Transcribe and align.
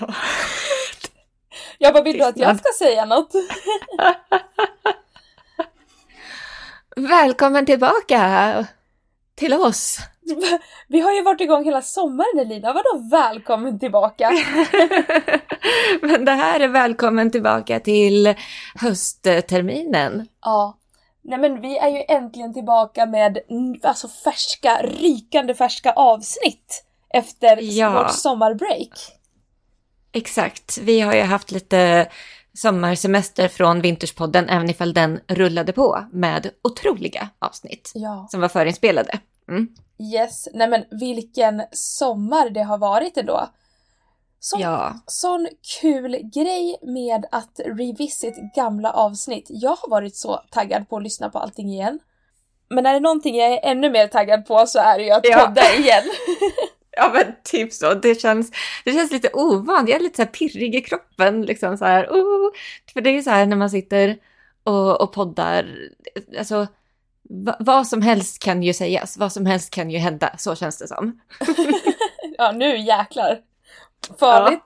Ja. 0.00 0.14
Jag 1.78 1.94
bara, 1.94 2.02
vill 2.02 2.18
du 2.18 2.24
att 2.24 2.36
jag 2.36 2.58
ska 2.58 2.68
säga 2.78 3.04
något? 3.04 3.32
Välkommen 6.96 7.66
tillbaka 7.66 8.66
till 9.34 9.52
oss. 9.54 9.98
Vi 10.88 11.00
har 11.00 11.12
ju 11.12 11.22
varit 11.22 11.40
igång 11.40 11.64
hela 11.64 11.82
sommaren 11.82 12.38
Elina, 12.38 12.72
vadå 12.72 13.08
välkommen 13.10 13.78
tillbaka? 13.78 14.30
Men 16.02 16.24
det 16.24 16.32
här 16.32 16.60
är 16.60 16.68
välkommen 16.68 17.30
tillbaka 17.30 17.80
till 17.80 18.34
höstterminen. 18.74 20.28
Ja. 20.40 20.78
Nej 21.22 21.38
men 21.38 21.60
vi 21.60 21.78
är 21.78 21.88
ju 21.88 22.02
äntligen 22.08 22.54
tillbaka 22.54 23.06
med 23.06 23.38
alltså 23.82 24.08
färska, 24.08 24.82
rykande 24.82 25.54
färska 25.54 25.92
avsnitt 25.92 26.84
efter 27.10 27.58
Ja. 27.60 27.90
vårt 28.02 28.12
sommarbreak. 28.12 28.90
Exakt. 30.14 30.78
Vi 30.78 31.00
har 31.00 31.14
ju 31.14 31.22
haft 31.22 31.50
lite 31.50 32.08
sommarsemester 32.58 33.48
från 33.48 33.80
Vinterspodden, 33.80 34.48
även 34.48 34.70
ifall 34.70 34.94
den 34.94 35.20
rullade 35.26 35.72
på 35.72 36.04
med 36.12 36.50
otroliga 36.62 37.28
avsnitt 37.38 37.92
Ja. 37.94 38.26
som 38.30 38.40
var 38.40 38.48
förinspelade. 38.48 39.18
Mm. 39.48 39.68
Yes, 40.14 40.48
nej 40.54 40.68
men 40.68 40.84
vilken 40.90 41.62
sommar 41.72 42.50
det 42.50 42.62
har 42.62 42.78
varit 42.78 43.16
ändå. 43.16 43.48
Sån, 44.40 44.60
Ja. 44.60 44.94
sån 45.06 45.48
kul 45.80 46.18
grej 46.34 46.76
med 46.82 47.26
att 47.32 47.60
revisit 47.66 48.34
gamla 48.56 48.90
avsnitt. 48.92 49.46
Jag 49.48 49.70
har 49.76 49.90
varit 49.90 50.16
så 50.16 50.40
taggad 50.50 50.88
på 50.88 50.96
att 50.96 51.02
lyssna 51.02 51.30
på 51.30 51.38
allting 51.38 51.68
igen. 51.72 51.98
Men 52.70 52.86
är 52.86 52.94
det 52.94 53.00
någonting 53.00 53.36
jag 53.36 53.52
är 53.52 53.60
ännu 53.70 53.90
mer 53.90 54.06
taggad 54.08 54.46
på 54.46 54.66
så 54.66 54.78
är 54.78 54.98
det 54.98 55.04
ju 55.04 55.10
att 55.10 55.26
Ja. 55.28 55.38
podda 55.46 55.74
igen. 55.74 56.02
Ja 56.96 57.10
men 57.14 57.34
typ 57.44 57.72
så. 57.72 57.94
Det 57.94 58.20
känns, 58.20 58.50
det 58.84 58.92
känns 58.92 59.12
lite 59.12 59.30
ovant. 59.32 59.88
Jag 59.88 59.98
är 59.98 60.02
lite 60.02 60.22
så 60.22 60.28
pirrig 60.28 60.74
i 60.74 60.80
kroppen. 60.80 61.42
Liksom 61.42 61.78
så 61.78 61.84
här, 61.84 62.06
oh. 62.06 62.50
För 62.92 63.00
det 63.00 63.10
är 63.10 63.14
ju 63.14 63.22
så 63.22 63.30
här 63.30 63.46
när 63.46 63.56
man 63.56 63.70
sitter 63.70 64.16
och, 64.64 65.00
och 65.00 65.12
poddar. 65.12 65.66
Alltså, 66.38 66.66
va, 67.22 67.56
vad 67.60 67.86
som 67.86 68.02
helst 68.02 68.42
kan 68.42 68.62
ju 68.62 68.72
sägas. 68.72 69.16
Vad 69.18 69.32
som 69.32 69.46
helst 69.46 69.70
kan 69.70 69.90
ju 69.90 69.98
hända. 69.98 70.34
Så 70.38 70.54
känns 70.54 70.78
det 70.78 70.88
som. 70.88 71.20
ja, 72.38 72.52
nu 72.52 72.78
jäklar. 72.78 73.38
Farligt. 74.18 74.62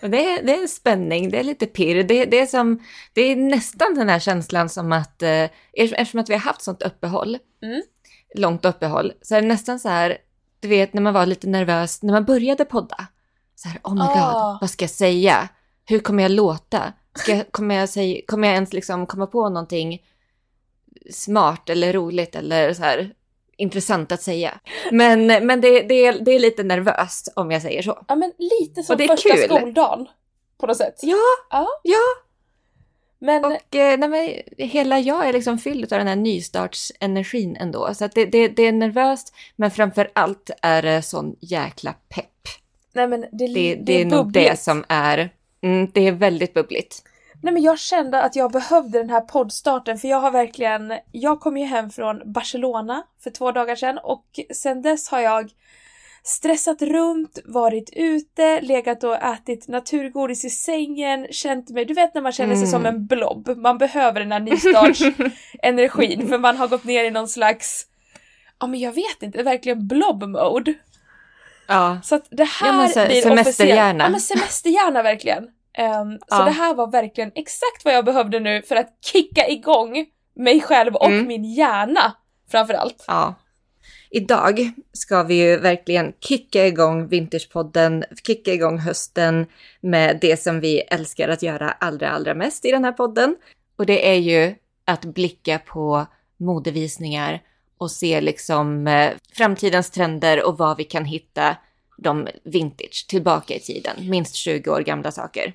Men 0.00 0.10
det, 0.10 0.24
är, 0.24 0.42
det 0.42 0.54
är 0.54 0.62
en 0.62 0.68
spänning, 0.68 1.30
det 1.30 1.38
är 1.38 1.44
lite 1.44 1.66
pirr. 1.66 2.02
Det, 2.02 2.24
det, 2.24 2.40
är 2.40 2.46
som, 2.46 2.82
det 3.12 3.22
är 3.22 3.36
nästan 3.36 3.94
den 3.94 4.08
här 4.08 4.18
känslan 4.18 4.68
som 4.68 4.92
att, 4.92 5.22
eh, 5.22 5.48
eftersom 5.72 6.20
att 6.20 6.30
vi 6.30 6.34
har 6.34 6.40
haft 6.40 6.62
sånt 6.62 6.82
uppehåll, 6.82 7.38
Mm. 7.62 7.82
långt 8.34 8.64
uppehåll, 8.64 9.12
så 9.22 9.34
är 9.34 9.42
det 9.42 9.48
nästan 9.48 9.80
så 9.80 9.88
här, 9.88 10.18
du 10.64 10.68
vet 10.68 10.94
när 10.94 11.02
man 11.02 11.14
var 11.14 11.26
lite 11.26 11.46
nervös 11.46 12.02
när 12.02 12.12
man 12.12 12.24
började 12.24 12.64
podda. 12.64 13.06
Så 13.56 13.68
här, 13.68 13.80
oh 13.84 13.94
my 13.94 14.00
Ah. 14.00 14.50
god, 14.52 14.58
vad 14.60 14.70
ska 14.70 14.82
jag 14.82 14.90
säga? 14.90 15.48
Hur 15.86 15.98
kommer 15.98 16.22
jag 16.22 16.30
låta? 16.32 16.92
Ska 17.14 17.36
jag, 17.36 17.52
kommer, 17.52 17.74
jag 17.74 17.88
säga, 17.88 18.20
kommer 18.26 18.48
jag 18.48 18.54
ens 18.54 18.72
liksom 18.72 19.06
komma 19.06 19.26
på 19.26 19.48
någonting 19.48 20.02
smart 21.10 21.70
eller 21.70 21.92
roligt 21.92 22.34
eller 22.36 22.72
så 22.74 22.82
här 22.82 23.14
intressant 23.56 24.12
att 24.12 24.22
säga? 24.22 24.60
Men, 24.92 25.26
men 25.26 25.60
det, 25.60 25.80
det, 25.82 26.06
är, 26.06 26.18
det 26.24 26.30
är 26.32 26.38
lite 26.38 26.62
nervöst 26.62 27.32
om 27.36 27.50
jag 27.50 27.62
säger 27.62 27.82
så. 27.82 28.04
Ja 28.08 28.14
men 28.14 28.32
lite 28.60 28.82
som 28.82 28.98
första 28.98 29.30
kul. 29.36 29.42
skoldagen. 29.58 30.06
På 30.60 30.66
något 30.66 30.76
sätt. 30.76 30.94
Ja, 31.02 31.16
Ja. 31.50 31.68
ja. 31.82 31.98
Men 33.24 33.44
Och 33.44 33.76
eh, 33.76 33.98
nej, 33.98 34.08
men, 34.08 34.68
hela 34.68 34.98
jag 34.98 35.28
är 35.28 35.32
liksom 35.32 35.58
fylld 35.58 35.92
av 35.92 35.98
den 35.98 36.08
här 36.08 36.16
nystartsenergin 36.16 37.56
ändå. 37.56 37.94
Så 37.94 38.04
att 38.04 38.12
det, 38.12 38.26
det, 38.26 38.48
det 38.48 38.62
är 38.62 38.72
nervöst, 38.72 39.34
men 39.56 39.70
framför 39.70 40.10
allt 40.12 40.50
är 40.62 40.82
det 40.82 41.02
sån 41.02 41.36
jäkla 41.40 41.94
pepp. 42.08 42.48
nej 42.92 43.08
men 43.08 43.20
det, 43.20 43.28
Det, 43.32 43.46
det, 43.46 43.74
det, 43.74 44.00
är 44.00 44.04
nog 44.04 44.26
bubbligt. 44.26 44.50
det 44.50 44.60
som 44.60 44.84
är, 44.88 45.30
mm, 45.60 45.90
det 45.94 46.06
är 46.08 46.12
väldigt 46.12 46.54
bubbligt. 46.54 47.02
Nej 47.42 47.54
men 47.54 47.62
jag 47.62 47.78
kände 47.78 48.22
att 48.22 48.36
jag 48.36 48.52
behövde 48.52 48.98
den 48.98 49.10
här 49.10 49.20
poddstarten 49.20 49.98
för 49.98 50.08
jag 50.08 50.20
har 50.20 50.30
verkligen, 50.30 50.92
jag 51.12 51.40
kom 51.40 51.56
ju 51.56 51.64
hem 51.64 51.90
från 51.90 52.32
Barcelona 52.32 53.02
för 53.20 53.30
två 53.30 53.52
dagar 53.52 53.76
sedan 53.76 53.98
och 53.98 54.24
sen 54.54 54.82
dess 54.82 55.08
har 55.08 55.20
jag 55.20 55.50
stressat 56.26 56.82
runt, 56.82 57.38
varit 57.44 57.90
ute, 57.92 58.60
legat 58.60 59.04
och 59.04 59.16
ätit 59.16 59.68
naturgodis 59.68 60.44
i 60.44 60.50
sängen, 60.50 61.26
känt 61.30 61.70
mig, 61.70 61.84
du 61.84 61.94
vet 61.94 62.14
när 62.14 62.22
man 62.22 62.32
känner 62.32 62.54
sig 62.54 62.62
Mm. 62.62 62.70
som 62.70 62.86
en 62.86 63.06
blob, 63.06 63.48
man 63.56 63.78
behöver 63.78 64.20
den 64.20 64.32
här 64.32 64.40
nystartsenergin 64.40 66.28
för 66.28 66.38
man 66.38 66.56
har 66.56 66.68
gått 66.68 66.84
ner 66.84 67.04
i 67.04 67.10
någon 67.10 67.28
slags, 67.28 67.86
ja 68.60 68.66
men 68.66 68.80
jag 68.80 68.92
vet 68.92 69.22
inte, 69.22 69.42
verkligen 69.42 69.86
blob-mode. 69.88 70.74
Ja, 71.68 71.98
Så 72.04 72.14
att 72.14 72.26
det 72.30 72.44
här 72.44 72.66
Ja, 72.66 72.72
men 72.76 72.88
så- 72.88 73.06
blir 73.06 73.22
semesterhjärna. 73.22 74.04
Ja 74.04 74.10
men 74.10 74.20
semesterhjärna 74.20 75.02
verkligen. 75.02 75.44
Så 75.44 76.18
Ja. 76.28 76.44
det 76.44 76.50
här 76.50 76.74
var 76.74 76.86
verkligen 76.90 77.32
exakt 77.34 77.84
vad 77.84 77.94
jag 77.94 78.04
behövde 78.04 78.40
nu 78.40 78.62
för 78.62 78.76
att 78.76 78.88
kicka 79.12 79.48
igång 79.48 80.06
mig 80.36 80.60
själv 80.60 80.94
och 80.94 81.06
Mm. 81.06 81.26
min 81.26 81.44
hjärna 81.44 82.12
framförallt. 82.50 83.04
ja. 83.06 83.34
Idag 84.16 84.70
ska 84.92 85.22
vi 85.22 85.34
ju 85.34 85.56
verkligen 85.56 86.12
kicka 86.20 86.66
igång 86.66 87.08
Vinterspodden, 87.08 88.04
kicka 88.26 88.52
igång 88.52 88.78
hösten 88.78 89.46
med 89.80 90.18
det 90.20 90.36
som 90.36 90.60
vi 90.60 90.80
älskar 90.80 91.28
att 91.28 91.42
göra 91.42 91.70
allra, 91.70 92.10
allra 92.10 92.34
mest 92.34 92.64
i 92.64 92.70
den 92.70 92.84
här 92.84 92.92
podden. 92.92 93.36
Och 93.76 93.86
det 93.86 94.08
är 94.08 94.14
ju 94.14 94.54
att 94.84 95.04
blicka 95.04 95.58
på 95.58 96.06
modevisningar 96.36 97.42
och 97.78 97.90
se 97.90 98.20
liksom 98.20 98.86
eh, 98.86 99.10
framtidens 99.32 99.90
trender 99.90 100.46
och 100.46 100.58
vad 100.58 100.76
vi 100.76 100.84
kan 100.84 101.04
hitta 101.04 101.56
de 101.98 102.28
vintage 102.44 103.06
tillbaka 103.08 103.54
i 103.54 103.60
tiden, 103.60 104.10
minst 104.10 104.34
20 104.34 104.70
år 104.70 104.80
gamla 104.80 105.12
saker. 105.12 105.52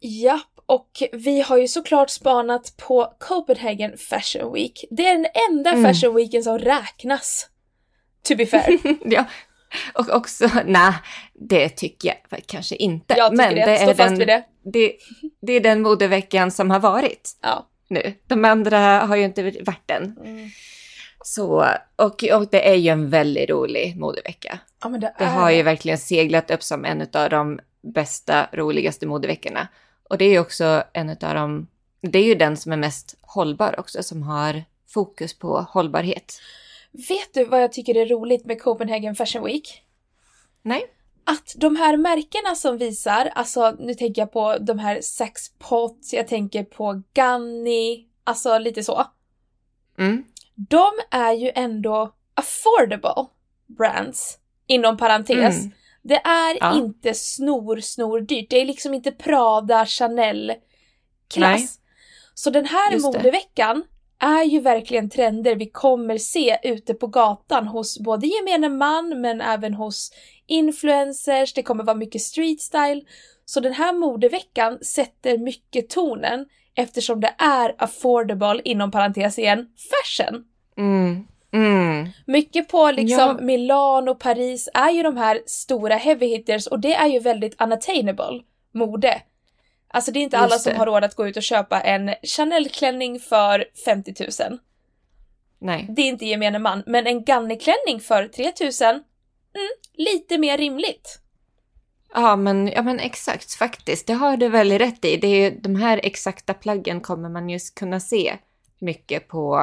Japp, 0.00 0.60
och 0.66 1.02
vi 1.12 1.40
har 1.40 1.56
ju 1.56 1.68
såklart 1.68 2.10
spanat 2.10 2.74
på 2.76 3.12
Copenhagen 3.18 3.98
Fashion 3.98 4.52
Week. 4.52 4.84
Det 4.90 5.06
är 5.06 5.12
den 5.14 5.26
enda 5.50 5.70
Mm. 5.70 5.84
Fashion 5.84 6.14
Weeken 6.14 6.42
som 6.42 6.58
räknas. 6.58 7.49
To 8.28 8.36
be 8.36 8.46
fair. 8.46 8.78
ja. 9.04 9.24
Och 9.94 10.08
också, 10.08 10.48
nej, 10.66 10.92
det 11.34 11.68
tycker 11.68 12.08
jag 12.08 12.46
kanske 12.46 12.76
inte. 12.76 13.14
Jag 13.18 13.30
tycker 13.30 13.44
Men 13.44 13.54
det, 13.54 13.64
det 13.64 13.78
är, 13.78 13.94
den, 13.94 14.18
det. 14.18 14.44
det, 14.64 14.96
det 15.42 15.52
är 15.52 15.60
den 15.60 15.82
modeveckan 15.82 16.50
som 16.50 16.70
har 16.70 16.80
varit 16.80 17.30
Ja. 17.42 17.66
nu. 17.88 18.14
De 18.26 18.44
andra 18.44 18.78
har 18.78 19.16
ju 19.16 19.24
inte 19.24 19.42
varit 19.42 19.90
än. 19.90 20.16
Så, 21.24 21.66
och, 21.96 22.24
och 22.24 22.46
det 22.50 22.68
är 22.68 22.74
ju 22.74 22.88
en 22.88 23.10
väldigt 23.10 23.50
rolig 23.50 23.96
modevecka. 23.96 24.58
ja 24.82 24.88
men 24.88 25.00
det, 25.00 25.14
Det 25.18 25.24
har 25.24 25.50
ju 25.50 25.62
verkligen 25.62 25.98
seglat 25.98 26.50
upp 26.50 26.62
som 26.62 26.84
en 26.84 27.06
av 27.12 27.30
de 27.30 27.60
bästa, 27.82 28.46
roligaste 28.52 29.06
modeveckorna. 29.06 29.68
Och 30.10 30.18
det 30.18 30.24
är 30.24 30.30
ju 30.30 30.38
också 30.38 30.82
en 30.92 31.10
av 31.10 31.16
de, 31.34 31.66
det 32.00 32.18
är 32.18 32.24
ju 32.24 32.34
den 32.34 32.56
som 32.56 32.72
är 32.72 32.76
mest 32.76 33.18
hållbar 33.20 33.80
också, 33.80 34.02
som 34.02 34.22
har 34.22 34.64
fokus 34.88 35.38
på 35.38 35.66
hållbarhet. 35.70 36.40
Vet 36.92 37.34
du 37.34 37.44
vad 37.44 37.62
jag 37.62 37.72
tycker 37.72 37.96
är 37.96 38.06
roligt 38.06 38.44
med 38.46 38.62
Copenhagen 38.62 39.14
Fashion 39.14 39.44
Week? 39.44 39.82
Nej? 40.62 40.86
att 41.24 41.54
de 41.56 41.76
här 41.76 41.96
märkena 41.96 42.54
som 42.54 42.78
visar, 42.78 43.30
alltså 43.34 43.76
nu 43.78 43.94
tänker 43.94 44.22
jag 44.22 44.32
på 44.32 44.58
de 44.58 44.78
här 44.78 45.00
Saxpots, 45.00 46.12
jag 46.12 46.28
tänker 46.28 46.64
på 46.64 47.02
Ganni, 47.14 48.06
alltså 48.24 48.58
lite 48.58 48.82
så. 48.82 49.04
Mm. 49.98 50.24
De 50.54 50.90
är 51.10 51.32
ju 51.32 51.50
ändå 51.54 52.14
affordable 52.34 53.26
brands, 53.66 54.38
inom 54.66 54.96
parentes. 54.96 55.58
Mm. 55.58 55.70
Det 56.02 56.16
är 56.16 56.56
Ja. 56.60 56.76
inte 56.76 57.14
snor, 57.14 57.80
snor 57.80 58.20
dyrt. 58.20 58.50
Det 58.50 58.60
är 58.60 58.66
liksom 58.66 58.94
inte 58.94 59.12
Prada, 59.12 59.86
Chanel 59.86 60.52
klass. 61.28 61.60
Nej. 61.60 61.68
Så 62.34 62.50
den 62.50 62.66
här 62.66 63.00
modeveckan 63.00 63.82
är 64.20 64.44
ju 64.44 64.60
verkligen 64.60 65.10
trender 65.10 65.56
vi 65.56 65.66
kommer 65.66 66.18
se 66.18 66.58
ute 66.62 66.94
på 66.94 67.06
gatan 67.06 67.66
hos 67.66 67.98
både 67.98 68.26
gemene 68.26 68.68
man 68.68 69.20
men 69.20 69.40
även 69.40 69.74
hos 69.74 70.12
influencers. 70.46 71.54
Det 71.54 71.62
kommer 71.62 71.84
vara 71.84 71.96
mycket 71.96 72.22
street 72.22 72.60
style. 72.60 73.02
Så 73.44 73.60
den 73.60 73.72
här 73.72 73.92
modeveckan 73.92 74.78
sätter 74.82 75.38
mycket 75.38 75.88
tonen 75.88 76.46
eftersom 76.74 77.20
det 77.20 77.34
är 77.38 77.74
affordable 77.78 78.60
inom 78.64 78.90
parentes 78.90 79.38
igen 79.38 79.66
fashion. 79.90 80.44
Mm. 80.76 81.26
Mm. 81.52 82.08
Mycket 82.26 82.68
på 82.68 82.90
liksom 82.90 83.18
Ja. 83.18 83.38
Milano 83.40 84.10
och 84.10 84.20
Paris 84.20 84.68
är 84.74 84.90
ju 84.90 85.02
de 85.02 85.16
här 85.16 85.40
stora 85.46 85.94
heavy 85.94 86.26
hitters 86.26 86.66
och 86.66 86.80
det 86.80 86.94
är 86.94 87.06
ju 87.06 87.18
väldigt 87.18 87.62
unattainable 87.62 88.40
mode. 88.74 89.22
Alltså 89.92 90.12
det 90.12 90.18
är 90.18 90.22
inte 90.22 90.36
Just 90.36 90.44
alla 90.44 90.58
som 90.58 90.72
det. 90.72 90.78
har 90.78 90.86
råd 90.86 91.04
att 91.04 91.14
gå 91.14 91.28
ut 91.28 91.36
och 91.36 91.42
köpa 91.42 91.80
en 91.80 92.14
Chanel-klänning 92.22 93.20
för 93.20 93.64
50 93.84 94.14
000. 94.48 94.58
Nej. 95.58 95.86
Det 95.88 96.02
är 96.02 96.06
inte 96.06 96.26
gemene 96.26 96.58
man, 96.58 96.82
men 96.86 97.06
en 97.06 97.24
Ganni-klänning 97.24 98.00
för 98.00 98.28
3 98.28 98.52
000, 98.60 98.90
mm, 98.90 99.02
lite 99.94 100.38
mer 100.38 100.58
rimligt. 100.58 101.20
Ja 102.14 102.36
men, 102.36 102.68
ja 102.68 102.82
men 102.82 103.00
exakt 103.00 103.54
faktiskt. 103.54 104.06
Det 104.06 104.12
har 104.12 104.36
du 104.36 104.48
väl 104.48 104.72
rätt 104.72 105.04
i. 105.04 105.16
Det 105.16 105.28
är 105.28 105.50
de 105.50 105.76
här 105.76 106.00
exakta 106.02 106.54
plaggen 106.54 107.00
kommer 107.00 107.28
man 107.28 107.48
ju 107.48 107.58
kunna 107.76 108.00
se 108.00 108.36
mycket 108.78 109.28
på, 109.28 109.56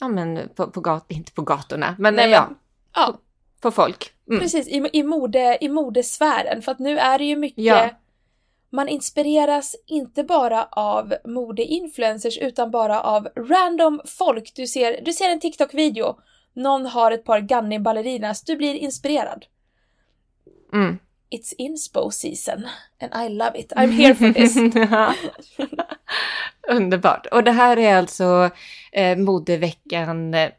ja 0.00 0.08
men 0.08 0.48
på, 0.54 0.70
på 0.70 0.80
gat, 0.80 1.04
inte 1.08 1.32
på 1.32 1.42
gatorna, 1.42 1.96
men 1.98 2.14
Nej, 2.14 2.30
ja, 2.30 2.48
Ja, 2.94 3.18
på 3.60 3.70
folk. 3.70 4.12
Mm. 4.28 4.40
Precis, 4.40 4.68
i, 4.68 4.90
i, 4.92 5.02
mode, 5.02 5.58
i 5.60 5.68
modesfären. 5.68 6.62
För 6.62 6.72
att 6.72 6.78
nu 6.78 6.98
är 6.98 7.18
det 7.18 7.24
ju 7.24 7.36
mycket 7.36 7.64
Ja. 7.64 7.90
Man 8.76 8.88
inspireras 8.88 9.76
inte 9.86 10.24
bara 10.24 10.64
av 10.64 11.14
modeinfluencers 11.24 12.38
utan 12.38 12.70
bara 12.70 13.00
av 13.00 13.28
random 13.36 14.00
folk. 14.04 14.52
Du 14.54 14.66
ser, 14.66 15.00
du 15.04 15.12
ser 15.12 15.30
en 15.30 15.40
TikTok-video, 15.40 16.16
någon 16.54 16.86
har 16.86 17.10
ett 17.10 17.24
par 17.24 17.40
Ganni-ballerinas, 17.40 18.44
du 18.44 18.56
blir 18.56 18.74
inspirerad. 18.74 19.46
Mm. 20.72 20.98
It's 21.30 21.54
inspo 21.58 22.10
season 22.10 22.66
and 23.00 23.24
I 23.24 23.28
love 23.28 23.58
it. 23.58 23.72
I'm 23.72 23.90
here 23.90 24.14
for 24.14 24.32
this. 24.32 24.56
Underbart. 26.68 27.26
Och 27.26 27.44
det 27.44 27.52
här 27.52 27.76
är 27.76 27.96
alltså 27.96 28.50
eh, 28.92 29.18
modeveckan 29.18 30.34
eh, 30.34 30.50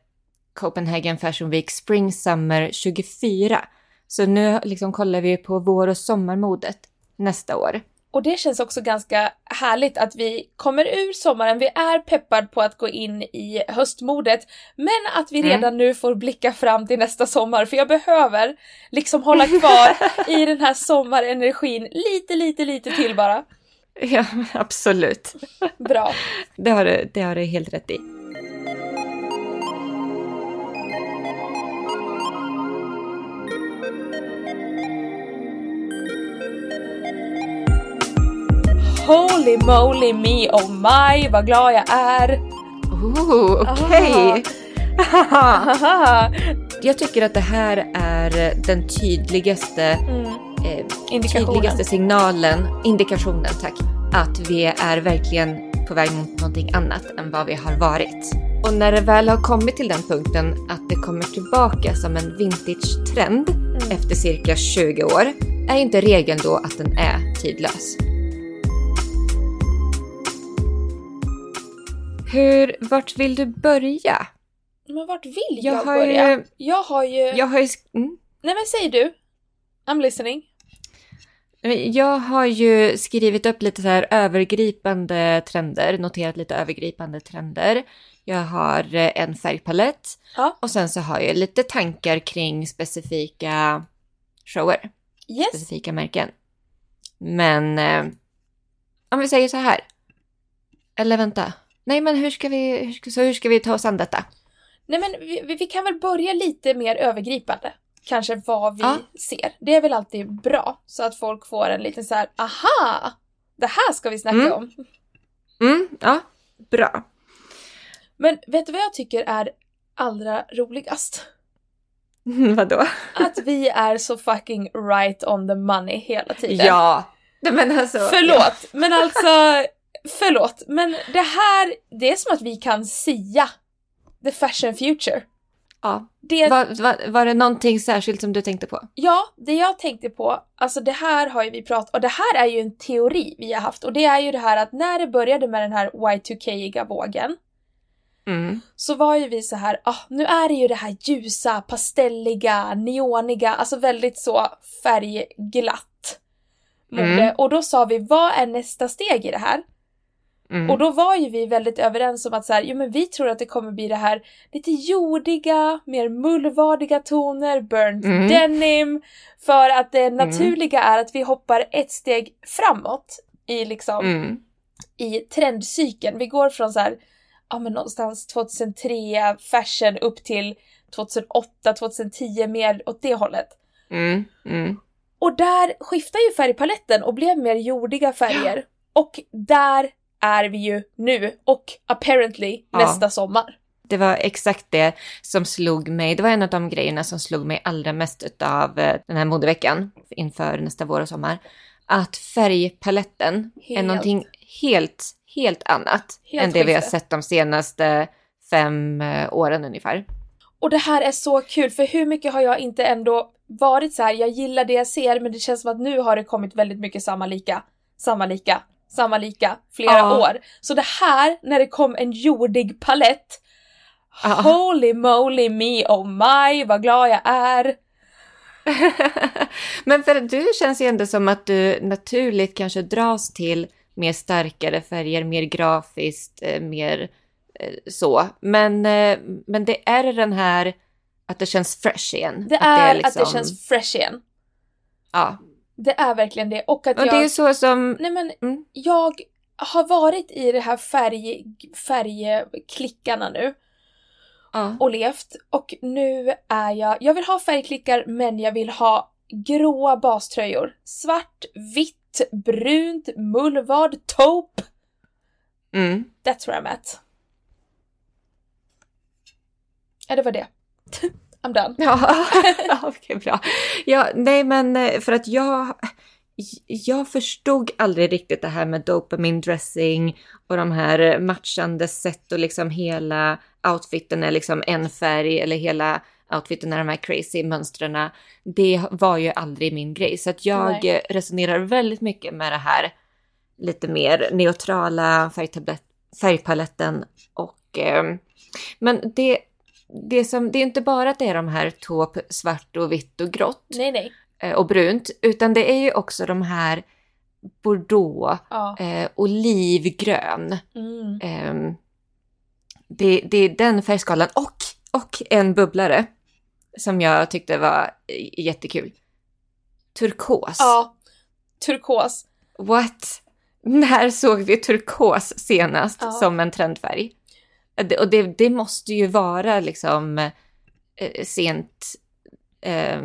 Copenhagen 0.54 1.18
Fashion 1.18 1.50
Week 1.50 1.72
Spring 1.72 2.12
Summer 2.12 2.72
24. 2.72 3.68
Så 4.08 4.25
nu 4.25 4.60
liksom 4.64 4.92
kollar 4.92 5.22
vi 5.22 5.38
på 5.38 5.60
vår 5.60 5.88
och 5.88 5.98
sommarmodet 5.98 6.80
nästa 7.16 7.58
år. 7.58 7.81
Och 8.12 8.24
det 8.24 8.39
känns 8.39 8.59
också 8.59 8.81
ganska 8.81 9.31
härligt 9.45 9.98
att 9.98 10.15
vi 10.15 10.50
kommer 10.56 10.86
ur 10.86 11.13
sommaren, 11.13 11.59
vi 11.59 11.65
är 11.68 12.00
peppad 12.00 12.51
på 12.51 12.62
att 12.62 12.77
gå 12.77 12.88
in 12.89 13.21
i 13.24 13.63
höstmodet, 13.68 14.48
men 14.75 14.89
att 15.15 15.31
vi 15.31 15.39
Mm. 15.39 15.51
redan 15.51 15.77
nu 15.77 15.94
får 15.95 16.15
blicka 16.15 16.54
fram 16.54 16.88
till 16.88 17.00
nästa 17.00 17.25
sommar, 17.25 17.65
för 17.65 17.77
jag 17.77 17.88
behöver 17.88 18.56
liksom 18.92 19.24
hålla 19.24 19.48
kvar 19.48 19.89
i 20.27 20.45
den 20.45 20.62
här 20.62 20.74
sommarenergin 20.74 21.88
lite, 21.92 22.36
lite, 22.36 22.65
lite 22.65 22.92
till 22.92 23.15
bara. 23.15 23.44
Ja, 24.01 24.25
absolut. 24.54 25.33
Bra. 25.77 26.12
Det 26.56 26.69
har 26.71 26.86
du, 26.86 27.09
det 27.13 27.21
har 27.21 27.36
du 27.36 27.44
helt 27.44 27.74
rätt 27.74 27.92
i. 27.92 28.00
Holy 39.07 39.57
moly 39.57 40.13
me 40.13 40.50
oh 40.50 40.71
my, 40.71 41.30
vad 41.30 41.45
glad 41.45 41.74
jag 41.74 41.89
är! 41.89 42.39
Okej! 43.62 44.44
Haha. 44.98 46.31
Jag 46.81 46.98
tycker 46.98 47.21
att 47.21 47.33
det 47.33 47.39
här 47.39 47.92
är 47.94 48.54
den 48.56 48.88
tydligaste, 48.88 49.83
mm. 49.83 50.25
eh, 50.25 50.86
Indikationen. 51.12 51.54
tydligaste 51.54 51.83
signalen, 51.83 52.68
indikationen 52.83 53.54
tack, 53.62 53.74
att 54.13 54.50
vi 54.50 54.65
är 54.65 54.98
verkligen 54.98 55.71
på 55.88 55.94
väg 55.94 56.12
mot 56.12 56.39
någonting 56.39 56.74
annat 56.74 57.06
än 57.19 57.31
vad 57.31 57.45
vi 57.45 57.56
har 57.56 57.75
varit. 57.77 58.36
Och 58.65 58.74
när 58.74 58.92
det 58.92 59.01
väl 59.01 59.30
har 59.30 59.38
kommit 59.38 59.77
till 59.77 59.88
den 59.88 60.04
punkten 60.04 60.56
att 60.69 60.89
det 60.89 60.95
kommer 60.95 61.24
tillbaka 61.24 61.95
som 61.95 62.18
en 62.18 62.38
vintage-trend 62.38 63.50
Mm. 63.81 63.92
efter 63.92 64.15
cirka 64.15 64.56
20 64.56 65.04
år, 65.04 65.33
är 65.69 65.77
inte 65.77 66.01
regeln 66.01 66.39
då 66.44 66.56
att 66.56 66.77
den 66.77 66.98
är 66.98 67.36
tidlös. 67.42 67.98
Hur, 72.32 72.76
vart 72.90 73.18
vill 73.20 73.36
du 73.36 73.46
börja? 73.46 74.28
Men 74.88 75.08
vart 75.08 75.26
vill 75.26 75.60
Jag 75.62 75.76
jag, 75.76 75.86
börja? 75.86 76.30
ju- 76.32 76.44
Jag 76.58 76.84
har 76.84 77.04
ju... 77.04 77.20
Jag 77.20 77.46
har 77.46 77.60
ju, 77.60 77.68
mm. 77.94 78.18
Nej 78.42 78.56
men 78.56 78.66
säg 78.66 78.90
du. 78.90 79.14
I'm 79.86 80.02
listening. 80.02 80.44
Jag 81.94 82.18
har 82.20 82.46
ju 82.46 82.98
skrivit 82.98 83.46
upp 83.46 83.62
lite 83.62 83.82
så 83.82 83.88
här 83.88 84.08
övergripande 84.12 85.42
trender, 85.48 85.98
noterat 85.98 86.38
lite 86.38 86.56
övergripande 86.56 87.20
trender. 87.20 87.84
Jag 88.26 88.44
har 88.44 88.96
eh, 88.96 89.12
en 89.16 89.36
färgpalett 89.36 90.10
Ja. 90.38 90.58
och 90.62 90.72
sen 90.72 90.90
så 90.90 91.00
har 91.00 91.20
jag 91.20 91.38
lite 91.38 91.64
tankar 91.64 92.20
kring 92.20 92.68
specifika 92.68 93.86
shower, 94.46 94.90
Yes. 95.30 95.48
specifika 95.50 95.94
märken. 95.94 96.30
Men 97.18 97.80
eh, 97.80 98.06
om 99.10 99.20
vi 99.20 99.28
säger 99.28 99.48
så 99.48 99.58
här. 99.58 99.80
Eller 100.96 101.18
vänta. 101.18 101.54
Nej 101.88 102.01
men 102.01 102.16
hur 102.16 102.30
ska 102.30 102.50
vi, 102.50 102.78
hur 102.86 102.92
ska, 102.94 103.12
så 103.12 103.22
hur 103.22 103.34
ska 103.34 103.50
vi 103.50 103.60
ta 103.60 103.74
oss 103.74 103.86
an 103.86 103.98
detta? 103.98 104.25
Nej 104.86 105.00
men 105.00 105.12
vi, 105.19 105.56
vi- 105.60 105.68
kan 105.68 105.84
väl 105.84 106.00
börja 106.00 106.34
lite 106.34 106.74
mer 106.74 106.95
övergripande. 106.95 107.74
Kanske 108.04 108.42
vad 108.45 108.78
vi 108.78 108.84
Ja. 108.84 108.98
ser. 109.30 109.51
Det 109.60 109.75
är 109.75 109.81
väl 109.81 109.94
alltid 109.94 110.42
bra. 110.42 110.81
Så 110.86 111.04
att 111.04 111.16
folk 111.19 111.45
får 111.48 111.69
en 111.69 111.81
liten 111.81 112.04
så 112.04 112.16
här, 112.16 112.30
aha! 112.38 113.12
Det 113.56 113.66
här 113.68 113.94
ska 113.94 114.10
vi 114.10 114.19
snacka 114.19 114.38
Mm. 114.38 114.54
om. 114.54 114.72
Mm, 115.62 115.88
ja, 116.00 116.19
bra. 116.72 117.04
Men 118.18 118.38
vet 118.48 118.66
du 118.66 118.72
vad 118.72 118.81
jag 118.81 118.94
tycker 118.94 119.24
är 119.24 119.50
allra 119.95 120.42
roligast? 120.54 121.25
Vadå? 122.56 122.83
Att 123.16 123.38
vi 123.45 123.69
är 123.69 123.98
så 123.98 124.18
fucking 124.18 124.69
right 124.90 125.24
on 125.24 125.48
the 125.48 125.56
money 125.56 125.98
hela 125.98 126.33
tiden. 126.33 126.66
Ja! 126.66 127.04
Men 127.51 127.80
alltså, 127.80 127.98
Förlåt, 128.00 128.66
men 128.74 128.94
alltså 128.94 129.28
förlåt. 130.07 130.63
Men 130.68 130.92
det 130.92 131.21
här, 131.21 131.74
det 132.00 132.12
är 132.12 132.15
som 132.15 132.33
att 132.33 132.42
vi 132.42 132.56
kan 132.56 132.86
sia 132.86 133.50
the 134.24 134.31
fashion 134.31 134.74
future. 134.74 135.24
Ja. 135.81 136.07
Det, 136.21 136.48
Var, 136.48 136.81
var, 136.81 137.12
var 137.12 137.25
det 137.25 137.33
någonting 137.33 137.80
särskilt 137.80 138.21
som 138.21 138.33
du 138.33 138.42
tänkte 138.42 138.68
på? 138.68 138.81
Ja, 138.95 139.19
det 139.38 139.54
jag 139.54 139.80
tänkte 139.80 140.09
på, 140.09 140.44
alltså 140.56 140.81
det 140.81 140.92
här 140.92 141.30
har 141.30 141.44
ju 141.44 141.50
vi 141.50 141.62
pratat 141.62 141.94
och 141.95 142.01
det 142.01 142.07
här 142.07 142.36
är 142.36 142.45
ju 142.45 142.59
en 142.59 142.77
teori 142.77 143.36
vi 143.38 143.54
har 143.54 143.62
haft 143.62 143.83
och 143.83 143.94
det 143.94 144.06
är 144.06 144.19
ju 144.19 144.31
det 144.31 144.38
här 144.38 144.57
att 144.57 144.71
när 144.71 145.00
det 145.00 145.07
började 145.07 145.48
med 145.48 145.62
den 145.62 145.71
här 145.71 145.89
Y2K-iga 145.89 146.83
vågen 146.83 147.38
Mm. 148.27 148.62
så 148.75 148.95
var 148.95 149.15
ju 149.15 149.27
vi 149.27 149.42
så 149.42 149.56
här, 149.56 149.81
ah, 149.83 149.95
nu 150.09 150.24
är 150.25 150.48
det 150.48 150.54
ju 150.54 150.68
det 150.68 150.75
här 150.75 150.95
ljusa, 151.01 151.62
pastelliga, 151.62 152.74
neoniga, 152.74 153.54
alltså 153.54 153.77
väldigt 153.77 154.18
så 154.18 154.48
färgglatt 154.83 156.19
mode. 156.92 157.04
Mm. 157.04 157.36
Och 157.38 157.50
då 157.50 157.62
sa 157.62 157.86
vi, 157.86 158.00
vad 158.00 158.31
är 158.33 158.48
nästa 158.48 158.88
steg 158.88 159.25
i 159.25 159.31
det 159.31 159.38
här? 159.38 159.63
Mm. 160.52 160.70
Och 160.70 160.78
då 160.78 160.92
var 160.92 161.16
ju 161.16 161.30
vi 161.30 161.46
väldigt 161.46 161.80
överens 161.80 162.26
om 162.26 162.34
att 162.34 162.46
så 162.46 162.54
här, 162.54 162.62
jo 162.64 162.78
men 162.78 162.92
vi 162.92 163.06
tror 163.06 163.28
att 163.30 163.40
det 163.40 163.46
kommer 163.46 163.72
bli 163.72 163.88
det 163.88 163.96
här 163.96 164.22
lite 164.52 164.72
jordiga, 164.72 165.80
mer 165.86 166.10
mullvadiga 166.10 167.00
toner, 167.00 167.62
burnt 167.62 168.06
Mm. 168.06 168.28
denim. 168.28 169.02
För 169.46 169.70
att 169.70 169.92
det 169.92 170.10
naturliga 170.10 170.82
är 170.82 171.00
att 171.00 171.16
vi 171.16 171.22
hoppar 171.22 171.66
ett 171.72 171.92
steg 171.92 172.34
framåt 172.46 173.20
i 173.46 173.66
liksom, 173.66 174.06
Mm. 174.06 174.40
i 174.98 175.20
trendcykeln. 175.20 176.18
Vi 176.18 176.28
går 176.28 176.50
från 176.50 176.74
så 176.74 176.80
här, 176.80 176.98
ja 177.50 177.60
men 177.60 177.74
någonstans 177.74 178.28
2003 178.28 179.38
fashion 179.40 179.98
upp 179.98 180.24
till 180.24 180.56
2008, 180.96 181.74
2010 181.74 182.48
mer 182.48 182.82
åt 182.86 183.02
det 183.02 183.16
hållet. 183.16 183.48
Mm. 183.90 184.24
Mm. 184.46 184.80
Och 185.20 185.36
där 185.38 185.74
skiftar 185.84 186.20
ju 186.30 186.34
färgpaletten 186.36 187.04
och 187.04 187.14
blev 187.14 187.38
mer 187.38 187.56
jordiga 187.56 188.14
färger. 188.14 188.66
Och 188.94 189.19
där 189.31 189.90
är 190.21 190.45
vi 190.50 190.57
ju 190.57 190.83
nu 190.95 191.31
och 191.45 191.64
apparently 191.86 192.62
Ja. 192.71 192.80
nästa 192.80 193.09
sommar. 193.09 193.57
Det 193.83 193.97
var 193.97 194.18
exakt 194.19 194.66
det 194.69 194.94
som 195.21 195.45
slog 195.45 195.90
mig. 195.90 196.16
Det 196.16 196.24
var 196.24 196.30
en 196.30 196.42
av 196.42 196.50
de 196.50 196.69
grejerna 196.69 197.04
som 197.04 197.19
slog 197.19 197.45
mig 197.45 197.62
allra 197.64 197.94
mest 197.94 198.24
av 198.44 198.76
den 199.07 199.18
här 199.18 199.26
modeveckan 199.26 199.92
inför 200.09 200.57
nästa 200.57 200.86
vår 200.86 201.02
och 201.02 201.09
sommar. 201.09 201.38
Att 201.86 202.18
färgpaletten 202.18 203.52
är 203.56 203.76
Helt. 203.76 203.88
någonting 203.88 204.26
helt, 204.62 205.12
helt 205.36 205.64
annat 205.66 206.19
Helt 206.31 206.44
än 206.44 206.52
det 206.52 206.64
vi 206.64 206.74
har 206.74 206.81
sett 206.81 207.09
de 207.09 207.24
senaste 207.24 208.07
fem 208.50 209.02
eh, 209.02 209.33
åren 209.33 209.66
ungefär. 209.66 210.06
Och 210.59 210.69
det 210.69 210.78
här 210.78 211.02
är 211.02 211.12
så 211.12 211.42
kul 211.42 211.69
för 211.69 211.88
hur 211.88 212.06
mycket 212.06 212.33
har 212.33 212.42
jag 212.42 212.59
inte 212.59 212.83
ändå 212.83 213.31
varit 213.47 213.94
så 213.94 214.04
här. 214.04 214.14
jag 214.14 214.30
gillar 214.30 214.66
det 214.66 214.74
jag 214.74 214.88
ser 214.88 215.19
men 215.19 215.31
det 215.31 215.40
känns 215.40 215.62
som 215.62 215.71
att 215.71 215.80
nu 215.80 216.00
har 216.00 216.16
det 216.16 216.24
kommit 216.24 216.56
väldigt 216.56 216.80
mycket 216.80 217.04
samma 217.04 217.26
lika, 217.26 217.64
samma 217.97 218.26
lika, 218.26 218.62
samma 218.90 219.18
lika, 219.18 219.58
flera 219.74 219.98
Ja. 219.98 220.18
år. 220.18 220.40
Så 220.62 220.74
det 220.74 220.86
här, 221.02 221.38
när 221.44 221.60
det 221.60 221.68
kom 221.68 221.96
en 221.96 222.12
jordig 222.12 222.80
palett, 222.80 223.42
Ja. 224.24 224.30
holy 224.30 224.94
moly 224.94 225.50
me 225.50 225.86
oh 225.86 226.08
my 226.08 226.66
vad 226.66 226.82
glad 226.82 227.10
jag 227.10 227.22
är. 227.26 227.76
Men 229.86 230.04
för 230.04 230.20
du 230.22 230.46
känns 230.60 230.82
ju 230.82 230.86
ändå 230.88 231.06
som 231.06 231.28
att 231.28 231.46
du 231.46 231.80
naturligt 231.82 232.58
kanske 232.58 232.82
dras 232.82 233.34
till 233.34 233.68
mer 233.94 234.14
starkare 234.14 234.82
färger, 234.82 235.24
mer 235.24 235.44
grafiskt, 235.44 236.40
eh, 236.42 236.62
mer 236.62 237.10
eh, 237.60 237.74
så. 237.92 238.28
Men, 238.42 238.86
eh, 238.86 239.18
men 239.48 239.66
det 239.66 239.90
är 239.90 240.14
den 240.14 240.34
här 240.34 240.74
att 241.26 241.40
det 241.40 241.46
känns 241.46 241.76
fresh 241.82 242.16
igen. 242.16 242.46
Det 242.50 242.56
Att 242.58 242.66
är, 242.66 242.90
att 242.90 242.98
liksom- 242.98 243.24
det 243.24 243.32
känns 243.32 243.68
fresh 243.68 243.96
igen. 243.96 244.22
Ja. 245.12 245.38
Det 245.78 246.00
är 246.00 246.16
verkligen 246.16 246.50
det. 246.50 246.64
Och 246.68 246.88
att 246.88 247.00
Och 247.00 247.06
jag... 247.06 247.14
det 247.14 247.24
är 247.24 247.30
så 247.30 247.54
som... 247.54 247.98
Nej 248.00 248.12
men, 248.12 248.31
Mm. 248.42 248.66
jag 248.74 249.22
har 249.56 249.88
varit 249.88 250.31
i 250.31 250.52
det 250.52 250.60
här 250.60 250.78
färg, 250.78 251.46
färgklickarna 251.88 253.30
nu 253.30 253.54
Ja. 254.54 254.78
och 254.80 254.92
levt 254.92 255.36
och 255.50 255.76
nu 255.81 256.34
är 256.48 256.72
jag, 256.72 256.98
jag 257.00 257.14
vill 257.14 257.24
ha 257.26 257.40
färgklickar 257.40 258.04
men 258.07 258.40
jag 258.40 258.52
vill 258.52 258.69
ha 258.69 259.14
gråa 259.30 259.98
baströjor. 259.98 260.76
Svart, 260.84 261.46
vitt, 261.76 262.22
brunt, 262.31 263.10
mullvad, 263.18 263.96
taupe. 264.06 264.64
Mm. 265.74 266.04
That's 266.24 266.48
where 266.48 266.62
I'm 266.62 266.68
at. 266.68 267.00
Ja, 270.07 270.16
det 270.16 270.22
var 270.22 270.31
det. 270.31 270.48
I'm 271.42 271.54
done. 271.54 271.76
Ja, 272.68 272.80
okej 272.84 273.16
bra. 273.16 273.40
Ja, 273.86 274.08
nej 274.16 274.44
men 274.44 274.76
eh, 274.76 275.00
för 275.00 275.12
att 275.12 275.28
jag, 275.28 275.76
jag 276.68 277.08
förstod 277.08 277.72
aldrig 277.78 278.14
riktigt 278.14 278.42
det 278.42 278.48
här 278.48 278.66
med 278.66 278.82
dopamine 278.86 279.42
dressing 279.42 280.18
och 280.48 280.58
de 280.58 280.72
här 280.72 281.20
matchande 281.20 281.88
sätt 281.88 282.32
och 282.32 282.40
liksom 282.40 282.70
hela 282.70 283.40
outfiten 283.68 284.24
är 284.24 284.32
liksom 284.32 284.64
en 284.68 284.90
färg 284.90 285.40
eller 285.40 285.56
hela 285.56 286.02
outfiten 286.32 286.74
är 286.74 286.78
de 286.78 286.88
här 286.90 286.96
crazy 286.96 287.44
mönstren. 287.44 288.10
Det 288.44 288.82
var 288.92 289.18
ju 289.18 289.32
aldrig 289.36 289.74
min 289.74 289.94
grej 289.94 290.18
så 290.18 290.30
att 290.30 290.46
jag 290.46 290.80
Nej. 290.84 291.02
resonerar 291.10 291.60
väldigt 291.60 292.02
mycket 292.02 292.34
med 292.34 292.52
det 292.52 292.58
här 292.58 292.94
lite 293.58 293.88
mer 293.88 294.30
neutrala 294.34 295.32
färgpaletten 296.22 297.06
och 297.34 297.78
eh, 297.78 298.04
men 298.80 299.02
det, 299.16 299.40
det, 300.10 300.24
som, 300.26 300.52
det 300.52 300.60
är 300.60 300.64
inte 300.64 300.82
bara 300.82 301.10
att 301.10 301.20
det 301.20 301.28
är 301.30 301.34
de 301.34 301.48
här 301.48 301.70
taupe, 301.70 302.22
svart 302.30 302.78
och 302.78 302.92
vitt 302.92 303.22
och 303.22 303.32
grått 303.32 303.66
Nej, 303.68 303.92
nej. 303.92 304.12
eh, 304.40 304.52
och 304.54 304.68
brunt, 304.68 305.10
utan 305.22 305.54
det 305.54 305.72
är 305.72 305.78
ju 305.84 305.92
också 305.92 306.26
de 306.26 306.42
här 306.42 306.84
bordeaux, 307.64 308.42
Ja. 308.50 308.78
eh, 308.80 309.10
olivgrön. 309.16 310.58
Mm. 310.76 311.20
Eh, 311.22 311.74
det, 312.88 313.22
det 313.32 313.38
är 313.38 313.50
den 313.50 313.82
färgskalan 313.82 314.28
och, 314.36 314.56
och 315.02 315.22
en 315.30 315.54
bubblare 315.54 316.06
som 316.80 317.02
jag 317.02 317.32
tyckte 317.32 317.58
var 317.58 317.92
jättekul. 318.38 318.92
Turkos. 320.00 320.56
Ja. 320.60 320.96
Turkos. 321.66 322.26
What? 322.60 323.22
När 323.64 324.10
såg 324.10 324.42
vi 324.42 324.58
turkos 324.58 325.34
senast 325.38 325.98
Ja. 326.02 326.12
som 326.12 326.40
en 326.40 326.52
trendfärg? 326.52 327.12
Och 328.00 328.10
det, 328.10 328.38
det 328.38 328.50
måste 328.50 328.94
ju 328.94 329.07
vara 329.07 329.60
liksom 329.60 330.18
eh, 330.96 331.24
sent, 331.24 331.86
eh, 332.62 333.02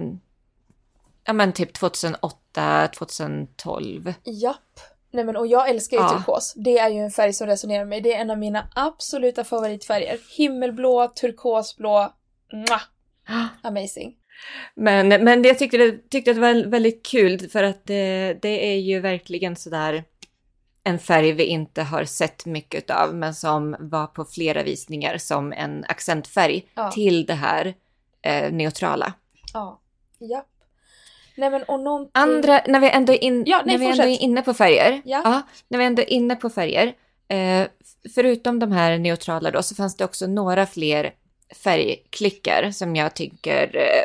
ja 1.24 1.32
men 1.32 1.52
typ 1.52 1.72
2008, 1.72 2.88
2012. 2.88 4.14
Japp. 4.24 4.80
Nej 5.12 5.24
men 5.24 5.36
och 5.36 5.46
jag 5.46 5.68
älskar 5.70 5.96
ju 5.96 6.02
Ja. 6.02 6.08
turkos. 6.08 6.52
Det 6.56 6.78
är 6.78 6.88
ju 6.88 6.98
en 6.98 7.10
färg 7.10 7.32
som 7.32 7.46
resonerar 7.46 7.78
med 7.80 7.88
mig. 7.88 8.00
Det 8.00 8.14
är 8.14 8.20
en 8.20 8.30
av 8.30 8.38
mina 8.38 8.68
absoluta 8.74 9.44
favoritfärger. 9.44 10.18
Himmelblå, 10.36 11.08
turkosblå. 11.08 12.12
Mwah! 12.52 12.82
Amazing. 13.62 14.14
Men, 14.74 15.08
men 15.08 15.44
jag 15.44 15.58
tyckte 15.58 15.76
det, 15.76 16.10
tyckte 16.10 16.30
att 16.30 16.36
det 16.36 16.40
var 16.40 16.70
väldigt 16.70 17.06
kul 17.06 17.38
för 17.38 17.62
att 17.62 17.86
det, 17.86 18.38
det 18.42 18.72
är 18.72 18.78
ju 18.78 19.00
verkligen 19.00 19.56
sådär 19.56 20.04
en 20.84 20.98
färg 20.98 21.32
vi 21.32 21.44
inte 21.44 21.82
har 21.82 22.04
sett 22.04 22.46
mycket 22.46 22.90
av 22.90 23.14
men 23.14 23.34
som 23.34 23.76
var 23.78 24.06
på 24.06 24.24
flera 24.24 24.62
visningar 24.62 25.18
som 25.18 25.52
en 25.52 25.84
accentfärg 25.88 26.66
Ja. 26.74 26.90
till 26.90 27.26
det 27.26 27.34
här 27.34 27.74
eh, 28.22 28.52
neutrala. 28.52 29.12
Ja. 29.52 29.80
Japp. 30.18 30.46
Nej 31.36 31.50
men 31.50 31.62
och 31.62 31.80
någonting... 31.80 32.10
Andra, 32.14 32.60
när 32.66 32.80
vi 32.80 32.90
ändå 32.90 33.12
är, 33.12 33.24
in, 33.24 33.44
Ja, 33.46 33.62
nej, 33.64 33.78
när 33.78 33.86
vi 33.86 33.90
ändå 33.90 34.02
är 34.02 34.22
inne 34.22 34.42
på 34.42 34.54
färger. 34.54 35.02
Ja. 35.04 35.42
när 35.68 35.78
vi 35.78 35.84
ändå 35.84 36.02
är 36.02 36.10
inne 36.10 36.36
på 36.36 36.50
färger. 36.50 36.94
Eh, 37.28 37.66
förutom 38.14 38.58
de 38.58 38.72
här 38.72 38.98
neutrala 38.98 39.50
då 39.50 39.62
så 39.62 39.74
fanns 39.74 39.96
det 39.96 40.04
också 40.04 40.26
några 40.26 40.66
fler 40.66 41.14
färgklickar 41.64 42.70
som 42.70 42.96
jag 42.96 43.14
tycker 43.14 43.76
eh, 43.76 44.04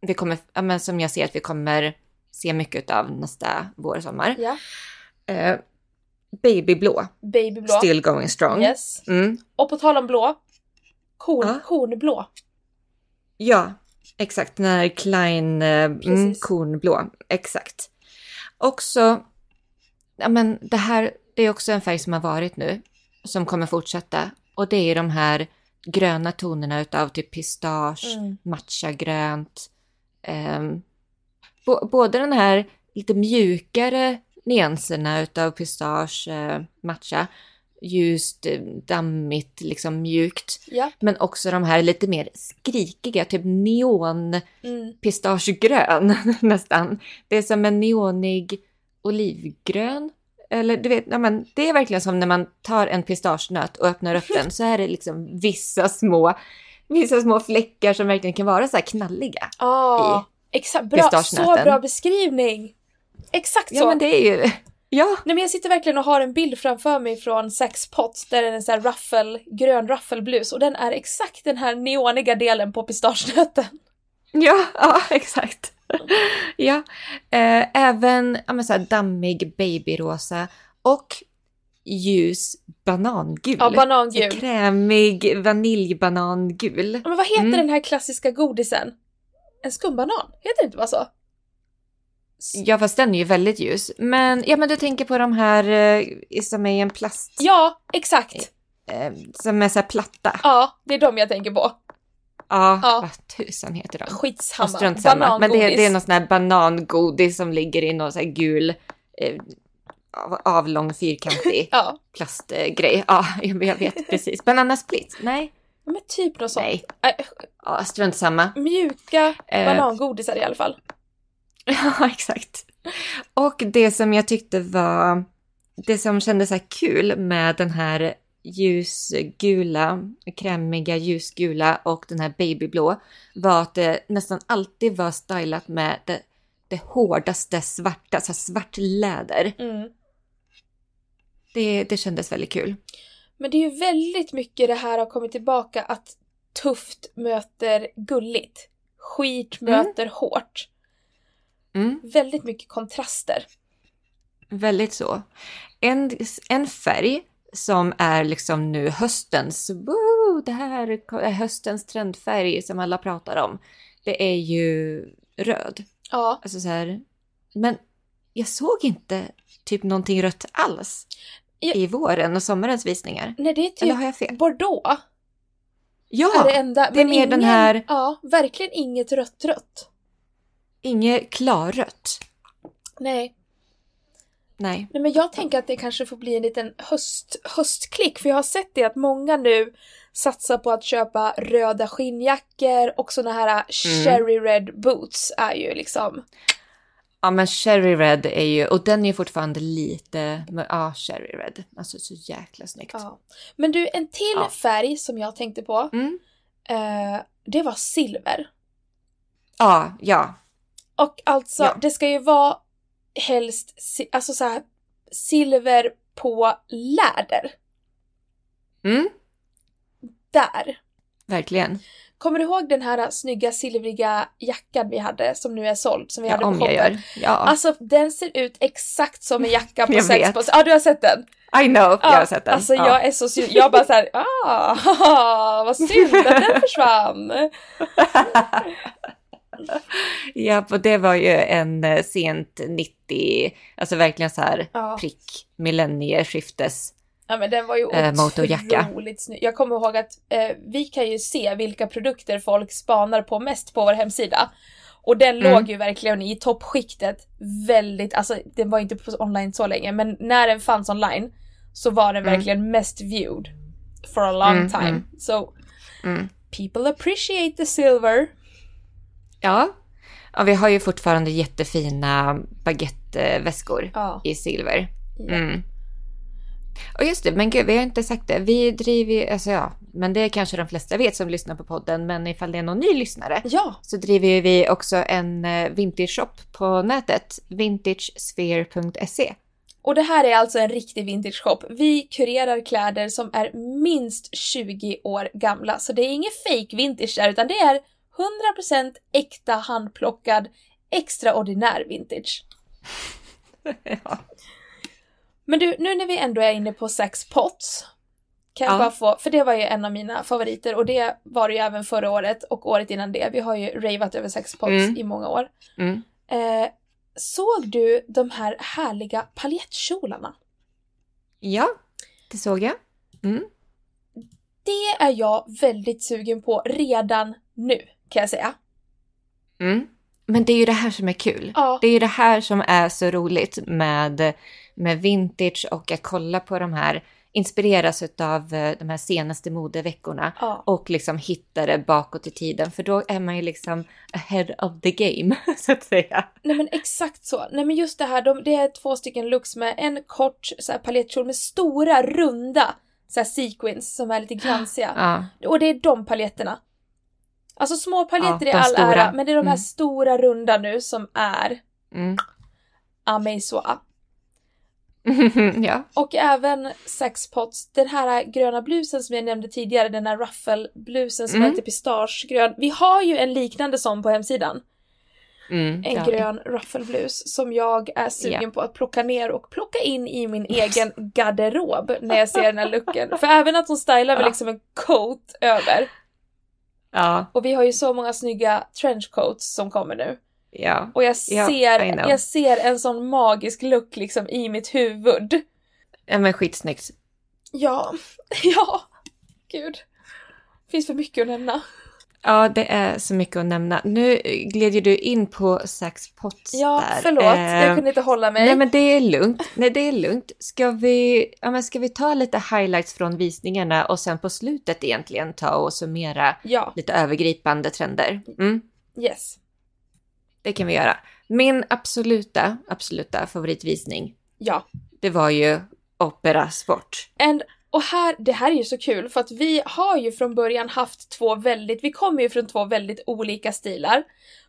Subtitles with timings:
[0.00, 1.96] vi kommer, ja, men som jag ser att vi kommer
[2.30, 4.36] se mycket av nästa vår och sommar.
[4.38, 4.56] Ja.
[5.34, 5.56] Eh,
[6.42, 7.68] babyblå, Babyblå.
[7.68, 8.62] still going strong.
[8.62, 9.08] Yes.
[9.08, 10.34] Mm, Och på tal om blå.
[11.16, 11.60] Korn, Ja.
[11.64, 12.26] Kornblå.
[13.36, 13.72] ja,
[14.18, 14.56] exakt.
[14.56, 17.10] Den här Klein eh, mm, kornblå.
[17.28, 17.90] Exakt.
[18.58, 19.24] Också,
[20.16, 22.82] ja men det här, det är också en färg som har varit nu,
[23.24, 24.30] som kommer fortsätta.
[24.54, 25.46] Och det är de här
[25.86, 28.36] gröna tonerna utav typ pistage, Mm.
[28.42, 29.70] matchagrönt.
[30.58, 30.82] Um,
[31.90, 37.26] både den här lite mjukare nyanserna utav pistage, eh, matcha,
[37.82, 40.60] ljust, eh, dammigt, liksom mjukt.
[40.66, 40.90] Ja.
[41.00, 44.92] Men också de här lite mer skrikiga, typ neon Mm.
[45.00, 46.98] pistagegrön nästan.
[47.28, 48.60] Det är som en neonig
[49.02, 50.10] olivgrön.
[50.50, 53.86] Eller du vet, ja, men det är verkligen som när man tar en pistagenöt och
[53.86, 56.34] öppnar upp den så är det liksom vissa små,
[56.88, 59.48] vissa små fläckar som verkligen kan vara så här knalliga.
[59.58, 60.84] Ah, exakt.
[60.84, 62.72] Bra, så bra beskrivning!
[63.34, 63.74] Exakt så!
[63.74, 64.50] Ja men det är ju,
[64.88, 68.26] ja, Nej men jag sitter verkligen och har en bild framför mig från Sax Pot
[68.30, 71.74] där det är en sån här ruffle, grön ruffelblus och den är exakt den här
[71.76, 73.64] neoniga delen på pistagenöten.
[74.32, 75.72] ja, ja exakt.
[76.56, 76.82] ja,
[77.30, 80.48] eh, även ja, men så här dammig babyrosa
[80.82, 81.06] och
[81.84, 83.56] ljus banangul.
[83.58, 84.32] Ja, banangul.
[84.32, 87.00] Så Krämig vaniljbanangul.
[87.04, 87.50] Men vad heter Mm.
[87.58, 88.92] den här klassiska godisen?
[89.62, 90.30] En skumbanan?
[90.40, 91.06] Heter det inte bara så?
[92.54, 93.90] Ja fast den är ju väldigt ljus.
[93.98, 97.80] Men, ja men du tänker på de här eh, som är i en plast, Ja,
[97.92, 98.34] exakt!
[98.90, 100.40] eh, som är så här platta.
[100.42, 101.72] Ja, det är de jag tänker på.
[102.48, 102.98] Ja, Ja.
[103.02, 104.04] vad tusan heter de?
[104.06, 104.68] Skitsamma.
[104.68, 105.38] strunt samma.
[105.38, 108.74] Men det, det är någon sån här banangodis som ligger i någon sån här gul
[109.18, 109.34] eh,
[110.16, 113.04] av- avlång fyrkantig Ja, plastgrej.
[113.08, 114.44] Ja, jag vet precis.
[114.44, 115.16] Bananasplit?
[115.22, 115.52] Nej.
[115.84, 116.66] men typ något sånt.
[116.66, 116.84] Nej.
[117.02, 117.16] Nej,
[117.64, 118.48] Ja, strunt samma.
[118.56, 119.64] mjuka Eh.
[119.64, 120.76] banangodisar i alla fall.
[122.00, 122.66] Ja, exakt.
[123.34, 125.24] Och det som jag tyckte var,
[125.86, 133.00] det som kändes så kul med den här ljusgula, krämiga ljusgula och den här babyblå
[133.34, 136.22] var att det nästan alltid var stylat med det,
[136.68, 139.52] det hårdaste svarta, så svart läder.
[139.58, 139.88] Mm.
[141.54, 142.76] Det, det kändes väldigt kul.
[143.36, 146.16] Men det är ju väldigt mycket det här har kommit tillbaka att
[146.62, 148.68] tufft möter gulligt.
[148.98, 150.68] Skit möter hårt.
[151.74, 153.46] Mm, Väldigt mycket kontraster.
[154.48, 155.22] väldigt så.
[155.80, 156.10] En,
[156.48, 160.88] en färg som är liksom nu höstens, woo, det här
[161.20, 163.58] är höstens trendfärg som alla pratar om.
[164.04, 165.04] Det är ju
[165.36, 165.84] röd.
[166.10, 167.00] Ja, Alltså så här,
[167.54, 167.76] men
[168.32, 169.22] jag såg inte
[169.64, 171.06] typ någonting rött alls
[171.60, 171.72] Ja.
[171.74, 173.34] i våren och sommarens visningar.
[173.38, 174.36] nej det är Eller typ har jag fel?
[174.36, 174.90] Bordeaux.
[174.90, 174.98] Är
[176.08, 176.90] Ja, det enda.
[176.90, 179.90] det är mer den här- Ja, verkligen inget rött rött.
[180.84, 182.20] Inget klarrött.
[183.00, 183.34] Nej.
[184.56, 184.88] Nej.
[184.92, 188.36] Nej, men jag tänker att det kanske får bli en liten höst, höstklick, för jag
[188.36, 189.74] har sett det att många nu
[190.12, 193.64] satsar på att köpa röda skinnjackor och såna här Mm.
[194.04, 196.24] cherry red boots är ju liksom...
[197.20, 201.36] Ja men Cherry Red är ju, och den är ju fortfarande lite, men ja Cherry
[201.36, 202.90] Red, alltså så jäkla snyggt.
[202.92, 203.18] Ja.
[203.56, 204.50] Men du, en till Ja.
[204.50, 206.18] färg som jag tänkte på, Mm.
[206.68, 208.50] eh, det var silver.
[209.58, 210.34] Ja, ja.
[210.96, 211.76] Och alltså, Ja.
[211.80, 212.56] det ska ju vara
[213.28, 213.74] helst
[214.12, 214.62] alltså så här,
[215.12, 217.50] silver på läder.
[218.84, 219.08] Mm,
[220.30, 220.78] Där.
[221.26, 221.78] verkligen.
[222.18, 226.22] Kommer du ihåg den här snygga silvriga jackan vi hade som nu är såld, som
[226.22, 226.98] vi Ja, hade på shoppen?
[227.16, 230.78] Ja, Alltså den ser ut exakt som en jacka på sex på Ja, du har
[230.78, 231.26] sett den?
[231.64, 232.54] I know, jag har sett den.
[232.54, 232.86] Alltså ja.
[232.88, 233.46] jag är så sur.
[233.50, 237.32] Jag bara såhär, ah, vad synd att den försvann.
[240.34, 244.96] Ja, och det var ju en eh, sent 90, alltså verkligen så här Ja.
[245.00, 246.92] prick, millennieskiftes.
[247.28, 249.38] Ja men den var ju Eh, otroligt snygg.
[249.42, 253.74] Jag kommer ihåg att eh, vi kan ju se vilka produkter folk spanar på mest
[253.74, 254.50] på vår hemsida.
[255.02, 255.52] Och den Mm.
[255.52, 257.26] låg ju verkligen i toppskiktet
[257.68, 261.32] väldigt, alltså den var inte på online så länge, men när den fanns online
[261.72, 262.34] så var den Mm.
[262.34, 263.48] verkligen mest viewed
[264.14, 264.88] for a long Mm, time.
[264.88, 265.04] mm.
[265.18, 265.52] So
[266.04, 266.28] Mm.
[266.50, 268.26] people appreciate the silver.
[269.44, 269.68] Ja.
[270.32, 274.20] ja, vi har ju fortfarande jättefina baguetteväskor Ja.
[274.24, 274.88] i silver.
[275.28, 275.62] Mm.
[276.98, 278.38] Och just det, men gud, vi har inte sagt det.
[278.38, 282.26] Vi driver alltså ja, men det kanske de flesta vet som lyssnar på podden, men
[282.26, 286.82] ifall det är någon ny lyssnare Ja, så driver vi också en eh, vintage-shop på
[286.82, 289.34] nätet, vintagesphere.se.
[289.82, 291.58] och det här är alltså en riktig vintage shop.
[291.70, 293.50] Vi kurerar kläder som är
[293.82, 297.80] minst 20 år gamla, så det är inget fake vintage där, utan det är
[298.58, 300.48] 100% äkta handplockad
[300.90, 302.44] extraordinär vintage.
[303.82, 304.18] ja.
[305.44, 307.86] Men du, nu när vi ändå är inne på sex pots,
[308.52, 308.78] kan jag Ja.
[308.78, 311.60] bara få, för det var ju en av mina favoriter och det var det ju
[311.60, 313.30] även förra året och året innan det.
[313.32, 314.96] Vi har ju ravat över sex pots Mm.
[314.96, 315.48] i många år.
[315.78, 316.02] Mm.
[316.28, 316.68] Eh,
[317.16, 320.34] såg du de här härliga paljettkjolarna?
[321.40, 321.68] ja,
[322.30, 322.74] det såg jag.
[323.22, 323.44] Mm.
[324.62, 327.78] Det är jag väldigt sugen på redan nu,
[328.14, 328.54] kan jag säga.
[329.60, 329.86] Mm.
[330.26, 331.52] Men det är ju det här som är kul.
[331.54, 334.34] Ja, Det är ju det här som är så roligt med,
[334.74, 338.48] med vintage och att kolla på de här, inspireras av
[338.78, 340.62] de här senaste modeveckorna ja.
[340.66, 344.72] och liksom hitta det bakåt i tiden för då är man ju liksom ahead of
[344.82, 346.24] the game så att säga.
[346.42, 347.46] Nej men exakt så.
[347.52, 350.72] Nej men just det här, de, det är två stycken looks med en kort så
[350.72, 352.74] här, paljettkjol med stora runda
[353.08, 354.90] så här, sequins som är lite glansiga.
[355.40, 356.58] Ja, Och det är de paljetterna.
[357.56, 358.86] Alltså små paljetter Ja, i all stora.
[358.94, 359.58] ära, men det är de här Mm.
[359.58, 361.60] stora runda nu som är
[361.94, 362.16] mm.
[363.04, 363.80] Amazoa.
[365.62, 365.82] ja.
[365.94, 371.36] Och även sexpots, den här gröna blusen som jag nämnde tidigare, den här ruffle-blusen som
[371.36, 371.46] Mm.
[371.46, 372.54] är lite pistagegrön.
[372.58, 374.60] Vi har ju en liknande sån på hemsidan.
[375.50, 376.04] Mm, En ja.
[376.04, 380.46] grön ruffelblus som jag är sugen på att plocka ner och plocka in i min
[380.46, 383.18] egen garderob när jag ser den här looken.
[383.18, 385.88] För även att hon stylar med liksom en coat över.
[386.94, 390.18] Ja, Och vi har ju så många snygga trenchcoats som kommer nu.
[390.50, 390.90] ja.
[390.94, 392.10] Och jag Ja, ser, know.
[392.10, 395.34] jag ser en sån magisk look liksom i mitt huvud.
[396.06, 396.90] ja men skitsnyggt.
[397.52, 397.94] Ja,
[398.42, 398.80] ja,
[399.48, 399.78] gud.
[400.70, 401.60] Finns för mycket att nämna.
[402.26, 403.80] Ja, det är så mycket att nämna.
[403.84, 404.16] Nu
[404.52, 407.00] gled ju du in på Sax Potts Ja, där.
[407.02, 407.24] förlåt.
[407.24, 408.44] Eh, Jag kunde inte hålla mig.
[408.46, 409.42] Nej men det är lugnt.
[409.54, 410.32] Nej det är lugnt.
[410.38, 414.84] Ska vi, ja, men ska vi ta lite highlights från visningarna och sen på slutet
[414.84, 418.20] egentligen ta och summera Ja, lite övergripande trender?
[418.38, 418.60] Mm,
[418.98, 419.34] yes.
[420.42, 420.96] det kan vi göra.
[421.28, 424.66] Min absoluta, absoluta favoritvisning, Ja.
[425.00, 425.60] det var ju
[425.98, 427.10] Opera Sport.
[427.18, 427.42] And,
[427.74, 430.68] och här, det här är ju så kul för att vi har ju från början
[430.68, 434.04] haft två väldigt, vi kommer ju från två väldigt olika stilar.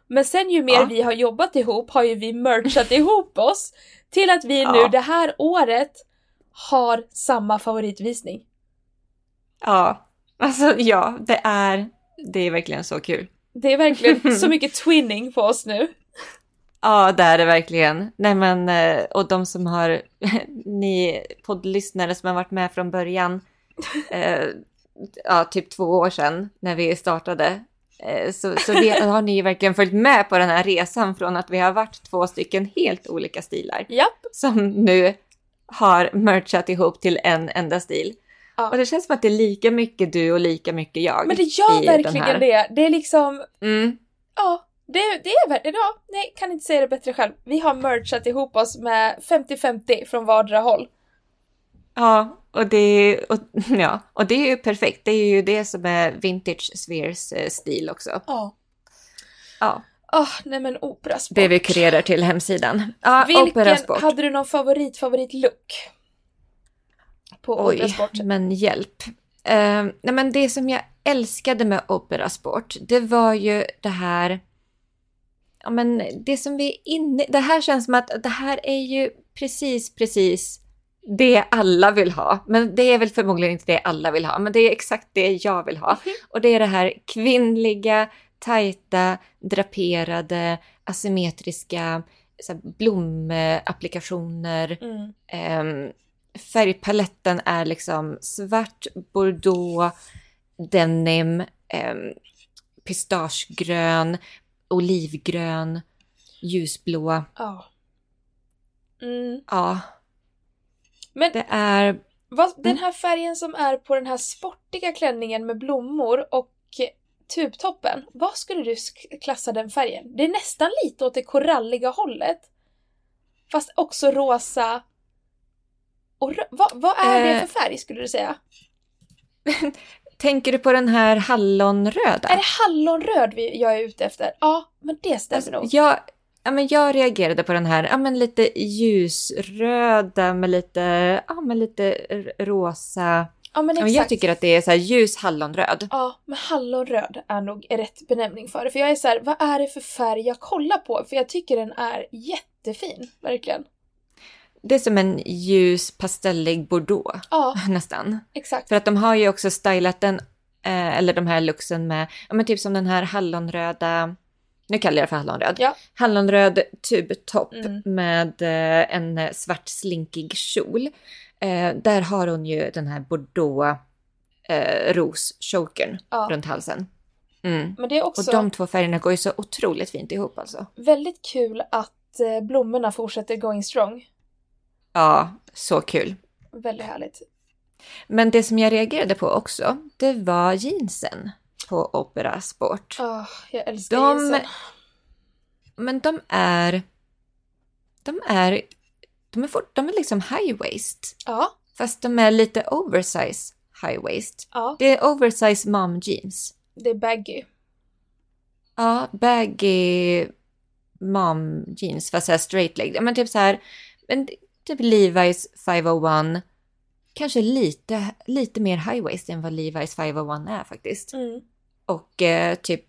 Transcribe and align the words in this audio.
Men 0.07 0.25
sen 0.25 0.49
ju 0.49 0.63
mer 0.63 0.73
Ja. 0.73 0.85
vi 0.89 1.01
har 1.01 1.11
jobbat 1.11 1.55
ihop 1.55 1.91
har 1.91 2.03
ju 2.03 2.15
vi 2.15 2.33
merchat 2.33 2.91
ihop 2.99 3.37
oss 3.37 3.73
till 4.09 4.29
att 4.29 4.45
vi 4.45 4.65
nu 4.65 4.77
Ja. 4.77 4.87
det 4.87 4.99
här 4.99 5.35
året 5.37 5.91
har 6.51 7.03
samma 7.09 7.59
favoritvisning. 7.59 8.43
Ja, 9.61 10.07
alltså 10.37 10.73
ja, 10.77 11.17
det 11.27 11.41
är, 11.43 11.89
det 12.33 12.39
är 12.39 12.51
verkligen 12.51 12.83
så 12.83 12.99
kul. 12.99 13.27
Det 13.53 13.73
är 13.73 13.77
verkligen 13.77 14.35
så 14.39 14.47
mycket 14.55 14.73
twinning 14.73 15.33
på 15.33 15.41
oss 15.41 15.65
nu. 15.65 15.87
Ja, 16.85 17.11
det 17.11 17.23
är 17.23 17.37
det 17.37 17.45
verkligen. 17.45 18.11
Nej 18.15 18.35
men, 18.35 18.69
eh, 18.69 19.03
och 19.03 19.27
de 19.27 19.45
som 19.45 19.67
har, 19.67 20.01
ni 20.65 21.25
poddlyssnare 21.43 22.15
som 22.15 22.27
har 22.27 22.33
varit 22.33 22.51
med 22.51 22.71
från 22.71 22.91
början, 22.91 23.41
eh, 24.09 24.43
ja, 25.23 25.43
typ 25.43 25.69
två 25.69 25.83
år 25.83 26.09
sedan 26.09 26.49
när 26.59 26.75
vi 26.75 26.95
startade, 26.95 27.59
eh, 27.99 28.31
så, 28.31 28.55
så 28.55 28.73
det, 28.73 28.89
har 29.03 29.21
ni 29.21 29.41
verkligen 29.41 29.73
följt 29.73 29.93
med 29.93 30.29
på 30.29 30.37
den 30.37 30.49
här 30.49 30.63
resan 30.63 31.15
från 31.15 31.37
att 31.37 31.49
vi 31.49 31.57
har 31.57 31.71
varit 31.71 32.03
två 32.09 32.27
stycken 32.27 32.69
helt 32.75 33.07
olika 33.07 33.41
stilar 33.41 33.85
Japp. 33.89 34.25
som 34.31 34.69
nu 34.69 35.13
har 35.65 36.09
merchat 36.13 36.69
ihop 36.69 37.01
till 37.01 37.19
en 37.23 37.49
enda 37.49 37.79
stil. 37.79 38.13
Ja. 38.57 38.69
Och 38.69 38.77
det 38.77 38.85
känns 38.85 39.05
som 39.05 39.15
att 39.15 39.21
det 39.21 39.27
är 39.27 39.37
lika 39.37 39.71
mycket 39.71 40.13
du 40.13 40.31
och 40.31 40.39
lika 40.39 40.73
mycket 40.73 41.03
jag. 41.03 41.27
Men 41.27 41.35
det 41.35 41.43
gör 41.43 41.85
verkligen 41.85 42.39
det. 42.39 42.67
Det 42.75 42.85
är 42.85 42.89
liksom, 42.89 43.43
Mm, 43.61 43.97
ja, 44.35 44.65
Det, 44.87 44.99
det 45.23 45.29
är 45.29 45.49
väl, 45.49 45.59
ja, 45.63 46.01
nej, 46.11 46.33
kan 46.35 46.51
inte 46.51 46.65
säga 46.65 46.81
det 46.81 46.87
bättre 46.87 47.13
själv. 47.13 47.33
Vi 47.43 47.59
har 47.59 47.73
merchat 47.75 48.25
ihop 48.27 48.55
oss 48.55 48.77
med 48.77 49.19
50-50 49.21 50.05
från 50.05 50.25
vardera 50.25 50.59
håll. 50.59 50.87
Ja, 51.95 52.41
och 52.51 52.67
det, 52.67 53.19
och, 53.29 53.39
ja, 53.77 53.99
och 54.13 54.25
det 54.25 54.35
är 54.35 54.47
ju 54.47 54.57
perfekt. 54.57 55.01
Det 55.05 55.11
är 55.11 55.25
ju 55.27 55.41
det 55.41 55.65
som 55.65 55.85
är 55.85 56.11
vintage 56.11 56.71
Spheres 56.75 57.31
eh, 57.31 57.49
stil 57.49 57.89
också. 57.89 58.21
Ja. 58.27 58.55
Ja, 59.59 59.81
Åh, 60.13 60.29
nej 60.45 60.59
men 60.59 60.77
operasport. 60.81 61.35
det 61.35 61.47
vi 61.47 61.59
kurerar 61.59 62.01
till 62.01 62.23
hemsidan. 62.23 62.93
Ja, 63.01 63.23
Vilken, 63.27 63.47
operasport. 63.47 64.01
hade 64.01 64.21
du 64.21 64.29
någon 64.29 64.45
favorit, 64.45 64.97
favorit 64.97 65.33
look? 65.33 65.89
På 67.41 67.65
Oj, 67.67 67.75
operasport? 67.75 68.23
men 68.23 68.51
hjälp. 68.51 69.03
Eh, 69.43 69.83
nej, 69.83 70.13
men 70.13 70.31
det 70.31 70.49
som 70.49 70.69
jag 70.69 70.81
älskade 71.03 71.65
med 71.65 71.81
operasport, 71.87 72.75
det 72.81 72.99
var 72.99 73.33
ju 73.33 73.65
det 73.81 73.89
här... 73.89 74.39
Ja, 75.65 75.71
men 75.71 76.03
det 76.25 76.37
som 76.37 76.57
vi 76.57 76.69
är 76.69 76.77
inne... 76.85 77.25
Det 77.29 77.39
här 77.39 77.61
känns 77.61 77.85
som 77.85 77.93
att 77.93 78.11
det 78.23 78.29
här 78.29 78.59
är 78.63 78.81
ju 78.81 79.09
precis, 79.39 79.95
precis 79.95 80.59
det 81.17 81.43
alla 81.51 81.91
vill 81.91 82.11
ha. 82.11 82.43
Men 82.47 82.75
det 82.75 82.83
är 82.83 82.97
väl 82.97 83.09
förmodligen 83.09 83.53
inte 83.53 83.71
det 83.71 83.79
alla 83.79 84.11
vill 84.11 84.25
ha, 84.25 84.39
men 84.39 84.53
det 84.53 84.59
är 84.59 84.71
exakt 84.71 85.07
det 85.13 85.43
jag 85.43 85.65
vill 85.65 85.77
ha. 85.77 85.99
Och 86.29 86.41
det 86.41 86.49
är 86.49 86.59
det 86.59 86.65
här 86.65 86.93
kvinnliga, 87.13 88.09
tajta, 88.39 89.17
draperade, 89.39 90.57
asymmetriska 90.83 92.03
blomapplikationer. 92.77 94.77
Mm. 94.81 95.13
Ehm, 95.27 95.91
färgpaletten 96.53 97.41
är 97.45 97.65
liksom 97.65 98.17
svart, 98.21 98.87
bordeaux, 99.13 99.95
denim, 100.71 101.41
um, 101.41 102.13
pistagegrön, 102.87 104.17
olivgrön, 104.67 105.81
ljusblå. 106.41 107.23
Ja. 107.37 107.65
Mm. 109.01 109.41
Ja, 109.51 109.79
Men 111.13 111.31
det 111.33 111.45
är... 111.49 111.99
vad, 112.29 112.49
Mm. 112.51 112.63
den 112.63 112.77
här 112.77 112.91
färgen 112.91 113.35
som 113.35 113.55
är 113.55 113.77
på 113.77 113.95
den 113.95 114.07
här 114.07 114.17
sportiga 114.17 114.91
klänningen 114.91 115.45
med 115.45 115.57
blommor 115.57 116.27
och 116.33 116.51
tubtoppen, 117.35 118.05
vad 118.13 118.37
skulle 118.37 118.63
du 118.63 118.75
klassa 119.21 119.51
den 119.51 119.69
färgen? 119.69 120.15
Det 120.17 120.23
är 120.23 120.27
nästan 120.27 120.69
lite 120.83 121.05
åt 121.05 121.13
det 121.13 121.23
koralliga 121.23 121.89
hållet. 121.89 122.39
Fast 123.51 123.71
också 123.75 124.11
rosa. 124.11 124.83
Och 126.17 126.33
vad, 126.51 126.71
vad 126.81 126.97
är 127.05 127.23
det 127.23 127.31
Eh. 127.33 127.39
för 127.39 127.47
färg 127.59 127.77
skulle 127.77 128.01
du 128.01 128.07
säga? 128.07 128.35
Tänker 130.17 130.51
du 130.51 130.57
på 130.57 130.71
den 130.71 130.87
här 130.87 131.15
hallonröda? 131.15 132.27
Är 132.29 132.35
det 132.35 132.43
hallonröd 132.65 133.33
vi, 133.33 133.61
jag 133.61 133.75
är 133.79 133.83
ute 133.83 134.05
efter? 134.05 134.31
Ja, 134.39 134.69
men 134.79 134.97
det 135.03 135.19
stämmer 135.19 135.37
Alltså, 135.37 135.51
nog. 135.51 135.65
jag, 135.71 135.99
ja, 136.43 136.51
men 136.51 136.67
jag 136.67 136.95
reagerade 136.95 137.43
på 137.43 137.53
den 137.53 137.65
här 137.65 137.87
ja, 137.91 137.97
men 137.97 138.19
lite 138.19 138.59
ljusröda 138.59 140.33
med 140.33 140.49
lite, 140.49 140.81
ja, 141.27 141.41
med 141.41 141.57
lite 141.57 141.91
rosa. 142.39 143.25
Ja, 143.53 143.61
men 143.61 143.69
exakt. 143.69 143.83
men 143.85 143.93
jag 143.93 144.09
tycker 144.09 144.29
att 144.31 144.41
det 144.41 144.55
är 144.55 144.61
så 144.61 144.71
ljus 144.73 145.17
hallonröd. 145.17 145.87
Ja, 145.91 146.15
men 146.25 146.37
hallonröd 146.37 147.23
är 147.27 147.41
nog 147.41 147.65
rätt 147.69 148.07
benämning 148.07 148.47
för 148.47 148.63
det. 148.65 148.71
För 148.71 148.79
jag 148.79 148.89
är 148.89 148.95
så 148.95 149.07
här, 149.07 149.19
vad 149.23 149.35
är 149.41 149.59
det 149.59 149.67
för 149.67 149.81
färg 149.81 150.21
jag 150.21 150.39
kollar 150.39 150.77
på? 150.77 151.05
För 151.09 151.15
jag 151.15 151.29
tycker 151.29 151.57
den 151.57 151.71
är 151.71 152.05
jättefin, 152.11 153.11
verkligen. 153.21 153.63
Det 154.67 154.75
är 154.75 154.79
som 154.79 154.97
en 154.97 155.19
ljus 155.25 155.97
pastellig 155.97 156.67
bordeaux 156.67 157.19
Ja, 157.31 157.55
nästan. 157.69 158.19
exakt. 158.33 158.69
För 158.69 158.75
att 158.75 158.85
de 158.85 158.97
har 158.97 159.15
ju 159.15 159.29
också 159.29 159.49
stylat 159.51 160.01
den, 160.01 160.15
eh, 160.61 160.97
eller 160.97 161.13
de 161.13 161.27
här 161.27 161.41
looksen 161.41 161.87
med, 161.87 162.07
ja 162.29 162.35
men 162.35 162.45
typ 162.45 162.59
som 162.59 162.73
den 162.73 162.85
här 162.85 163.03
hallonröda, 163.03 164.15
nu 164.67 164.77
kallar 164.79 164.97
jag 164.97 165.03
det 165.03 165.09
för 165.09 165.15
hallonröd. 165.15 165.55
Ja. 165.59 165.75
Hallonröd 165.93 166.59
tubtopp 166.89 167.53
Mm. 167.53 167.81
med 167.85 168.41
eh, 168.41 168.95
en 168.95 169.17
eh, 169.17 169.31
svart 169.31 169.67
slinkig 169.69 170.33
kjol. 170.33 170.87
Eh, 171.39 171.75
där 171.75 172.01
har 172.01 172.27
hon 172.27 172.45
ju 172.45 172.71
den 172.73 172.87
här 172.87 172.99
bordeaux 172.99 173.79
eh, 174.49 174.93
ros-chokern 174.93 175.97
Ja. 176.09 176.27
runt 176.31 176.45
halsen. 176.45 176.87
Mm. 177.41 177.75
Men 177.77 177.89
det 177.89 177.97
är 177.97 178.01
Och 178.01 178.07
också 178.07 178.31
de 178.31 178.51
två 178.51 178.67
färgerna 178.67 178.97
går 178.97 179.11
ju 179.11 179.17
så 179.17 179.31
otroligt 179.37 179.89
fint 179.89 180.11
ihop 180.11 180.39
alltså. 180.39 180.65
väldigt 180.75 181.21
kul 181.33 181.61
att 181.71 182.19
eh, 182.19 182.45
blommorna 182.47 182.91
fortsätter 182.91 183.35
going 183.35 183.63
strong. 183.63 184.05
Ja, 184.95 185.33
så 185.53 185.81
kul. 185.81 186.15
Väldigt 186.51 186.87
härligt. 186.87 187.21
Men 188.07 188.31
det 188.31 188.43
som 188.43 188.59
jag 188.59 188.71
reagerade 188.73 189.15
på 189.15 189.27
också, 189.29 189.77
det 189.97 190.13
var 190.13 190.53
jeansen 190.53 191.31
på 191.69 191.89
Opera 191.93 192.41
Sport. 192.41 192.97
Åh, 192.99 193.27
jag 193.51 193.67
älskar 193.67 193.97
De- 193.97 194.03
jeansen. 194.03 194.49
Men 195.75 195.99
de 195.99 196.19
är... 196.27 196.81
De 198.03 198.21
är... 198.27 198.61
De 199.29 199.43
är, 199.43 199.47
fort, 199.47 199.75
de 199.75 199.89
är 199.89 199.93
liksom 199.93 200.21
high 200.21 200.55
waist. 200.57 201.15
Ja, 201.25 201.51
Fast 201.77 202.01
de 202.01 202.19
är 202.19 202.31
lite 202.31 202.63
oversize 202.71 203.53
high 203.81 204.01
waist. 204.01 204.47
ja, 204.53 204.75
Det 204.79 204.97
är 204.97 205.03
oversize 205.05 205.69
mom 205.69 205.99
jeans. 206.03 206.53
det 206.75 206.89
är 206.89 206.93
baggy. 206.95 207.43
Ja, 208.75 209.07
baggy 209.11 210.25
mom 210.99 211.63
jeans 211.77 212.11
fast 212.11 212.25
så 212.25 212.31
här 212.31 212.39
straight 212.39 212.77
leg. 212.77 212.97
Men 213.01 213.15
typ 213.15 213.29
så 213.29 213.39
här, 213.39 213.61
men 214.07 214.27
typ 214.65 214.79
Levi's 214.79 215.45
501. 215.65 216.41
Kanske 217.13 217.41
lite, 217.41 218.15
lite 218.25 218.61
mer 218.61 218.77
high 218.77 219.03
waist 219.03 219.29
än 219.29 219.41
vad 219.41 219.53
Levi's 219.53 219.95
501 219.95 220.49
är 220.49 220.63
faktiskt. 220.63 221.13
Mm. 221.13 221.41
Och 221.85 222.21
eh, 222.21 222.55
typ 222.55 222.85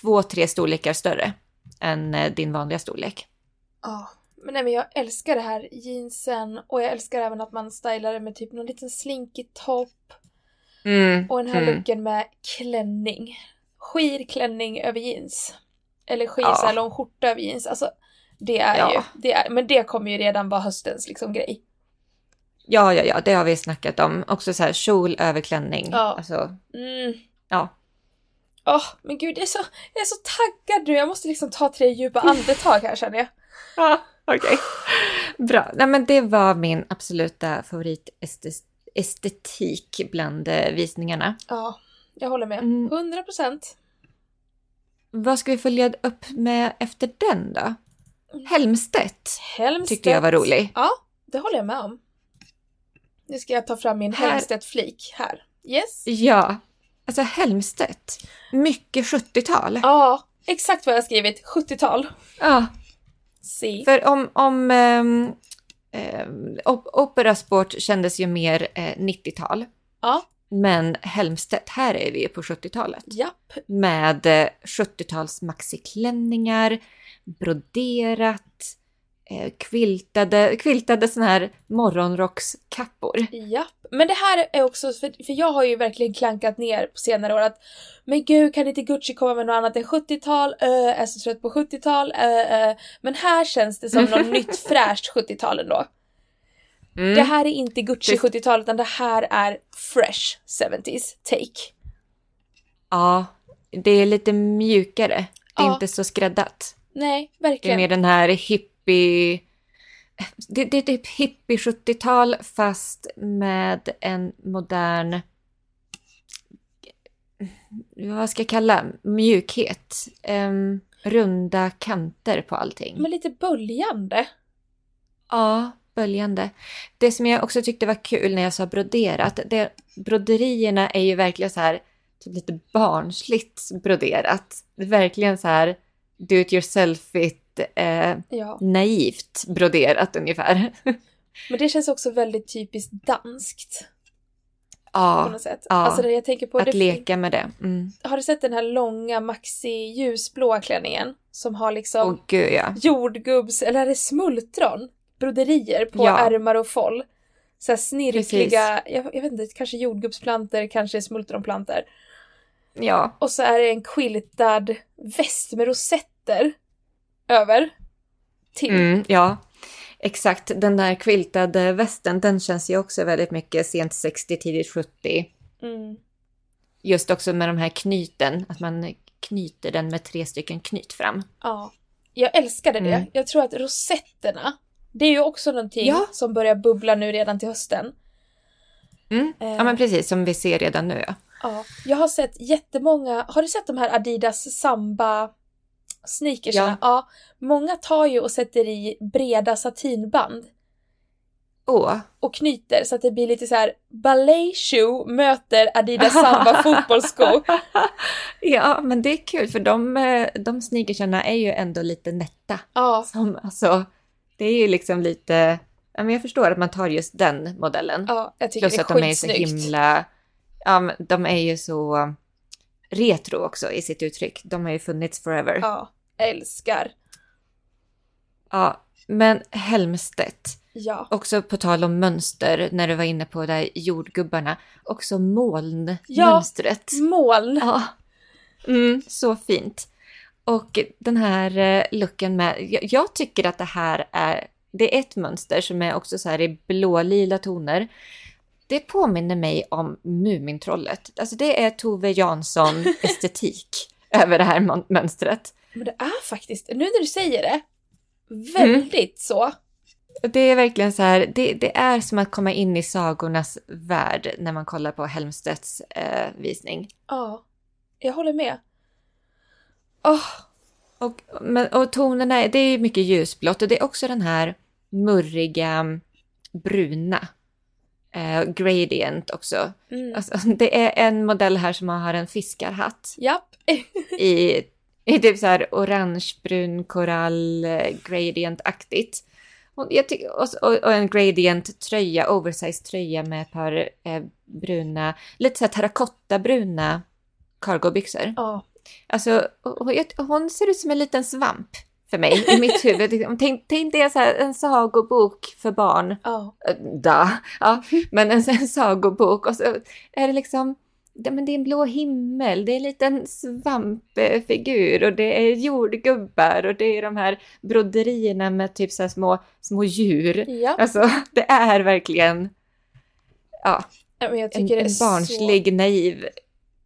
två, 0.00 0.22
tre 0.22 0.48
storlekar 0.48 0.92
större 0.92 1.32
än 1.80 2.14
eh, 2.14 2.32
din 2.32 2.52
vanliga 2.52 2.78
storlek. 2.78 3.26
Ja. 3.82 4.10
Men 4.44 4.54
nej 4.54 4.64
men 4.64 4.72
jag 4.72 4.86
älskar 4.94 5.34
det 5.34 5.40
här 5.40 5.68
jeansen 5.72 6.60
och 6.66 6.82
jag 6.82 6.92
älskar 6.92 7.20
även 7.20 7.40
att 7.40 7.52
man 7.52 7.70
stylar 7.70 8.12
det 8.12 8.20
med 8.20 8.34
typ 8.34 8.52
någon 8.52 8.66
liten 8.66 8.90
slinkig 8.90 9.52
topp 9.52 10.12
Mm, 10.86 11.26
och 11.30 11.38
den 11.44 11.52
här 11.52 11.62
mm. 11.62 11.74
looken 11.74 12.02
med 12.02 12.24
klänning. 12.56 13.36
Skirklänning 13.78 14.80
över 14.80 15.00
jeans. 15.00 15.54
Eller 16.06 16.26
skir, 16.26 16.42
Ja. 16.42 16.54
så 16.54 16.66
här 16.66 16.74
lång 16.74 16.90
skjorta 16.90 17.30
över 17.30 17.40
jeans. 17.40 17.66
Alltså, 17.66 17.90
det 18.38 18.58
är 18.60 18.78
Ja. 18.78 18.92
ju, 18.94 19.00
det 19.14 19.32
är, 19.32 19.50
men 19.50 19.66
det 19.66 19.82
kommer 19.84 20.10
ju 20.10 20.18
redan 20.18 20.48
vara 20.48 20.60
höstens 20.60 21.08
liksom 21.08 21.32
grej. 21.32 21.62
Ja, 22.66 22.94
ja, 22.94 23.02
ja, 23.04 23.20
det 23.24 23.32
har 23.32 23.44
vi 23.44 23.56
snackat 23.56 24.00
om. 24.00 24.24
Också 24.28 24.54
så 24.54 24.62
här 24.62 24.72
kjol 24.72 25.16
över 25.18 25.40
klänning. 25.40 25.88
Ja. 25.90 26.14
Alltså, 26.16 26.56
Mm. 26.74 27.12
ja. 27.48 27.68
Åh, 28.68 28.82
men 29.02 29.18
gud 29.18 29.38
jag 29.38 29.42
är, 29.42 29.46
så, 29.46 29.58
jag 29.94 30.00
är 30.00 30.04
så 30.04 30.16
taggad 30.24 30.88
nu. 30.88 30.94
Jag 30.94 31.08
måste 31.08 31.28
liksom 31.28 31.50
ta 31.50 31.72
tre 31.72 31.88
djupa 31.88 32.20
andetag 32.20 32.78
här 32.80 32.96
känner 32.96 33.18
jag. 33.18 33.26
Ja, 33.76 34.00
okej. 34.24 34.58
Bra. 35.38 35.70
Nej, 35.74 35.86
men 35.86 36.04
det 36.06 36.20
var 36.20 36.54
min 36.54 36.84
absoluta 36.88 37.62
favoritestetik 37.62 40.00
bland 40.12 40.48
eh, 40.48 40.72
visningarna. 40.72 41.36
Ja, 41.48 41.78
jag 42.14 42.30
håller 42.30 42.46
med. 42.46 42.58
Mm. 42.58 42.86
100 42.92 43.22
procent. 43.22 43.76
Vad 45.10 45.38
ska 45.38 45.52
vi 45.52 45.58
följa 45.58 45.92
upp 46.02 46.30
med 46.30 46.72
efter 46.80 47.10
den 47.30 47.52
då? 47.52 47.74
Helmstedt 48.46 49.38
Helmstedt. 49.56 49.88
tyckte 49.88 50.10
jag 50.10 50.20
var 50.20 50.32
rolig. 50.32 50.72
Ja, 50.74 50.88
det 51.26 51.38
håller 51.38 51.56
jag 51.56 51.66
med 51.66 51.78
om. 51.80 51.98
Nu 53.28 53.38
ska 53.38 53.52
jag 53.52 53.66
ta 53.66 53.76
fram 53.76 53.98
min 53.98 54.12
Helmstedt-flik 54.12 55.12
här. 55.14 55.42
Yes? 55.64 56.02
Ja, 56.06 56.56
alltså 57.06 57.22
Helmstedt. 57.22 58.18
Mycket 58.52 59.04
70-tal. 59.06 59.80
Ja, 59.82 60.28
exakt 60.46 60.86
vad 60.86 60.94
jag 60.94 61.00
har 61.00 61.04
skrivit. 61.04 61.42
70-tal. 61.46 62.06
Ja, 62.40 62.66
Se. 63.42 63.82
för 63.84 64.04
om, 64.06 64.30
om 64.32 64.70
ehm, 64.70 65.32
op- 66.64 66.88
Operasport 66.92 67.74
kändes 67.78 68.20
ju 68.20 68.26
mer 68.26 68.68
eh, 68.74 68.96
90-tal. 68.98 69.64
Ja, 70.00 70.22
Men 70.48 70.96
Helmstedt, 71.00 71.68
här 71.68 71.94
är 71.94 72.12
vi 72.12 72.28
på 72.28 72.42
70-talet. 72.42 73.04
japp. 73.06 73.52
Med 73.66 74.26
eh, 74.26 74.48
70-tals 74.64 75.42
maxiklänningar, 75.42 76.78
broderat, 77.24 78.76
eh, 79.30 79.52
quiltade, 79.58 80.56
quiltade 80.56 81.08
såna 81.08 81.26
här 81.26 81.50
morgonrockskappor. 81.66 83.26
Japp. 83.32 83.72
Men 83.90 84.08
det 84.08 84.14
här 84.14 84.46
är 84.52 84.62
också, 84.62 84.92
för, 84.92 85.24
för 85.24 85.32
jag 85.32 85.52
har 85.52 85.64
ju 85.64 85.76
verkligen 85.76 86.14
klankat 86.14 86.58
ner 86.58 86.86
på 86.86 86.98
senare 86.98 87.34
år 87.34 87.40
att 87.40 87.58
men 88.04 88.24
gud 88.24 88.54
kan 88.54 88.68
inte 88.68 88.82
Gucci 88.82 89.14
komma 89.14 89.34
med 89.34 89.46
något 89.46 89.54
annat 89.54 89.76
än 89.76 89.84
70-tal? 89.84 90.50
Uh, 90.50 91.00
är 91.00 91.06
så 91.06 91.20
trött 91.20 91.42
på 91.42 91.50
70-tal. 91.50 92.12
Uh, 92.12 92.68
uh. 92.68 92.76
Men 93.00 93.14
här 93.14 93.44
känns 93.44 93.80
det 93.80 93.90
som 93.90 94.04
något 94.04 94.26
nytt 94.26 94.56
fräscht 94.68 95.12
70-tal 95.14 95.58
ändå. 95.58 95.86
Mm. 96.96 97.14
Det 97.14 97.22
här 97.22 97.44
är 97.44 97.50
inte 97.50 97.82
Gucci 97.82 98.12
Det- 98.12 98.18
70-tal 98.18 98.60
utan 98.60 98.76
det 98.76 98.82
här 98.84 99.26
är 99.30 99.58
fresh 99.92 100.38
70s 100.46 101.02
take. 101.22 101.72
Ja, 102.90 103.26
det 103.70 103.90
är 103.90 104.06
lite 104.06 104.32
mjukare. 104.32 105.26
Det 105.56 105.62
är 105.62 105.66
Ja. 105.66 105.74
inte 105.74 105.88
så 105.88 106.04
skräddat. 106.04 106.76
Nej, 106.92 107.30
Det 107.38 107.46
är 107.46 107.50
verkligen. 107.50 107.76
mer 107.76 107.88
den 107.88 108.04
här 108.04 108.28
hippie... 108.28 109.40
Det, 110.48 110.64
det 110.64 110.76
är 110.78 110.82
typ 110.82 111.06
hippie 111.06 111.56
70-tal 111.56 112.36
fast 112.42 113.06
med 113.16 113.88
en 114.00 114.32
modern... 114.44 115.20
vad 117.96 118.30
ska 118.30 118.42
jag 118.42 118.48
kalla, 118.48 118.84
mjukhet. 119.02 119.94
Um, 120.28 120.80
runda 121.02 121.70
kanter 121.70 122.42
på 122.42 122.56
allting. 122.56 122.96
Men 123.02 123.10
lite 123.10 123.30
böljande. 123.30 124.26
Ja, 125.30 125.70
böljande. 125.96 126.50
Det 126.98 127.12
som 127.12 127.26
jag 127.26 127.44
också 127.44 127.62
tyckte 127.62 127.86
var 127.86 128.04
kul 128.04 128.34
när 128.34 128.42
jag 128.42 128.52
sa 128.52 128.66
broderat, 128.66 129.40
det, 129.46 129.70
broderierna 129.96 130.90
är 130.90 131.00
ju 131.02 131.14
verkligen 131.14 131.50
så 131.50 131.60
här 131.60 131.80
typ 132.24 132.34
lite 132.34 132.58
barnsligt 132.72 133.70
broderat. 133.82 134.64
Verkligen 134.76 135.38
så 135.38 135.48
här 135.48 135.76
do 136.16 136.34
it 136.36 136.52
yourself-igt, 136.52 137.60
eh, 137.74 138.16
Ja. 138.28 138.58
naivt 138.60 139.44
broderat 139.48 140.16
ungefär. 140.16 140.72
Men 141.50 141.58
det 141.58 141.68
känns 141.68 141.88
också 141.88 142.10
väldigt 142.10 142.52
typiskt 142.52 142.92
danskt 142.92 143.84
på 144.92 145.00
ja, 145.00 145.28
något 145.32 145.42
sätt. 145.42 145.66
ja. 145.68 145.74
Alltså 145.74 146.08
jag 146.08 146.24
tänker 146.24 146.46
på, 146.46 146.58
att 146.58 146.64
det, 146.64 146.72
leka 146.72 147.16
med 147.16 147.32
det. 147.32 147.50
Mm. 147.62 147.92
har 148.02 148.16
du 148.16 148.22
sett 148.22 148.40
den 148.40 148.52
här 148.52 148.62
långa 148.62 149.20
maxi 149.20 149.68
ljusblåa 149.68 150.60
klänningen? 150.60 151.14
Som 151.30 151.54
har 151.54 151.72
liksom 151.72 152.08
Åh 152.08 152.24
gud 152.26 152.52
ja. 152.52 152.74
jordgubbs, 152.82 153.62
eller 153.62 153.80
är 153.80 153.86
det 153.86 153.94
smultron? 153.94 154.88
Broderier 155.18 155.84
på 155.86 156.04
Ja. 156.04 156.18
ärmar 156.18 156.54
och 156.54 156.66
foll. 156.66 157.04
Så 157.58 157.72
här 157.72 157.76
snirkliga, 157.76 158.82
jag, 158.86 159.14
jag 159.14 159.22
vet 159.22 159.32
inte, 159.32 159.46
kanske 159.54 159.76
jordgubbsplanter, 159.76 160.66
kanske 160.66 161.02
smultronplanter. 161.02 161.84
Ja, 162.74 163.16
Och 163.18 163.30
så 163.30 163.42
är 163.42 163.58
det 163.58 163.70
en 163.70 163.82
quiltad 163.82 164.74
väst 165.16 165.52
med 165.52 165.66
rosetter 165.66 166.52
över. 167.28 167.70
Till. 168.54 168.70
mm, 168.70 169.04
ja. 169.08 169.36
Exakt, 169.98 170.52
den 170.56 170.76
där 170.76 170.94
quiltade 170.94 171.72
västen, 171.72 172.20
den 172.20 172.40
känns 172.40 172.70
ju 172.70 172.78
också 172.78 173.04
väldigt 173.04 173.30
mycket 173.30 173.66
sent 173.66 173.92
60, 173.92 174.36
tidigt 174.36 174.70
70. 174.70 175.26
Mm. 175.62 175.96
Just 176.82 177.10
också 177.10 177.32
med 177.32 177.48
de 177.48 177.58
här 177.58 177.68
knyten, 177.68 178.44
att 178.48 178.60
man 178.60 178.94
knyter 179.20 179.70
den 179.70 179.88
med 179.88 180.04
tre 180.04 180.26
stycken 180.26 180.60
knyt 180.60 180.92
fram. 180.92 181.22
Ja. 181.42 181.72
Jag 182.14 182.36
älskade 182.36 182.80
det. 182.80 182.92
Mm. 182.94 183.08
Jag 183.12 183.26
tror 183.26 183.42
att 183.44 183.54
rosetterna, 183.54 184.52
det 184.98 185.04
är 185.06 185.10
ju 185.10 185.20
också 185.20 185.52
någonting 185.52 185.86
Ja. 185.86 186.06
som 186.12 186.34
börjar 186.34 186.54
bubbla 186.54 186.94
nu 186.94 187.12
redan 187.12 187.38
till 187.38 187.48
hösten. 187.48 187.92
Mm. 189.10 189.32
Eh. 189.40 189.48
Ja 189.54 189.64
men 189.64 189.76
precis, 189.76 190.08
som 190.08 190.24
vi 190.24 190.34
ser 190.34 190.58
redan 190.58 190.88
nu 190.88 191.04
ja. 191.06 191.14
Ja. 191.42 191.64
Jag 191.86 191.96
har 191.96 192.08
sett 192.08 192.40
jättemånga, 192.40 193.24
har 193.28 193.42
du 193.42 193.48
sett 193.48 193.66
de 193.66 193.76
här 193.78 193.94
Adidas 193.94 194.54
Samba 194.60 195.30
sneakersarna? 196.06 196.78
Ja. 196.80 197.08
Många 197.38 197.76
tar 197.76 198.06
ju 198.06 198.20
och 198.20 198.30
sätter 198.30 198.68
i 198.68 198.96
breda 199.12 199.56
satinband 199.56 200.44
Åh, 201.68 201.96
och 202.20 202.34
knyter 202.34 202.84
så 202.84 202.94
att 202.94 203.02
det 203.02 203.10
blir 203.10 203.26
lite 203.26 203.46
så 203.46 203.54
här 203.54 203.72
ballet 203.88 204.56
shoe 204.56 205.06
möter 205.12 205.70
Adidas 205.74 206.12
Samba 206.12 206.54
fotbollssko. 206.62 207.42
ja 208.40 208.80
men 208.82 209.02
det 209.02 209.12
är 209.12 209.26
kul 209.26 209.48
för 209.48 209.60
de, 209.60 209.96
eh, 209.96 210.28
de 210.34 210.62
sneakersarna 210.62 211.24
är 211.24 211.34
ju 211.34 211.50
ändå 211.50 211.82
lite 211.82 212.12
nätta. 212.12 212.60
Ja, 212.74 213.04
Som, 213.12 213.38
alltså, 213.42 213.84
det 214.36 214.44
är 214.44 214.58
ju 214.58 214.68
liksom 214.68 215.02
lite, 215.02 215.58
ja 215.92 216.02
men 216.04 216.12
jag 216.12 216.22
förstår 216.22 216.50
att 216.50 216.58
man 216.58 216.68
tar 216.70 216.88
just 216.88 217.18
den 217.18 217.58
modellen. 217.60 218.04
ja, 218.08 218.34
jag 218.38 218.52
tycker 218.52 218.68
Plus 218.68 218.76
det 218.76 218.80
är 218.80 218.82
att 218.82 219.00
de 219.00 219.02
är 219.10 219.14
så 219.14 219.26
himla, 219.26 220.04
ja 220.64 220.90
de 220.98 221.26
är 221.26 221.38
ju 221.38 221.56
så 221.56 222.14
retro 222.90 223.38
också 223.38 223.70
i 223.72 223.82
sitt 223.82 224.02
uttryck. 224.02 224.40
De 224.44 224.64
har 224.64 224.72
ju 224.72 224.78
funnits 224.78 225.22
forever. 225.22 225.58
Ja, 225.62 225.90
älskar. 226.18 226.92
Ja, 228.50 228.84
men 229.06 229.42
Helmstedt, 229.50 230.48
Ja. 230.72 231.08
också 231.10 231.42
på 231.42 231.56
tal 231.56 231.84
om 231.84 231.98
mönster, 231.98 232.68
när 232.72 232.88
du 232.88 232.94
var 232.94 233.04
inne 233.04 233.24
på 233.24 233.46
där 233.46 233.68
jordgubbarna, 233.74 234.56
också 234.84 235.18
molnmönstret. 235.18 236.92
Moln. 237.00 237.56
Ja. 237.62 237.82
Mm, 238.68 239.02
så 239.08 239.36
fint. 239.36 239.88
Och 240.46 240.78
den 240.98 241.16
här 241.16 241.58
eh, 241.58 241.84
looken 241.90 242.36
med, 242.36 242.78
jag, 242.82 243.14
tycker 243.14 243.46
att 243.46 243.58
det 243.58 243.64
här 243.64 244.08
är, 244.12 244.46
det 244.70 244.94
är 244.94 245.00
ett 245.00 245.16
mönster 245.16 245.60
som 245.60 245.82
är 245.82 245.94
också 245.94 246.18
så 246.18 246.28
här 246.28 246.40
i 246.40 246.58
blålila 246.66 247.38
toner. 247.38 247.88
Det 248.66 248.80
påminner 248.80 249.36
mig 249.36 249.64
om 249.70 249.98
Mumintrollet. 250.02 251.10
Alltså 251.20 251.36
det 251.36 251.62
är 251.62 251.70
Tove 251.70 252.10
Jansson 252.10 252.84
estetik 253.02 253.68
över 254.10 254.38
det 254.38 254.44
här 254.44 254.82
mönstret. 254.92 255.54
Men 255.72 255.84
det 255.84 255.94
är 255.98 256.24
faktiskt, 256.28 256.68
nu 256.68 256.74
när 256.84 257.00
du 257.00 257.06
säger 257.06 257.42
det, 257.42 257.60
väldigt 258.58 259.18
så. 259.18 259.52
Och 260.22 260.30
Det 260.30 260.40
är 260.40 260.56
verkligen 260.56 260.92
så 260.92 261.02
här, 261.02 261.32
det, 261.34 261.52
det 261.52 261.76
är 261.76 262.00
som 262.00 262.18
att 262.18 262.30
komma 262.30 262.52
in 262.52 262.76
i 262.76 262.82
sagornas 262.82 263.58
värld 263.66 264.34
när 264.38 264.52
man 264.52 264.64
kollar 264.64 264.92
på 264.92 265.06
Helmstedts 265.06 265.80
eh, 265.80 266.28
visning. 266.38 266.88
Ja, 267.06 267.44
jag 267.98 268.12
håller 268.12 268.32
med. 268.32 268.58
Åh, 270.04 270.22
Och, 270.98 271.22
men, 271.40 271.66
och 271.66 271.92
tonerna, 271.92 272.42
är- 272.42 272.48
det 272.48 272.58
är 272.58 272.78
mycket 272.78 273.04
ljusblått 273.04 273.62
och 273.62 273.68
det 273.68 273.78
är 273.78 273.82
också 273.84 274.08
den 274.08 274.20
här 274.20 274.54
murriga 274.90 276.00
bruna. 276.52 277.28
Eh, 278.10 278.44
gradient 278.44 279.30
också. 279.30 279.72
mm. 279.90 280.14
Alltså, 280.16 280.38
det 280.56 280.80
är 280.80 281.06
en 281.06 281.26
modell 281.26 281.56
här 281.56 281.72
som 281.72 281.88
har 281.88 282.14
en 282.14 282.26
fiskarhatt 282.26 283.14
Japp. 283.18 283.48
i, 284.18 284.62
i 285.04 285.18
typ 285.18 285.38
så 285.38 285.46
här 285.46 285.66
orangebrun 285.72 286.84
korall 286.84 287.64
eh, 287.64 287.88
gradient-aktigt. 288.04 289.24
Och, 289.74 289.92
och, 290.62 290.74
och, 290.84 290.92
en 290.92 291.08
oversized 292.28 292.84
tröja 292.84 293.22
med 293.22 293.42
ett 293.42 293.50
par 293.50 293.88
eh, 294.02 294.22
bruna, 294.44 295.14
lite 295.38 295.58
så 295.58 295.64
här 295.64 295.72
terrakottabruna 295.72 297.02
cargobyxor. 297.58 298.34
Ja, 298.36 298.64
Alltså, 299.06 299.48
hon 300.16 300.50
ser 300.50 300.70
ut 300.70 300.76
som 300.76 300.90
en 300.90 300.98
liten 300.98 301.24
svamp 301.24 301.68
för 302.10 302.18
mig 302.18 302.44
i 302.48 302.60
mitt 302.60 302.84
huvud. 302.84 303.10
Liksom, 303.10 303.38
Tänk, 303.38 303.64
tänk 303.66 303.92
dig 303.92 304.10
så 304.10 304.18
här, 304.18 304.34
en 304.34 304.54
sagobok 304.54 305.46
för 305.58 305.70
barn. 305.70 306.10
Äh, 306.10 306.74
Da, 307.02 307.30
ja, 307.60 307.82
men 308.10 308.30
en, 308.30 308.42
en 308.48 308.68
sagobok 308.68 309.46
och 309.46 309.56
så 309.56 309.64
är 310.12 310.26
det 310.26 310.32
liksom, 310.32 310.74
ja, 311.12 311.30
men 311.30 311.44
det 311.44 311.52
är 311.52 311.54
en 311.54 311.64
blå 311.64 311.84
himmel, 311.84 312.64
det 312.64 312.72
är 312.72 312.76
en 312.76 312.82
liten 312.82 313.26
svampfigur 313.26 315.04
och 315.04 315.12
det 315.12 315.40
är 315.40 315.54
jordgubbar 315.54 316.66
och 316.66 316.74
det 316.74 316.98
är 316.98 317.02
de 317.02 317.16
här 317.16 317.38
broderierna 317.60 318.50
med 318.50 318.74
typ 318.74 318.92
så 318.92 319.08
små, 319.08 319.38
små 319.60 319.84
djur. 319.84 320.44
ja. 320.48 320.76
Alltså, 320.78 321.10
det 321.32 321.50
är 321.50 321.80
verkligen 321.80 322.48
ja, 323.64 323.84
en, 324.18 324.66
det 324.66 324.80
en 324.80 324.90
så... 324.90 325.04
barnslig, 325.04 325.72
naiv 325.72 326.28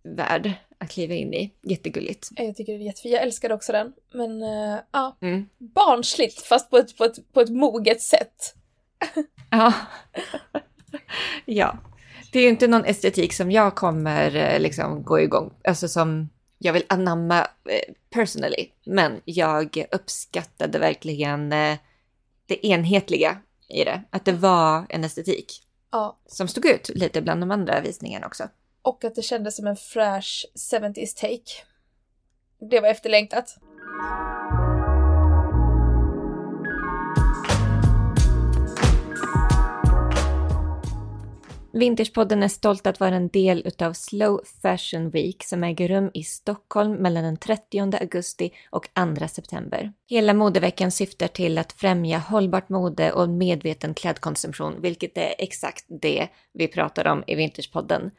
värld 0.03 0.53
att 0.81 0.91
kliva 0.91 1.15
in 1.15 1.35
i. 1.35 1.53
Jättegulligt. 1.63 2.29
Jag 2.37 2.57
tycker 2.57 2.73
det 2.73 2.79
är 2.79 2.85
jättefint. 2.85 3.13
Jag 3.15 3.23
älskar 3.23 3.53
också 3.53 3.73
den. 3.73 3.93
Men 4.13 4.43
eh, 4.43 4.79
ja, 4.93 5.17
Mm. 5.21 5.49
barnsligt 5.59 6.43
fast 6.43 6.71
på 6.71 6.77
ett, 6.79 6.97
på, 6.97 7.05
ett, 7.05 7.33
på 7.33 7.41
ett 7.41 7.51
moget 7.51 8.03
sätt. 8.03 8.55
Ja. 9.51 9.73
ja. 11.45 11.79
Det 12.33 12.39
är 12.39 12.43
ju 12.43 12.49
inte 12.49 12.67
någon 12.67 12.85
estetik 12.85 13.33
som 13.33 13.51
jag 13.51 13.75
kommer 13.75 14.37
eh, 14.37 14.61
liksom 14.61 15.03
gå 15.03 15.21
igång, 15.21 15.53
alltså 15.65 15.89
som 15.89 16.29
jag 16.59 16.73
vill 16.73 16.85
anamma 16.89 17.39
eh, 17.41 17.95
personally. 18.11 18.67
Men 18.85 19.21
jag 19.25 19.87
uppskattade 19.93 20.79
verkligen 20.79 21.49
det 22.47 22.67
enhetliga 22.67 23.39
i 23.69 23.85
det. 23.85 24.03
Att 24.11 24.25
det 24.25 24.33
var 24.33 24.87
en 24.89 25.05
estetik 25.05 25.63
Ja, 25.93 26.19
som 26.27 26.49
stod 26.49 26.67
ut 26.67 26.89
lite 26.89 27.23
bland 27.23 27.43
de 27.43 27.51
andra 27.51 27.81
visningarna 27.81 28.27
också 28.27 28.49
och 28.83 29.05
att 29.05 29.15
det 29.15 29.23
kändes 29.23 29.57
som 29.57 29.67
en 29.67 29.77
fräsch 29.77 30.47
70s 30.73 31.21
take. 31.21 31.53
Det 32.71 32.81
var 32.81 32.89
efterlängtat. 32.89 33.59
Vintagepodden 41.73 42.43
är 42.43 42.49
stolt 42.49 42.87
att 42.87 43.01
vara 43.01 43.15
en 43.15 43.29
del 43.29 43.63
utav 43.67 43.93
Slow 43.93 44.41
Fashion 44.63 45.11
Week 45.11 45.45
som 45.45 45.65
äger 45.65 45.89
rum 45.89 46.11
i 46.15 46.23
Stockholm 46.23 46.93
mellan 46.93 47.25
den 47.25 47.37
30 47.37 47.97
augusti 48.01 48.53
och 48.71 48.89
2 49.19 49.29
september. 49.29 49.93
Hela 50.09 50.35
modeveckan 50.35 50.91
syftar 50.91 51.29
till 51.29 51.59
att 51.59 51.73
främja 51.73 52.19
hållbart 52.19 52.69
mode 52.69 53.13
och 53.13 53.29
medveten 53.29 53.95
klädkonsumtion, 53.95 54.83
vilket 54.83 55.19
är 55.19 55.35
exakt 55.39 55.85
det 55.89 56.29
vi 56.53 56.69
pratar 56.69 57.07
om 57.07 57.25
i 57.27 57.35
Vintagepodden. 57.35 58.11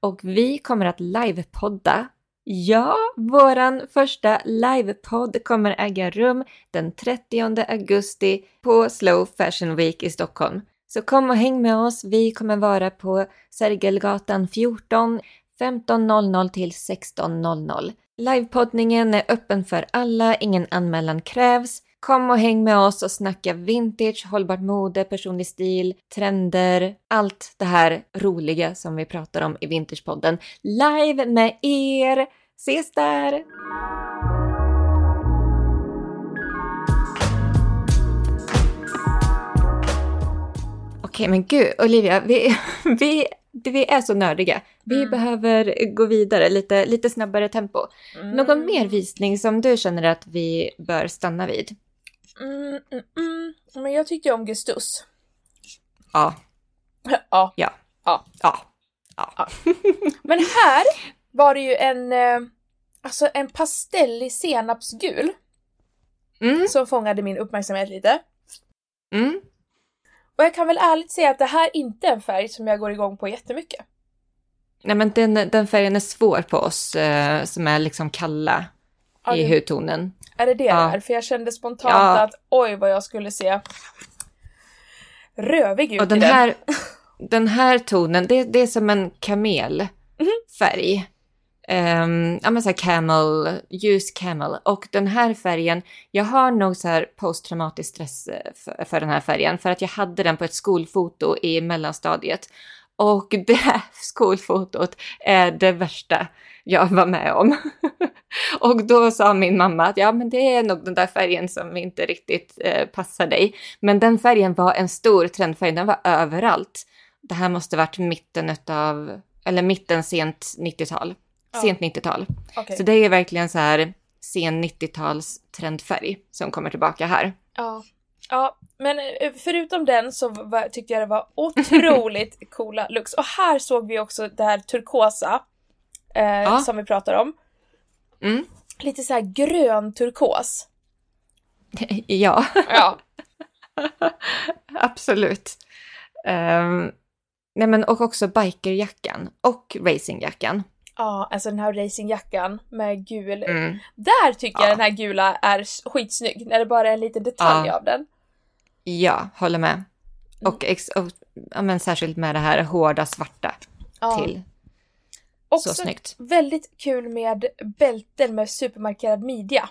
Och 0.00 0.20
vi 0.22 0.58
kommer 0.58 0.86
att 0.86 1.00
livepodda. 1.00 2.08
Ja, 2.44 2.96
våran 3.16 3.82
första 3.94 4.40
livepodd 4.44 5.44
kommer 5.44 5.74
äga 5.78 6.10
rum 6.10 6.44
den 6.70 6.92
30 6.92 7.64
augusti 7.68 8.44
på 8.62 8.88
Slow 8.90 9.28
Fashion 9.38 9.76
Week 9.76 10.02
i 10.02 10.10
Stockholm. 10.10 10.60
Så 10.86 11.02
kom 11.02 11.30
och 11.30 11.36
häng 11.36 11.62
med 11.62 11.76
oss. 11.76 12.04
Vi 12.04 12.32
kommer 12.32 12.56
vara 12.56 12.90
på 12.90 13.26
Sergelgatan 13.50 14.48
14 14.48 15.20
15.00 15.60 16.48
till 16.48 16.70
16.00. 16.70 17.92
Livepoddningen 18.16 19.14
är 19.14 19.24
öppen 19.28 19.64
för 19.64 19.86
alla, 19.90 20.34
ingen 20.34 20.66
anmälan 20.70 21.20
krävs. 21.20 21.82
Kom 22.00 22.30
och 22.30 22.38
häng 22.38 22.64
med 22.64 22.78
oss 22.78 23.02
och 23.02 23.10
snacka 23.10 23.52
vintage, 23.52 24.26
hållbart 24.30 24.60
mode, 24.60 25.04
personlig 25.04 25.46
stil, 25.46 25.94
trender, 26.14 26.94
allt 27.08 27.54
det 27.56 27.64
här 27.64 28.02
roliga 28.18 28.74
som 28.74 28.96
vi 28.96 29.04
pratar 29.04 29.42
om 29.42 29.56
i 29.60 29.66
Vintagepodden. 29.66 30.38
Live 30.62 31.26
med 31.26 31.58
er! 31.62 32.26
Ses 32.56 32.92
där! 32.92 33.44
Okej, 41.02 41.28
men 41.28 41.44
gud, 41.44 41.66
Olivia, 41.78 42.20
vi, 42.20 42.56
vi, 43.00 43.26
vi 43.64 43.84
är 43.84 44.00
så 44.00 44.14
nördiga. 44.14 44.60
Vi 44.84 44.96
Mm. 44.96 45.10
behöver 45.10 45.74
gå 45.94 46.06
vidare, 46.06 46.48
lite, 46.48 46.86
lite 46.86 47.10
snabbare 47.10 47.48
tempo. 47.48 47.78
Mm. 48.20 48.36
Någon 48.36 48.64
mer 48.64 48.86
visning 48.86 49.38
som 49.38 49.60
du 49.60 49.76
känner 49.76 50.02
att 50.02 50.26
vi 50.26 50.70
bör 50.78 51.06
stanna 51.06 51.46
vid? 51.46 51.76
Mm, 52.40 52.80
mm, 52.90 53.04
mm. 53.18 53.54
Men 53.74 53.92
jag 53.92 54.06
tyckte 54.06 54.32
om 54.32 54.44
Gustus. 54.44 55.04
Ja, 56.12 56.34
ja. 57.56 57.74
ja, 58.04 58.24
Ja. 58.42 58.66
ja. 59.36 59.48
Men 60.22 60.38
här 60.38 60.84
var 61.30 61.54
det 61.54 61.60
ju 61.60 61.74
en, 61.74 62.12
eh, 62.12 62.38
alltså 63.02 63.28
en 63.34 63.48
pastellig 63.50 64.32
senapsgul 64.32 65.32
Mm, 66.42 66.68
som 66.68 66.86
fångade 66.86 67.22
min 67.22 67.38
uppmärksamhet 67.38 67.88
lite. 67.88 68.22
mm. 69.14 69.40
Och 70.36 70.44
jag 70.44 70.54
kan 70.54 70.66
väl 70.66 70.78
ärligt 70.78 71.10
säga 71.12 71.30
att 71.30 71.38
det 71.38 71.44
här 71.44 71.70
inte 71.76 72.06
är 72.06 72.12
en 72.12 72.22
färg 72.22 72.48
som 72.48 72.66
jag 72.66 72.80
går 72.80 72.90
igång 72.92 73.16
på 73.16 73.28
jättemycket. 73.28 73.86
Nej, 74.84 74.96
men 74.96 75.10
den, 75.10 75.34
den 75.34 75.66
färgen 75.66 75.96
är 75.96 76.00
svår 76.00 76.42
på 76.42 76.56
oss 76.58 76.94
eh, 76.94 77.44
som 77.44 77.66
är 77.66 77.78
liksom 77.78 78.10
kalla 78.10 78.64
Ja, 79.26 79.36
i 79.36 79.54
hudtonen. 79.54 80.12
Är 80.36 80.46
det 80.46 80.54
det 80.54 80.64
Ja. 80.64 80.74
där? 80.74 81.00
För 81.00 81.12
jag 81.14 81.24
kände 81.24 81.52
spontant 81.52 81.94
Ja. 81.94 82.20
att 82.20 82.34
oj 82.48 82.76
vad 82.76 82.90
jag 82.90 83.02
skulle 83.02 83.30
se 83.30 83.60
rövig 85.36 85.92
ut 85.92 86.00
Och 86.00 86.06
i 86.06 86.08
den 86.08 86.20
den. 86.20 86.30
här, 86.30 86.54
den 87.18 87.48
här 87.48 87.78
tonen, 87.78 88.26
det, 88.26 88.44
det 88.44 88.58
är 88.60 88.66
som 88.66 88.90
en 88.90 89.10
kamelfärg. 89.20 91.06
Ehm, 91.68 92.38
ja 92.42 92.50
men 92.50 92.62
så 92.62 92.68
här 92.68 92.76
camel, 92.76 93.48
ljus 93.70 94.10
camel. 94.10 94.56
Och 94.64 94.88
den 94.92 95.06
här 95.06 95.34
färgen, 95.34 95.82
jag 96.10 96.24
har 96.24 96.50
nog 96.50 96.76
så 96.76 96.88
här 96.88 97.06
posttraumatisk 97.16 97.90
stress 97.90 98.26
eh, 98.28 98.52
för, 98.54 98.84
för 98.84 99.00
den 99.00 99.08
här 99.08 99.20
färgen. 99.20 99.58
För 99.58 99.70
att 99.70 99.80
jag 99.80 99.88
hade 99.88 100.22
den 100.22 100.36
på 100.36 100.44
ett 100.44 100.54
skolfoto 100.54 101.36
i 101.42 101.60
mellanstadiet. 101.60 102.48
Och 103.00 103.34
det 103.46 103.54
här 103.54 103.82
skolfotot 103.92 104.96
är 105.20 105.50
det 105.50 105.72
värsta 105.72 106.26
jag 106.64 106.86
var 106.86 107.06
med 107.06 107.32
om. 107.34 107.56
och 108.60 108.86
då 108.86 109.10
sa 109.10 109.34
min 109.34 109.56
mamma 109.56 109.86
att 109.86 109.96
ja 109.96 110.12
men 110.12 110.30
det 110.30 110.54
är 110.54 110.62
nog 110.62 110.84
den 110.84 110.94
där 110.94 111.06
färgen 111.06 111.48
som 111.48 111.76
inte 111.76 112.06
riktigt 112.06 112.58
eh, 112.64 112.86
passar 112.86 113.26
dig. 113.26 113.54
Men 113.80 113.98
den 113.98 114.18
färgen 114.18 114.54
var 114.54 114.74
en 114.74 114.88
stor 114.88 115.28
trendfärg, 115.28 115.72
den 115.72 115.86
var 115.86 116.00
överallt. 116.04 116.86
Det 117.22 117.34
här 117.34 117.48
måste 117.48 117.76
varit 117.76 117.98
mitten 117.98 118.50
utav, 118.50 119.20
eller 119.44 119.62
mitten 119.62 120.02
sent 120.02 120.54
90-tal. 120.58 121.14
Ja. 121.52 121.60
Sent 121.60 121.80
90-tal. 121.80 122.26
Okej. 122.56 122.76
Så 122.76 122.82
det 122.82 122.92
är 122.92 123.08
verkligen 123.08 123.48
så 123.48 123.58
här 123.58 123.94
sen 124.20 124.64
90-tals 124.64 125.40
trendfärg 125.58 126.18
som 126.30 126.50
kommer 126.50 126.70
tillbaka 126.70 127.06
här. 127.06 127.32
Ja. 127.56 127.82
Ja, 128.30 128.58
men 128.78 128.98
eh, 128.98 129.32
förutom 129.36 129.84
den 129.84 130.12
så 130.12 130.28
var, 130.28 130.68
tyckte 130.68 130.92
jag 130.92 131.02
det 131.02 131.06
var 131.06 131.26
otroligt 131.34 132.38
coola 132.50 132.86
looks. 132.90 133.14
Och 133.14 133.24
här 133.24 133.58
såg 133.58 133.86
vi 133.88 133.98
också 133.98 134.28
det 134.28 134.44
här 134.44 134.58
turkosa 134.58 135.42
eh, 136.14 136.24
Ja. 136.42 136.58
som 136.58 136.76
vi 136.76 136.84
pratar 136.84 137.14
om. 137.14 137.32
Mm. 138.22 138.44
Lite 138.78 139.02
så 139.02 139.14
här 139.14 139.20
grön 139.20 139.92
turkos. 139.92 140.68
ja, 142.06 142.46
Ja. 142.68 142.98
absolut. 144.74 145.56
Ehm, 146.26 146.92
nej 147.54 147.68
men 147.68 147.84
och 147.84 148.00
också 148.00 148.28
bikerjackan 148.28 149.30
och 149.40 149.76
racingjackan. 149.80 150.62
Ja, 151.00 151.28
alltså 151.30 151.50
den 151.50 151.58
här 151.58 151.72
racingjackan 151.72 152.60
med 152.68 153.06
gul. 153.06 153.42
Mm. 153.42 153.78
Där 153.94 154.32
tycker 154.32 154.60
jag 154.60 154.66
Ja. 154.68 154.70
den 154.70 154.80
här 154.80 154.90
gula 154.90 155.34
är 155.34 155.88
skitsnygg, 155.90 156.46
när 156.46 156.58
det 156.58 156.66
bara 156.66 156.88
är 156.88 156.92
en 156.94 157.00
liten 157.00 157.22
detalj 157.22 157.68
Ja. 157.68 157.76
av 157.76 157.84
den. 157.84 158.06
Ja, 158.84 159.28
håller 159.36 159.58
med. 159.58 159.72
Mm. 159.72 159.84
Och, 160.54 160.64
ex- 160.64 160.88
och 160.88 161.06
ja, 161.50 161.62
men 161.62 161.80
särskilt 161.80 162.16
med 162.16 162.34
det 162.34 162.38
här 162.38 162.62
hårda 162.62 163.06
svarta 163.06 163.54
Ja. 164.00 164.18
till. 164.18 164.42
Också 165.48 165.68
Så 165.68 165.82
snyggt. 165.82 166.14
väldigt 166.18 166.70
kul 166.76 167.08
med 167.08 167.44
bälten 167.78 168.34
med 168.34 168.50
supermarkerad 168.50 169.22
midja. 169.22 169.68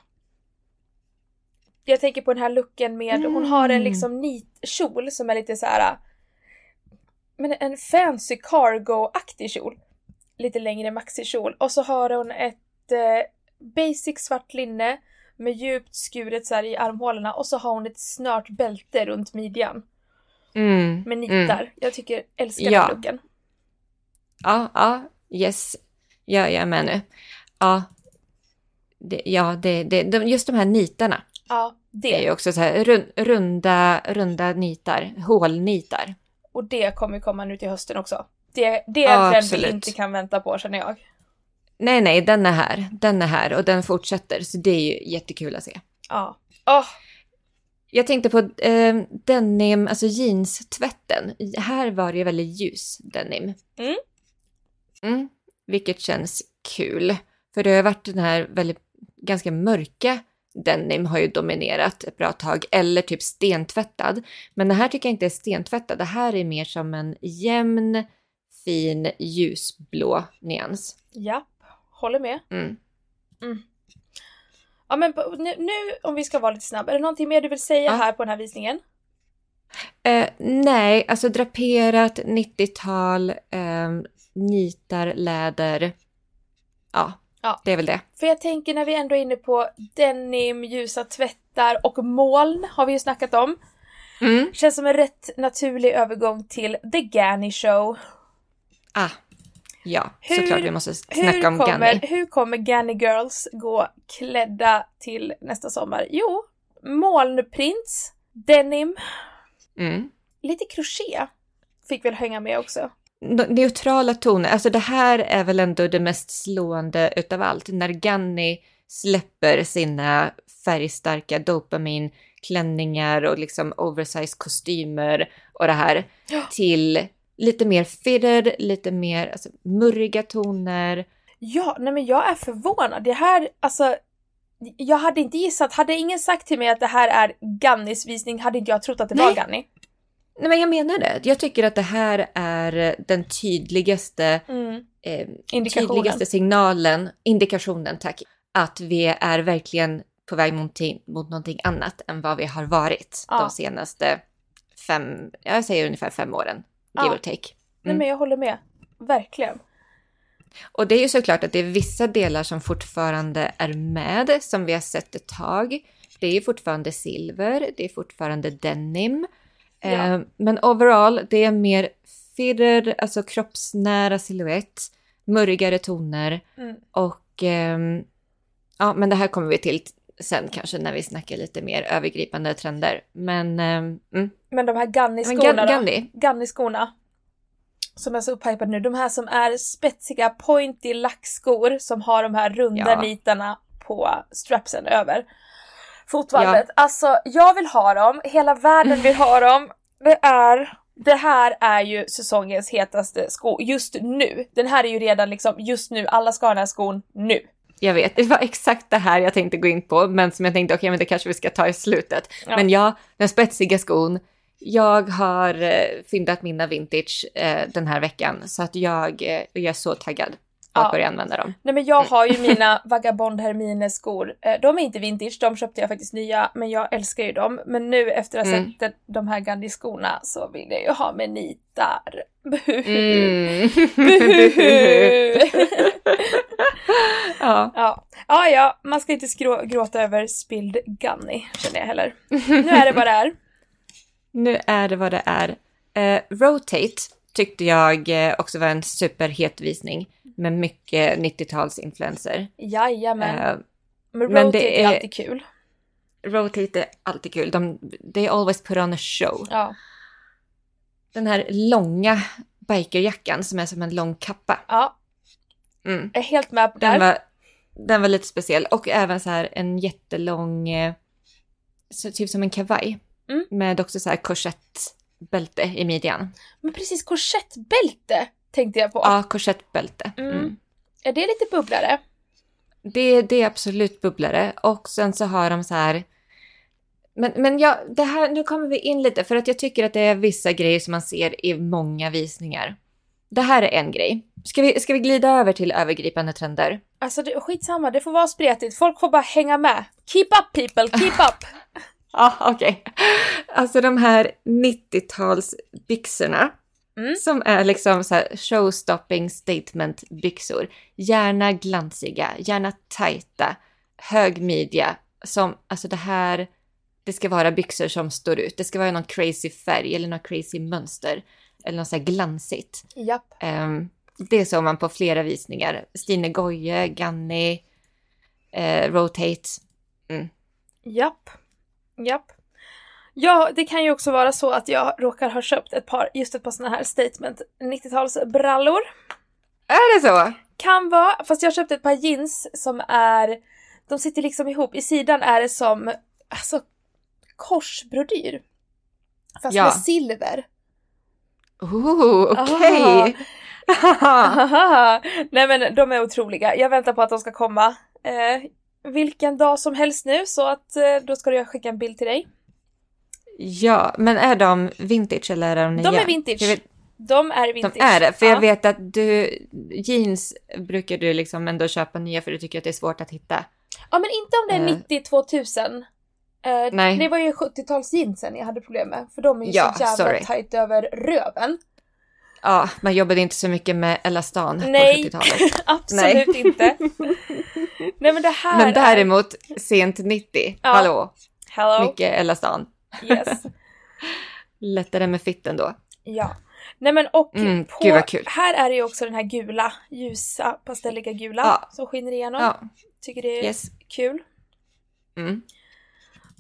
Jag 1.86 2.00
tänker 2.00 2.22
på 2.22 2.34
den 2.34 2.44
här 2.44 2.50
looken 2.50 2.98
med, 2.98 3.24
hon 3.24 3.46
har 3.46 3.66
en 3.70 3.72
Mm. 3.76 3.84
liksom 3.84 4.22
nitkjol 4.22 5.12
som 5.12 5.30
är 5.30 5.36
lite 5.36 5.56
så 5.56 5.66
här. 5.66 5.98
Men 7.38 7.54
en 7.60 7.78
fancy 7.78 8.36
cargo-aktig 8.36 9.50
kjol. 9.52 9.80
Lite 10.40 10.60
längre 10.60 10.92
maxikjol. 10.92 11.56
Och 11.60 11.72
så 11.72 11.82
har 11.82 12.10
hon 12.10 12.32
ett 12.32 12.92
eh, 12.92 13.30
basic 13.60 14.20
svart 14.20 14.54
linne 14.54 14.98
med 15.38 15.54
djupt 15.54 15.96
skuret 15.96 16.46
så 16.46 16.56
här 16.56 16.64
i 16.64 16.78
armhålorna 16.78 17.34
och 17.34 17.46
så 17.46 17.58
har 17.58 17.72
hon 17.74 17.86
ett 17.86 18.00
snört 18.00 18.50
bälte 18.50 19.06
runt 19.06 19.34
midjan 19.34 19.84
Mm. 20.54 21.04
med 21.06 21.18
nitar. 21.18 21.62
Mm. 21.62 21.68
Jag 21.76 21.94
tycker, 21.94 22.24
älskar 22.36 22.72
Ja. 22.72 22.88
den 22.88 22.96
looken. 22.96 23.20
Ja, 24.44 24.72
ja, 24.74 25.02
yes. 25.30 25.76
Ja, 26.26 26.40
jag 26.42 26.54
är 26.54 26.66
med 26.66 26.86
nu. 26.86 27.02
Ja, 27.60 27.84
det, 29.00 29.22
ja 29.26 29.56
det, 29.62 29.84
det, 29.84 30.04
de, 30.04 30.28
just 30.28 30.48
de 30.48 30.56
här 30.56 30.66
nitarna. 30.66 31.22
Ja, 31.50 31.76
Det 31.92 32.14
är 32.14 32.18
det. 32.18 32.24
ju 32.24 32.32
också 32.32 32.52
så 32.52 32.62
här 32.62 32.84
rund, 32.84 33.04
runda, 33.16 34.02
runda 34.06 34.54
nitar, 34.54 35.14
hålnitar. 35.28 36.16
Och 36.52 36.64
det 36.64 36.96
kommer 36.96 37.20
komma 37.20 37.46
nu 37.46 37.58
till 37.58 37.70
hösten 37.70 37.98
också. 37.98 38.26
Det, 38.54 38.84
det 38.88 39.06
är 39.06 39.12
Ja, 39.14 39.26
en 39.26 39.32
trend 39.32 39.44
absolut. 39.44 39.66
vi 39.66 39.70
inte 39.70 39.92
kan 39.92 40.12
vänta 40.12 40.40
på 40.40 40.58
känner 40.58 40.78
jag. 40.78 40.96
Nej, 41.78 42.02
nej, 42.02 42.22
den 42.22 42.46
är 42.46 42.52
här. 42.52 42.88
Den 42.92 43.22
är 43.22 43.28
här 43.28 43.54
och 43.54 43.64
den 43.64 43.84
fortsätter. 43.84 44.42
Så 44.42 44.58
det 44.58 44.72
är 44.72 44.80
ju 44.82 45.12
jättekul 45.14 45.56
att 45.56 45.64
se. 45.64 45.80
Ja. 46.10 46.38
Åh, 46.66 46.86
Jag 47.92 48.08
tänkte 48.08 48.30
på 48.30 48.40
eh, 48.58 48.96
denim, 49.26 49.88
alltså 49.88 50.06
jeans-tvätten. 50.06 51.34
Här 51.58 51.92
var 51.92 52.12
det 52.12 52.18
ju 52.18 52.24
väldigt 52.24 52.62
ljus 52.62 52.98
denim. 52.98 53.54
Mm. 53.78 53.96
Mm, 55.02 55.30
vilket 55.68 56.00
känns 56.00 56.42
kul. 56.76 57.16
För 57.54 57.64
det 57.64 57.76
har 57.76 57.84
varit 57.84 58.06
den 58.06 58.20
här 58.20 58.48
väldigt, 58.52 58.80
ganska 59.22 59.52
mörka 59.52 60.20
denim 60.66 61.06
har 61.06 61.20
ju 61.20 61.28
dominerat 61.28 62.04
ett 62.04 62.18
bra 62.18 62.32
tag. 62.32 62.66
Eller 62.72 63.02
typ 63.02 63.22
stentvättad. 63.22 64.24
Men 64.54 64.68
det 64.68 64.74
här 64.74 64.88
tycker 64.88 65.10
jag 65.10 65.14
inte 65.14 65.26
är 65.26 65.30
stentvättad. 65.30 65.98
Det 65.98 66.04
här 66.04 66.36
är 66.36 66.44
mer 66.46 66.66
som 66.66 66.94
en 66.94 67.16
jämn, 67.22 68.04
fin, 68.66 69.12
ljusblå 69.20 70.24
nyans. 70.40 70.96
ja. 71.12 71.46
Håller 71.92 72.20
med. 72.20 72.40
Mm. 72.52 72.78
Ja 74.90 74.96
men 74.96 75.14
nu, 75.38 75.56
nu 75.58 75.72
om 76.04 76.16
vi 76.16 76.24
ska 76.24 76.40
vara 76.40 76.54
lite 76.54 76.66
snabb, 76.66 76.90
är 76.90 76.94
det 76.94 77.00
någonting 77.00 77.30
mer 77.30 77.42
du 77.42 77.50
vill 77.50 77.62
säga 77.62 77.84
Ja. 77.84 77.92
här 77.92 78.12
på 78.12 78.24
den 78.24 78.30
här 78.30 78.38
visningen? 78.38 78.80
Eh, 80.04 80.30
nej, 80.38 81.06
alltså 81.08 81.30
draperat 81.30 82.20
90-tal, 82.20 83.30
eh, 83.30 83.90
nitar, 84.34 85.14
läder. 85.16 85.92
Ja, 86.94 87.14
Ja. 87.42 87.62
det 87.66 87.72
är 87.72 87.76
väl 87.78 87.86
det. 87.86 88.02
För 88.20 88.28
jag 88.28 88.42
tänker 88.42 88.74
när 88.74 88.86
vi 88.86 88.96
ändå 88.96 89.16
är 89.16 89.20
inne 89.22 89.36
på 89.36 89.68
denim, 89.96 90.64
ljusa 90.64 91.04
tvättar 91.04 91.86
och 91.86 92.06
moln 92.06 92.66
har 92.72 92.86
vi 92.86 92.94
ju 92.94 93.00
snackat 93.00 93.34
om. 93.34 93.56
Mm. 94.22 94.54
Känns 94.54 94.76
som 94.76 94.86
en 94.86 94.94
rätt 94.94 95.30
naturlig 95.38 95.92
övergång 95.92 96.44
till 96.44 96.78
The 96.92 97.02
Ganny 97.02 97.52
Show. 97.52 97.98
Ah, 98.94 99.10
ja, 99.84 100.12
Hur- 100.22 100.36
såklart 100.36 100.64
vi 100.64 100.72
måste 100.72 100.90
Hur 101.10 101.24
snacka 101.32 101.48
om 101.48 101.58
kommer, 101.58 101.94
Ganni. 101.94 102.08
hur 102.08 102.26
kommer 102.26 102.58
Ganny 102.58 102.94
Girls 102.94 103.48
gå 103.52 103.88
klädda 104.18 104.86
till 105.00 105.34
nästa 105.42 105.70
sommar? 105.70 106.08
Jo, 106.10 106.44
molnprints, 106.84 108.14
denim, 108.34 108.96
Mm. 109.78 110.10
lite 110.42 110.66
crochet 110.70 111.30
fick 111.90 112.06
väl 112.06 112.14
hänga 112.14 112.40
med 112.40 112.60
också. 112.60 112.90
Ne- 113.22 113.48
Neutrala 113.50 114.14
toner, 114.14 114.50
alltså 114.50 114.70
det 114.70 114.80
här 114.80 115.20
är 115.20 115.44
väl 115.44 115.60
ändå 115.60 115.88
det 115.88 116.00
mest 116.00 116.32
slående 116.44 117.14
utav 117.16 117.42
allt. 117.42 117.68
När 117.68 117.90
Ganni 117.90 118.60
släpper 118.88 119.64
sina 119.64 120.32
färgstarka 120.66 121.40
dopamin-klänningar 121.40 123.22
och 123.26 123.40
liksom 123.40 123.74
oversized 123.78 124.38
kostymer 124.38 125.30
och 125.54 125.68
det 125.68 125.74
här 125.74 126.04
till 126.52 127.08
lite 127.40 127.66
mer 127.66 127.84
fitted, 127.84 128.56
lite 128.60 128.92
mer 128.92 129.28
alltså, 129.32 129.50
murriga 129.64 130.24
toner. 130.24 131.06
Ja, 131.40 131.78
nej 131.80 131.94
men 131.94 132.06
jag 132.06 132.30
är 132.30 132.36
förvånad. 132.36 133.04
Det 133.04 133.14
här, 133.14 133.50
alltså, 133.60 133.96
jag 134.78 134.98
hade 134.98 135.22
inte 135.22 135.38
gissat. 135.38 135.74
Hade 135.74 135.94
ingen 135.94 136.20
sagt 136.20 136.48
till 136.48 136.60
mig 136.60 136.70
att 136.70 136.80
det 136.80 136.88
här 136.88 137.08
är 137.08 137.34
Gannys 137.60 138.08
visning 138.08 138.40
hade 138.40 138.58
inte 138.58 138.72
jag 138.72 138.84
trott 138.84 139.02
att 139.02 139.10
det 139.10 139.16
var 139.16 139.26
Nej. 139.26 139.36
Ganni. 139.36 139.68
Nej 140.40 140.50
men 140.50 140.60
jag 140.60 140.70
menar 140.70 141.00
det. 141.00 141.20
Jag 141.24 141.40
tycker 141.40 141.64
att 141.64 141.76
det 141.76 141.82
här 141.82 142.30
är 142.34 142.96
den 143.08 143.24
tydligaste, 143.42 144.42
Mm. 144.48 144.84
eh, 145.02 145.28
tydligaste 145.74 146.26
signalen, 146.26 147.10
indikationen 147.24 147.98
tack, 148.00 148.22
att 148.52 148.80
vi 148.82 149.06
är 149.20 149.40
verkligen 149.40 150.04
på 150.30 150.36
väg 150.36 150.54
mot, 150.54 150.80
mot 151.08 151.30
någonting 151.30 151.60
annat 151.64 152.02
än 152.08 152.22
vad 152.22 152.38
vi 152.38 152.46
har 152.46 152.64
varit 152.66 153.26
Ja. 153.28 153.40
de 153.40 153.50
senaste 153.50 154.20
fem, 154.88 155.32
jag 155.44 155.66
säger 155.66 155.86
ungefär 155.86 156.10
fem 156.10 156.34
åren, 156.34 156.64
give 156.94 157.08
Ja. 157.08 157.14
or 157.14 157.18
take. 157.18 157.50
Nej 157.82 157.96
men 157.96 158.08
jag 158.08 158.18
håller 158.18 158.38
med. 158.38 158.58
Verkligen. 159.00 159.60
Och 160.72 160.88
det 160.88 160.96
är 160.96 161.00
ju 161.02 161.10
såklart 161.10 161.44
att 161.44 161.52
det 161.52 161.60
är 161.60 161.64
vissa 161.64 162.08
delar 162.08 162.44
som 162.44 162.62
fortfarande 162.62 163.54
är 163.58 163.74
med, 163.74 164.38
som 164.44 164.66
vi 164.66 164.74
har 164.74 164.80
sett 164.80 165.16
ett 165.16 165.28
tag. 165.28 165.80
Det 166.20 166.28
är 166.28 166.32
ju 166.32 166.42
fortfarande 166.42 166.92
silver, 166.92 167.70
det 167.78 167.86
är 167.86 167.90
fortfarande 167.90 168.50
denim. 168.50 169.28
Ja. 169.82 169.90
Eh, 169.90 170.20
men 170.38 170.60
overall, 170.62 171.22
det 171.30 171.44
är 171.44 171.52
mer 171.52 171.90
firr, 172.36 172.96
alltså 172.98 173.24
kroppsnära 173.24 174.20
silhuett, 174.20 174.82
mörkare 175.26 175.80
toner 175.80 176.42
Mm. 176.58 176.76
och 176.92 177.44
ehm, 177.44 178.04
ja, 178.78 178.94
men 178.94 179.10
det 179.10 179.16
här 179.16 179.28
kommer 179.28 179.48
vi 179.48 179.58
till 179.58 179.82
sen 180.20 180.48
kanske 180.48 180.78
när 180.78 180.94
vi 180.94 181.04
snackar 181.04 181.38
lite 181.38 181.62
mer 181.62 181.84
övergripande 181.84 182.54
trender. 182.54 183.02
Men 183.12 183.60
ehm, 183.60 184.00
mm. 184.14 184.30
Men 184.50 184.66
de 184.66 184.76
här 184.76 184.86
Ganni-skorna 184.86 185.42
Gan- 185.42 185.68
då? 185.68 185.74
Ganni, 185.74 186.12
Ganni-skorna. 186.14 186.94
Som 187.96 188.16
är 188.16 188.22
så 188.22 188.32
upphypade 188.32 188.72
nu. 188.72 188.80
De 188.80 188.94
här 188.94 189.10
som 189.10 189.28
är 189.28 189.58
spetsiga 189.58 190.30
pointy 190.30 190.94
lackskor 190.94 191.78
som 191.80 192.02
har 192.02 192.24
de 192.24 192.36
här 192.36 192.50
runda 192.50 192.92
Ja. 192.92 193.02
nitarna 193.02 193.60
på 193.88 194.10
strapsen 194.32 194.86
över 194.88 195.26
fotvalvet. 196.08 196.70
Alltså, 196.76 197.18
jag 197.26 197.54
vill 197.54 197.66
ha 197.66 197.94
dem. 197.94 198.22
Hela 198.24 198.56
världen 198.56 199.02
vill 199.02 199.16
ha 199.16 199.40
dem. 199.40 199.70
Det 200.04 200.20
är... 200.22 200.80
Det 201.02 201.16
här 201.16 201.58
är 201.62 201.82
ju 201.82 202.06
säsongens 202.08 202.70
hetaste 202.70 203.30
sko 203.30 203.58
just 203.62 203.96
nu. 204.02 204.46
Den 204.56 204.68
här 204.68 204.84
är 204.84 204.90
ju 204.90 205.00
redan 205.00 205.30
liksom 205.30 205.56
just 205.58 205.92
nu. 205.92 206.08
Alla 206.08 206.32
ska 206.32 206.46
ha 206.46 206.52
den 206.52 206.58
här 206.58 206.66
skon 206.66 207.02
nu. 207.14 207.40
Jag 207.80 207.94
vet, 207.94 208.16
det 208.16 208.24
var 208.24 208.40
exakt 208.42 208.90
det 208.90 208.98
här 208.98 209.20
jag 209.22 209.34
tänkte 209.34 209.58
gå 209.58 209.68
in 209.68 209.82
på, 209.82 210.08
men 210.08 210.32
som 210.32 210.46
jag 210.46 210.54
tänkte, 210.54 210.76
okej, 210.76 210.90
men 210.90 211.00
det 211.00 211.06
kanske 211.06 211.30
vi 211.30 211.34
ska 211.34 211.50
ta 211.50 211.68
i 211.68 211.74
slutet. 211.74 212.34
Ja. 212.48 212.56
Men 212.56 212.70
ja, 212.70 212.98
den 213.18 213.30
spetsiga 213.30 213.78
skon. 213.78 214.20
Jag 214.60 215.10
har 215.10 215.62
eh, 215.62 216.04
fyndat 216.12 216.42
mina 216.42 216.68
vintage 216.68 217.26
eh, 217.36 217.62
den 217.74 217.88
här 217.88 218.02
veckan, 218.02 218.44
så 218.46 218.64
att 218.64 218.76
jag, 218.76 219.22
eh, 219.22 219.42
jag 219.54 219.64
är 219.64 219.74
så 219.74 219.96
taggad 219.96 220.36
att 220.74 220.84
Ja. 220.84 220.90
börja 220.92 221.08
använda 221.08 221.38
dem. 221.38 221.54
Nej 221.62 221.74
men 221.74 221.86
jag 221.86 222.04
har 222.04 222.26
ju 222.26 222.38
mina 222.48 222.82
Vagabond 222.86 223.42
Hermine 223.42 223.90
skor. 223.90 224.34
Eh, 224.42 224.60
De 224.62 224.78
är 224.80 224.82
inte 224.84 225.00
vintage, 225.00 225.38
de 225.42 225.56
köpte 225.56 225.82
jag 225.82 225.90
faktiskt 225.90 226.14
nya, 226.14 226.52
men 226.56 226.70
jag 226.70 226.94
älskar 226.94 227.24
ju 227.24 227.32
dem. 227.32 227.60
Men 227.66 227.90
nu 227.90 228.12
efter 228.12 228.40
att 228.40 228.48
ha 228.48 228.54
Mm. 228.56 228.74
sett 228.80 228.96
de- 229.06 229.28
här 229.28 229.40
Gandhi 229.40 229.70
skorna 229.70 230.20
så 230.24 230.48
vill 230.48 230.68
jag 230.72 230.82
ju 230.82 230.90
ha 230.92 231.14
med 231.14 231.30
nitar. 231.30 232.24
Mm. 232.68 233.70
Buhu. 233.96 235.40
ja. 237.40 237.72
ja. 237.76 238.04
ja, 238.28 238.48
ja, 238.50 238.80
man 238.84 239.02
ska 239.02 239.14
inte 239.14 239.26
skrå- 239.26 239.66
gråta 239.66 240.02
över 240.02 240.28
spilld 240.28 240.78
Gunny, 240.86 241.44
känner 241.58 241.80
jag 241.80 241.86
heller. 241.88 242.14
Nu 242.48 242.70
är 242.70 242.86
det 242.86 242.92
vad 242.92 243.08
det 243.08 243.12
är. 243.12 243.32
Nu 244.32 244.60
är 244.68 244.88
det 244.90 244.96
vad 244.96 245.12
det 245.12 245.22
är. 245.26 245.56
Eh, 245.94 246.22
Rotate 246.30 246.88
tyckte 247.34 247.66
jag 247.66 248.10
eh, 248.10 248.36
också 248.38 248.60
var 248.60 248.68
en 248.68 248.84
superhet 248.84 249.62
visning 249.62 250.10
med 250.38 250.54
mycket 250.54 251.20
90-talsinfluenser. 251.20 252.48
Jajamän. 252.58 253.38
Eh, 253.40 253.58
men 254.12 254.32
men 254.34 254.44
rotate 254.46 254.58
det 254.60 254.82
är 254.82 254.90
är- 254.90 254.96
alltid 254.96 255.14
kul. 255.14 255.44
Rotate 256.28 256.80
är 256.80 256.90
alltid 257.04 257.34
kul. 257.34 257.52
De, 257.52 257.80
they 258.14 258.28
always 258.28 258.62
put 258.64 258.78
on 258.78 258.94
a 258.94 258.98
show. 258.98 259.48
Ja. 259.50 259.76
Den 261.14 261.28
här 261.28 261.48
långa 261.50 262.22
bikerjackan 262.68 263.44
som 263.44 263.60
är 263.60 263.66
som 263.66 263.82
en 263.82 263.96
lång 263.96 264.16
kappa. 264.16 264.60
ja, 264.68 264.96
Mm. 265.86 266.12
jag 266.14 266.24
är 266.24 266.28
helt 266.28 266.52
med 266.52 266.74
på 266.74 266.80
det 266.80 266.88
Den, 266.88 267.00
var, 267.00 267.18
den 267.88 268.02
var 268.02 268.10
lite 268.10 268.28
speciell. 268.28 268.66
Och 268.72 268.88
även 268.90 269.20
så 269.20 269.30
här 269.30 269.50
en 269.52 269.78
jättelång, 269.80 270.70
eh, 270.70 270.94
så 271.90 272.12
typ 272.12 272.30
som 272.30 272.44
en 272.44 272.50
kavaj. 272.50 273.00
Mm. 273.30 273.46
Med 273.52 273.80
också 273.80 274.00
så 274.00 274.10
här 274.10 274.18
korsettbälte 275.20 275.62
i 275.62 275.86
midjan. 275.86 276.34
Men 276.62 276.74
precis 276.74 277.04
korsettbälte 277.04 278.28
tänkte 278.52 278.80
jag 278.80 278.92
på. 278.92 279.00
Ja, 279.04 279.24
korsettbälte. 279.24 280.12
Mm. 280.18 280.32
Mm. 280.32 280.58
Är 281.04 281.14
det 281.14 281.22
lite 281.22 281.46
bubblare? 281.52 282.00
Det, 282.82 283.22
det 283.22 283.42
är 283.42 283.48
absolut 283.48 284.02
bubblare. 284.02 284.54
Och 284.64 284.90
sen 284.90 285.14
så 285.14 285.26
har 285.26 285.50
de 285.50 285.64
så 285.64 285.74
här... 285.74 286.04
Men, 287.14 287.32
men 287.36 287.60
ja, 287.60 287.80
det 287.90 288.04
här, 288.04 288.30
nu 288.30 288.44
kommer 288.44 288.68
vi 288.68 288.80
in 288.80 289.02
lite 289.02 289.24
för 289.24 289.36
att 289.36 289.48
jag 289.48 289.60
tycker 289.60 289.86
att 289.86 289.94
det 289.94 290.00
är 290.00 290.16
vissa 290.16 290.52
grejer 290.52 290.80
som 290.80 290.92
man 290.92 291.02
ser 291.02 291.46
i 291.46 291.60
många 291.60 292.10
visningar. 292.10 292.76
Det 293.30 293.42
här 293.42 293.62
är 293.62 293.72
en 293.72 293.92
grej. 293.92 294.26
Ska 294.46 294.62
vi, 294.62 294.80
ska 294.80 294.94
vi 294.94 295.00
glida 295.00 295.30
över 295.30 295.54
till 295.54 295.72
övergripande 295.72 296.34
trender? 296.34 296.80
Alltså 297.00 297.24
det, 297.24 297.40
skitsamma, 297.40 297.92
det 297.92 298.02
får 298.02 298.12
vara 298.12 298.28
spretigt. 298.28 298.78
Folk 298.78 299.00
får 299.00 299.10
bara 299.10 299.22
hänga 299.22 299.58
med. 299.58 299.86
Keep 300.06 300.28
up 300.40 300.54
people, 300.54 301.00
keep 301.00 301.24
up! 301.30 301.46
Ja, 302.12 302.34
okej. 302.40 302.84
Alltså 303.48 303.82
de 303.82 303.98
här 303.98 304.32
90-talsbyxorna. 304.46 306.50
Mm. 306.98 307.16
Som 307.16 307.44
är 307.46 307.64
liksom 307.64 308.04
så 308.04 308.16
här 308.16 308.36
showstopping 308.36 309.30
statement 309.30 310.04
byxor. 310.10 310.70
Gärna 310.96 311.52
glansiga, 311.52 312.30
gärna 312.40 312.72
tajta, 312.88 313.56
hög 313.98 314.42
midja. 314.42 314.96
Som, 315.24 315.58
alltså 315.68 315.88
det 315.88 315.96
här, 315.96 316.48
det 317.04 317.14
ska 317.14 317.30
vara 317.30 317.52
byxor 317.52 317.88
som 317.88 318.12
står 318.12 318.40
ut. 318.40 318.58
Det 318.58 318.64
ska 318.64 318.80
vara 318.80 318.92
någon 318.92 319.04
crazy 319.04 319.50
färg 319.50 319.96
eller 319.96 320.08
någon 320.08 320.20
crazy 320.20 320.60
mönster. 320.60 321.24
Eller 321.64 321.78
något 321.78 321.88
så 321.88 321.96
här 321.96 322.04
glansigt. 322.04 322.84
Japp. 322.96 323.34
Ehm, 323.40 323.90
det 324.18 324.46
såg 324.46 324.64
man 324.64 324.78
på 324.78 324.90
flera 324.90 325.24
visningar. 325.24 325.86
Stine 325.94 326.30
Goye, 326.30 326.88
Ganni, 326.88 327.64
eh, 328.52 328.92
Rotate. 328.92 329.50
Japp. 330.84 331.30
Japp. 332.06 332.32
Ja, 333.14 333.50
det 333.56 333.66
kan 333.66 333.84
ju 333.84 333.92
också 333.92 334.12
vara 334.12 334.32
så 334.32 334.52
att 334.52 334.68
jag 334.68 334.94
råkar 335.00 335.30
ha 335.30 335.42
köpt 335.42 335.74
ett 335.74 335.86
par, 335.86 336.10
just 336.14 336.36
ett 336.36 336.44
par 336.44 336.52
såna 336.52 336.70
här 336.70 336.84
statement 336.84 337.42
90-talsbrallor. 337.62 338.80
Är 339.68 339.96
det 339.96 340.08
så? 340.08 340.34
Kan 340.58 340.90
vara, 340.90 341.24
fast 341.26 341.44
jag 341.44 341.54
köpte 341.54 341.76
ett 341.76 341.84
par 341.84 341.92
jeans 341.92 342.50
som 342.54 342.82
är, 342.88 343.38
de 343.90 344.00
sitter 344.00 344.22
liksom 344.22 344.48
ihop. 344.48 344.76
I 344.76 344.82
sidan 344.82 345.22
är 345.22 345.42
det 345.42 345.50
som, 345.50 345.92
alltså, 346.30 346.62
korsbrodyr. 347.36 348.42
Fast 349.42 349.56
Ja. 349.56 349.64
med 349.64 349.74
silver. 349.74 350.48
Oh, 351.62 352.32
okej. 352.32 353.18
Ahaha. 353.84 355.02
Nej 355.32 355.48
men 355.48 355.76
de 355.76 355.92
är 355.92 356.02
otroliga. 356.02 356.56
Jag 356.56 356.70
väntar 356.70 356.94
på 356.94 357.02
att 357.02 357.10
de 357.10 357.20
ska 357.20 357.32
komma. 357.32 357.76
Eh, 358.04 358.42
vilken 358.84 359.38
dag 359.38 359.60
som 359.60 359.76
helst 359.76 360.06
nu 360.06 360.26
så 360.26 360.48
att 360.48 360.76
eh, 360.76 360.84
då 361.04 361.16
ska 361.16 361.32
jag 361.32 361.48
skicka 361.48 361.70
en 361.70 361.78
bild 361.78 361.98
till 361.98 362.08
dig. 362.08 362.28
ja, 363.38 363.96
men 363.98 364.18
är 364.18 364.36
de 364.36 364.70
vintage 364.78 365.32
eller 365.32 365.58
är 365.58 365.66
de 365.66 365.76
nya? 365.76 365.92
De 365.92 365.98
är 365.98 366.06
vintage. 366.06 366.42
Vet, 366.50 366.62
De 366.98 367.32
är 367.32 367.48
de 367.48 367.54
vintage. 367.54 367.82
är 367.84 368.00
det, 368.00 368.14
för 368.14 368.26
Ja. 368.26 368.32
jag 368.32 368.40
vet 368.42 368.66
att 368.66 368.94
du, 368.94 369.38
jeans 369.72 370.34
brukar 370.58 370.98
du 370.98 371.14
liksom 371.14 371.48
ändå 371.48 371.68
köpa 371.68 372.00
nya 372.00 372.22
för 372.22 372.32
du 372.32 372.38
tycker 372.38 372.58
att 372.58 372.64
det 372.64 372.70
är 372.70 372.74
svårt 372.74 373.02
att 373.02 373.12
hitta. 373.12 373.46
Ja 373.92 374.00
men 374.00 374.10
inte 374.10 374.38
om 374.38 374.48
det 374.50 374.56
är 374.56 374.74
Eh. 374.74 374.78
90 375.00 375.04
2000. 375.10 375.86
Eh, 376.46 376.52
Nej. 376.72 376.98
Det 376.98 377.08
var 377.10 377.18
ju 377.18 377.32
70-tals 377.32 377.94
jeansen 377.94 378.36
jag 378.36 378.46
hade 378.46 378.62
problem 378.62 378.90
med. 378.90 379.08
För 379.16 379.22
de 379.22 379.42
är 379.42 379.46
ju 379.46 379.52
Ja, 379.52 379.74
så 379.78 379.84
jävla 379.84 379.96
sorry. 380.06 380.26
tajt 380.26 380.54
över 380.54 380.82
röven. 380.82 381.58
Ja, 382.42 382.70
man 382.82 382.94
jobbade 382.94 383.22
inte 383.22 383.36
så 383.36 383.48
mycket 383.48 383.76
med 383.76 384.00
Elastan 384.04 384.58
Nej. 384.68 385.10
på 385.12 385.18
70-talet. 385.18 385.62
Absolut 385.66 386.36
inte. 386.36 386.78
Nej 388.00 388.14
men 388.14 388.22
det 388.22 388.30
här 388.44 388.58
Men 388.58 388.68
är... 388.68 388.72
däremot 388.74 389.36
sent 389.58 389.98
90, 389.98 390.60
Ja. 390.64 390.74
hallå, 390.74 391.14
Hello. 391.50 391.86
mycket 391.86 392.14
Elastan. 392.20 392.66
Yes. 393.04 393.44
Lättare 394.60 395.08
med 395.08 395.22
fitten 395.22 395.58
då. 395.58 395.74
Ja. 396.04 396.36
Nej 396.78 396.94
men 396.94 397.08
och 397.14 397.36
Mm, 397.36 397.66
på, 397.66 398.02
här 398.26 398.54
är 398.54 398.70
det 398.70 398.76
ju 398.76 398.84
också 398.84 399.06
den 399.06 399.14
här 399.14 399.24
gula, 399.24 399.74
ljusa, 399.92 400.52
pastelliga 400.52 401.12
gula 401.12 401.42
Ja. 401.42 401.70
som 401.72 401.86
skiner 401.88 402.12
igenom. 402.12 402.42
Ja, 402.42 402.60
Tycker 403.02 403.22
det 403.22 403.40
är 403.40 403.44
yes. 403.44 403.64
kul. 403.88 404.20
Mm. 405.18 405.42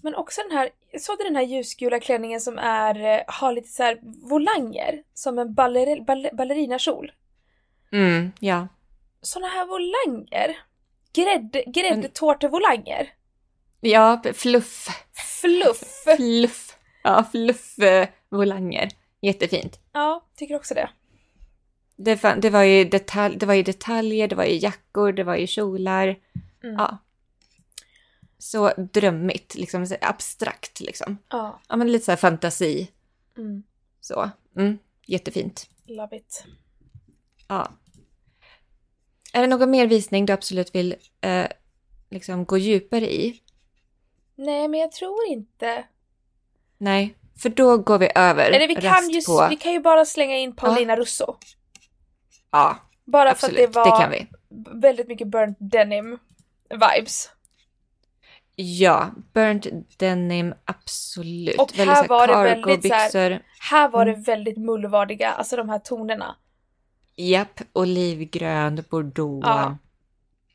Men 0.04 0.16
också 0.16 0.42
den 0.50 0.58
här, 0.58 0.70
såg 1.00 1.18
du 1.18 1.24
den 1.24 1.36
här 1.36 1.44
ljusgula 1.44 2.00
klänningen 2.00 2.42
som 2.42 2.58
är, 2.58 3.06
eh, 3.06 3.22
har 3.28 3.54
lite 3.54 3.70
så 3.70 3.84
här 3.84 4.00
volanger? 4.30 5.04
Som 5.14 5.40
en 5.40 5.54
baller, 5.54 6.02
baller, 6.02 6.36
ballerinakjol. 6.36 7.12
Mm, 7.92 8.32
ja. 8.40 8.68
Såna 9.22 9.48
här 9.48 9.66
volanger. 9.66 10.58
Grädd, 11.14 11.74
gräddtårtevolanger. 11.74 13.14
Ja, 13.80 14.22
fluff. 14.34 14.88
Fluff. 15.42 16.06
Fluff. 16.18 16.78
Ja, 17.04 17.26
fluff-volanger. 17.32 18.90
Jättefint. 19.22 19.80
Ja, 19.94 20.26
tycker 20.36 20.56
också 20.56 20.74
det. 20.74 20.90
Det, 21.96 22.18
fan, 22.18 22.42
det, 22.42 22.50
var 22.50 22.64
ju 22.64 22.86
detalj, 22.86 23.38
det 23.38 23.46
var 23.46 23.54
ju 23.54 23.64
detaljer, 23.64 24.28
det 24.28 24.36
var 24.36 24.44
ju 24.44 24.58
jackor, 24.58 25.12
det 25.12 25.24
var 25.24 25.36
ju 25.36 25.48
kjolar. 25.48 26.16
Mm. 26.64 26.76
Ja. 26.76 26.98
Så 28.42 28.74
drömmigt, 28.94 29.56
liksom 29.56 29.86
så 29.86 29.96
abstrakt 30.02 30.80
liksom. 30.80 31.18
Ja. 31.30 31.60
Ja, 31.70 31.76
men 31.76 31.92
lite 31.92 32.06
så 32.06 32.12
här 32.12 32.18
fantasi. 32.18 32.92
Mm. 33.38 33.64
Så. 34.02 34.30
Mm, 34.58 34.78
jättefint. 35.06 35.70
Love 35.86 36.18
it. 36.18 36.44
Ja. 37.48 37.72
Är 39.34 39.42
det 39.42 39.48
någon 39.48 39.72
mer 39.72 39.88
visning 39.88 40.26
du 40.26 40.34
absolut 40.34 40.76
vill 40.76 40.96
eh, 41.22 41.48
liksom 42.10 42.46
gå 42.46 42.58
djupare 42.58 43.14
i? 43.14 43.42
Nej, 44.36 44.68
men 44.68 44.80
jag 44.80 44.92
tror 44.92 45.26
inte. 45.28 45.84
Nej, 46.78 47.16
för 47.38 47.50
då 47.50 47.78
går 47.78 48.00
vi 48.00 48.12
över 48.16 48.52
Eller 48.52 48.68
vi 48.68 48.76
kan, 48.76 49.10
ju, 49.10 49.22
på... 49.22 49.48
vi 49.50 49.56
kan 49.56 49.72
ju 49.72 49.80
bara 49.80 50.06
slänga 50.06 50.38
in 50.38 50.56
Paulina 50.56 50.96
Russo. 50.96 51.38
Ja, 52.52 52.78
Bara 53.06 53.32
absolut. 53.32 53.56
för 53.56 53.64
att 53.64 53.72
det 53.72 53.80
var 53.80 54.10
vi. 54.10 54.28
väldigt 54.80 55.08
mycket 55.08 55.28
burnt 55.28 55.58
denim 55.60 56.20
vibes. 56.70 57.30
Ja, 58.62 59.12
burnt 59.34 59.68
denim, 59.98 60.54
absolut. 60.66 61.60
Och 61.60 61.72
här 61.74 61.96
så 62.04 62.08
var 62.10 62.28
det 62.28 62.34
väldigt 62.56 62.88
så 62.88 62.94
här-. 63.18 63.42
Här 63.72 63.90
var 63.90 64.06
det 64.06 64.12
Mm. 64.12 64.24
väldigt 64.24 64.58
mullvardiga, 64.58 65.30
alltså 65.32 65.56
de 65.56 65.70
här 65.70 65.80
tonerna. 65.80 66.36
Japp, 67.16 67.62
olivgrön, 67.74 68.84
bordeaux. 68.90 69.48
Ja. 69.48 69.78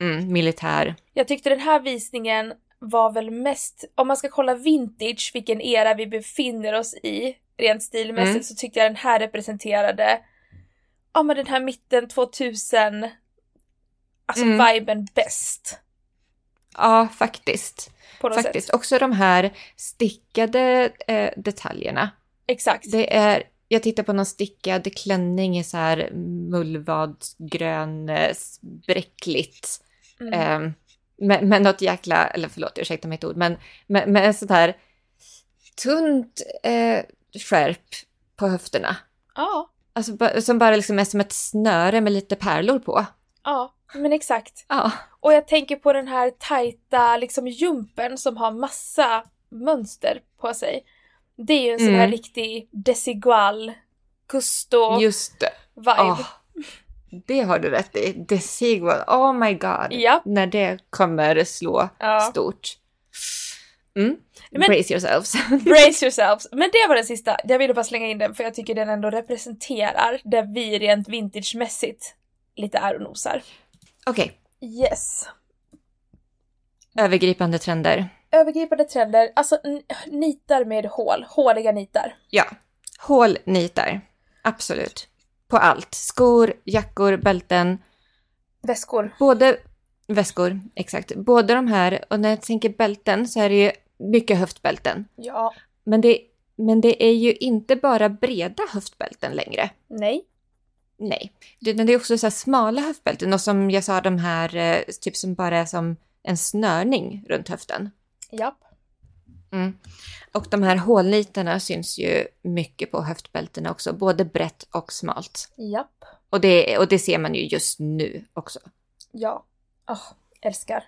Mm, 0.00 0.32
militär. 0.32 0.94
Jag 1.14 1.28
tyckte 1.28 1.48
den 1.50 1.60
här 1.60 1.80
visningen 1.80 2.52
var 2.78 3.12
väl 3.12 3.30
mest, 3.30 3.84
om 3.94 4.08
man 4.08 4.16
ska 4.16 4.28
kolla 4.28 4.54
vintage, 4.54 5.30
vilken 5.34 5.60
era 5.60 5.94
vi 5.94 6.06
befinner 6.06 6.72
oss 6.72 6.94
i, 6.94 7.36
rent 7.56 7.82
stilmässigt, 7.82 8.30
Mm. 8.30 8.42
så 8.42 8.54
tyckte 8.54 8.78
jag 8.78 8.90
den 8.90 8.96
här 8.96 9.18
representerade, 9.18 10.20
ja 11.12 11.22
men 11.22 11.36
den 11.36 11.46
här 11.46 11.60
mitten 11.60 12.08
2000, 12.08 13.08
alltså 14.26 14.44
Mm. 14.44 14.66
viben 14.74 15.06
bäst. 15.14 15.78
Ja, 16.74 17.08
faktiskt. 17.16 17.90
Faktiskt. 18.20 18.66
sätt. 18.66 18.74
Också 18.74 18.98
de 18.98 19.12
här 19.12 19.52
stickade 19.76 20.90
eh, 21.06 21.30
detaljerna. 21.36 22.10
Exakt. 22.46 22.92
Det 22.92 23.16
är, 23.16 23.42
jag 23.68 23.82
tittar 23.82 24.02
på 24.02 24.12
någon 24.12 24.26
stickad 24.26 24.96
klänning 24.96 25.58
i 25.58 25.64
så 25.64 25.76
här 25.76 26.10
mullvadsgrön, 26.50 28.08
eh, 28.08 28.34
bräckligt. 28.86 29.80
Mm. 30.20 30.32
Eh, 30.32 30.72
med, 31.16 31.44
med 31.44 31.62
något 31.62 31.80
jäkla, 31.80 32.26
eller 32.26 32.48
förlåt, 32.48 32.78
ursäkta 32.78 33.08
mitt 33.08 33.24
ord, 33.24 33.36
men 33.36 33.56
med, 33.86 34.08
med 34.08 34.36
sånt 34.36 34.50
här 34.50 34.76
tunt 35.82 36.42
eh, 36.62 37.04
skärp 37.50 37.88
på 38.36 38.48
höfterna. 38.48 38.96
Ja, 39.34 39.70
Alltså 39.96 40.40
som 40.40 40.58
bara 40.58 40.76
liksom 40.76 40.98
är 40.98 41.04
som 41.04 41.20
ett 41.20 41.32
snöre 41.32 42.00
med 42.00 42.12
lite 42.12 42.36
pärlor 42.36 42.78
på. 42.78 43.06
Ja, 43.44 43.74
men 43.94 44.12
exakt. 44.12 44.64
Ja, 44.68 44.92
Och 45.20 45.32
jag 45.32 45.48
tänker 45.48 45.76
på 45.76 45.92
den 45.92 46.08
här 46.08 46.30
tajta 46.38 47.16
liksom 47.16 47.46
jumpen 47.48 48.18
som 48.18 48.36
har 48.36 48.50
massa 48.50 49.24
mönster 49.48 50.20
på 50.40 50.54
sig. 50.54 50.84
Det 51.36 51.52
är 51.52 51.62
ju 51.62 51.70
en 51.72 51.78
sån 51.78 51.88
här 51.88 51.94
Mm. 51.94 52.10
riktig 52.10 52.68
desigual, 52.70 53.72
gusto 54.28 55.00
just 55.00 55.40
det. 55.40 55.50
vibe. 55.76 55.90
Ah, 55.96 56.18
det 57.26 57.40
har 57.40 57.58
du 57.58 57.70
rätt 57.70 57.96
i. 57.96 58.12
Desigual, 58.12 59.00
oh 59.06 59.32
my 59.32 59.54
god. 59.54 59.86
Ja. 59.90 60.22
När 60.24 60.46
det 60.46 60.78
kommer 60.90 61.44
slå 61.44 61.88
Ja. 61.98 62.20
stort. 62.20 62.78
Mm. 63.96 64.16
Men- 64.50 64.60
Brace 64.60 64.92
yourselves. 64.94 65.32
Brace 65.64 66.04
yourselves. 66.04 66.46
Men 66.52 66.70
det 66.72 66.88
var 66.88 66.94
den 66.94 67.04
sista. 67.04 67.36
Jag 67.44 67.58
ville 67.58 67.74
bara 67.74 67.84
slänga 67.84 68.06
in 68.06 68.18
den 68.18 68.34
för 68.34 68.44
jag 68.44 68.54
tycker 68.54 68.74
den 68.74 68.88
ändå 68.88 69.10
representerar 69.10 70.20
där 70.24 70.54
vi 70.54 70.78
rent 70.78 71.08
vintagemässigt 71.08 72.14
lite 72.56 72.78
är 72.78 72.94
och 72.94 73.02
nosar. 73.02 73.42
Okej, 74.06 74.40
Yes. 74.60 75.28
övergripande 76.98 77.58
trender. 77.58 78.08
Övergripande 78.30 78.84
trender, 78.84 79.32
alltså 79.36 79.58
nitar 80.06 80.64
med 80.64 80.86
hål, 80.86 81.24
håliga 81.28 81.72
nitar. 81.72 82.16
Ja, 82.30 82.44
hålnitar. 82.98 84.00
Absolut. 84.42 85.08
På 85.48 85.56
allt. 85.56 85.94
Skor, 85.94 86.52
jackor, 86.64 87.16
bälten. 87.16 87.78
Väskor. 88.62 89.14
Både 89.18 89.56
väskor, 90.06 90.60
exakt. 90.74 91.14
Både 91.16 91.54
de 91.54 91.68
här, 91.68 92.04
och 92.10 92.20
när 92.20 92.30
jag 92.30 92.42
tänker 92.42 92.68
bälten 92.68 93.28
så 93.28 93.40
är 93.40 93.48
det 93.48 93.54
ju 93.64 93.72
mycket 93.98 94.38
höftbälten. 94.38 95.08
Ja. 95.16 95.54
Men 95.84 96.00
det, 96.00 96.18
men 96.56 96.80
det 96.80 97.04
är 97.04 97.12
ju 97.12 97.32
inte 97.32 97.76
bara 97.76 98.08
breda 98.08 98.62
höftbälten 98.72 99.32
längre. 99.32 99.70
Nej. 99.88 100.24
Nej. 101.08 101.32
Det, 101.60 101.72
det 101.72 101.92
är 101.92 101.96
också 101.96 102.18
så 102.18 102.30
smala 102.30 102.80
höftbälten 102.80 103.32
och 103.32 103.40
som 103.40 103.70
jag 103.70 103.84
sa 103.84 104.00
de 104.00 104.18
här, 104.18 104.56
eh, 104.56 104.78
typ 105.00 105.16
som 105.16 105.34
bara 105.34 105.58
är 105.58 105.64
som 105.66 105.96
en 106.22 106.36
snörning 106.36 107.24
runt 107.28 107.48
höften. 107.48 107.90
Japp. 108.30 108.58
Mm. 109.52 109.78
Och 110.32 110.46
de 110.50 110.62
här 110.62 110.76
hålnitarna 110.76 111.60
syns 111.60 111.98
ju 111.98 112.26
mycket 112.42 112.90
på 112.90 113.02
höftbältena 113.02 113.70
också, 113.70 113.92
både 113.92 114.24
brett 114.24 114.66
och 114.70 114.92
smalt. 114.92 115.48
Japp. 115.72 116.04
Och 116.30 116.40
det, 116.40 116.78
och 116.78 116.88
det 116.88 116.98
ser 116.98 117.18
man 117.18 117.34
ju 117.34 117.46
just 117.46 117.78
nu 117.78 118.24
också. 118.32 118.58
Ja. 119.12 119.44
Åh, 119.90 120.02
älskar. 120.40 120.84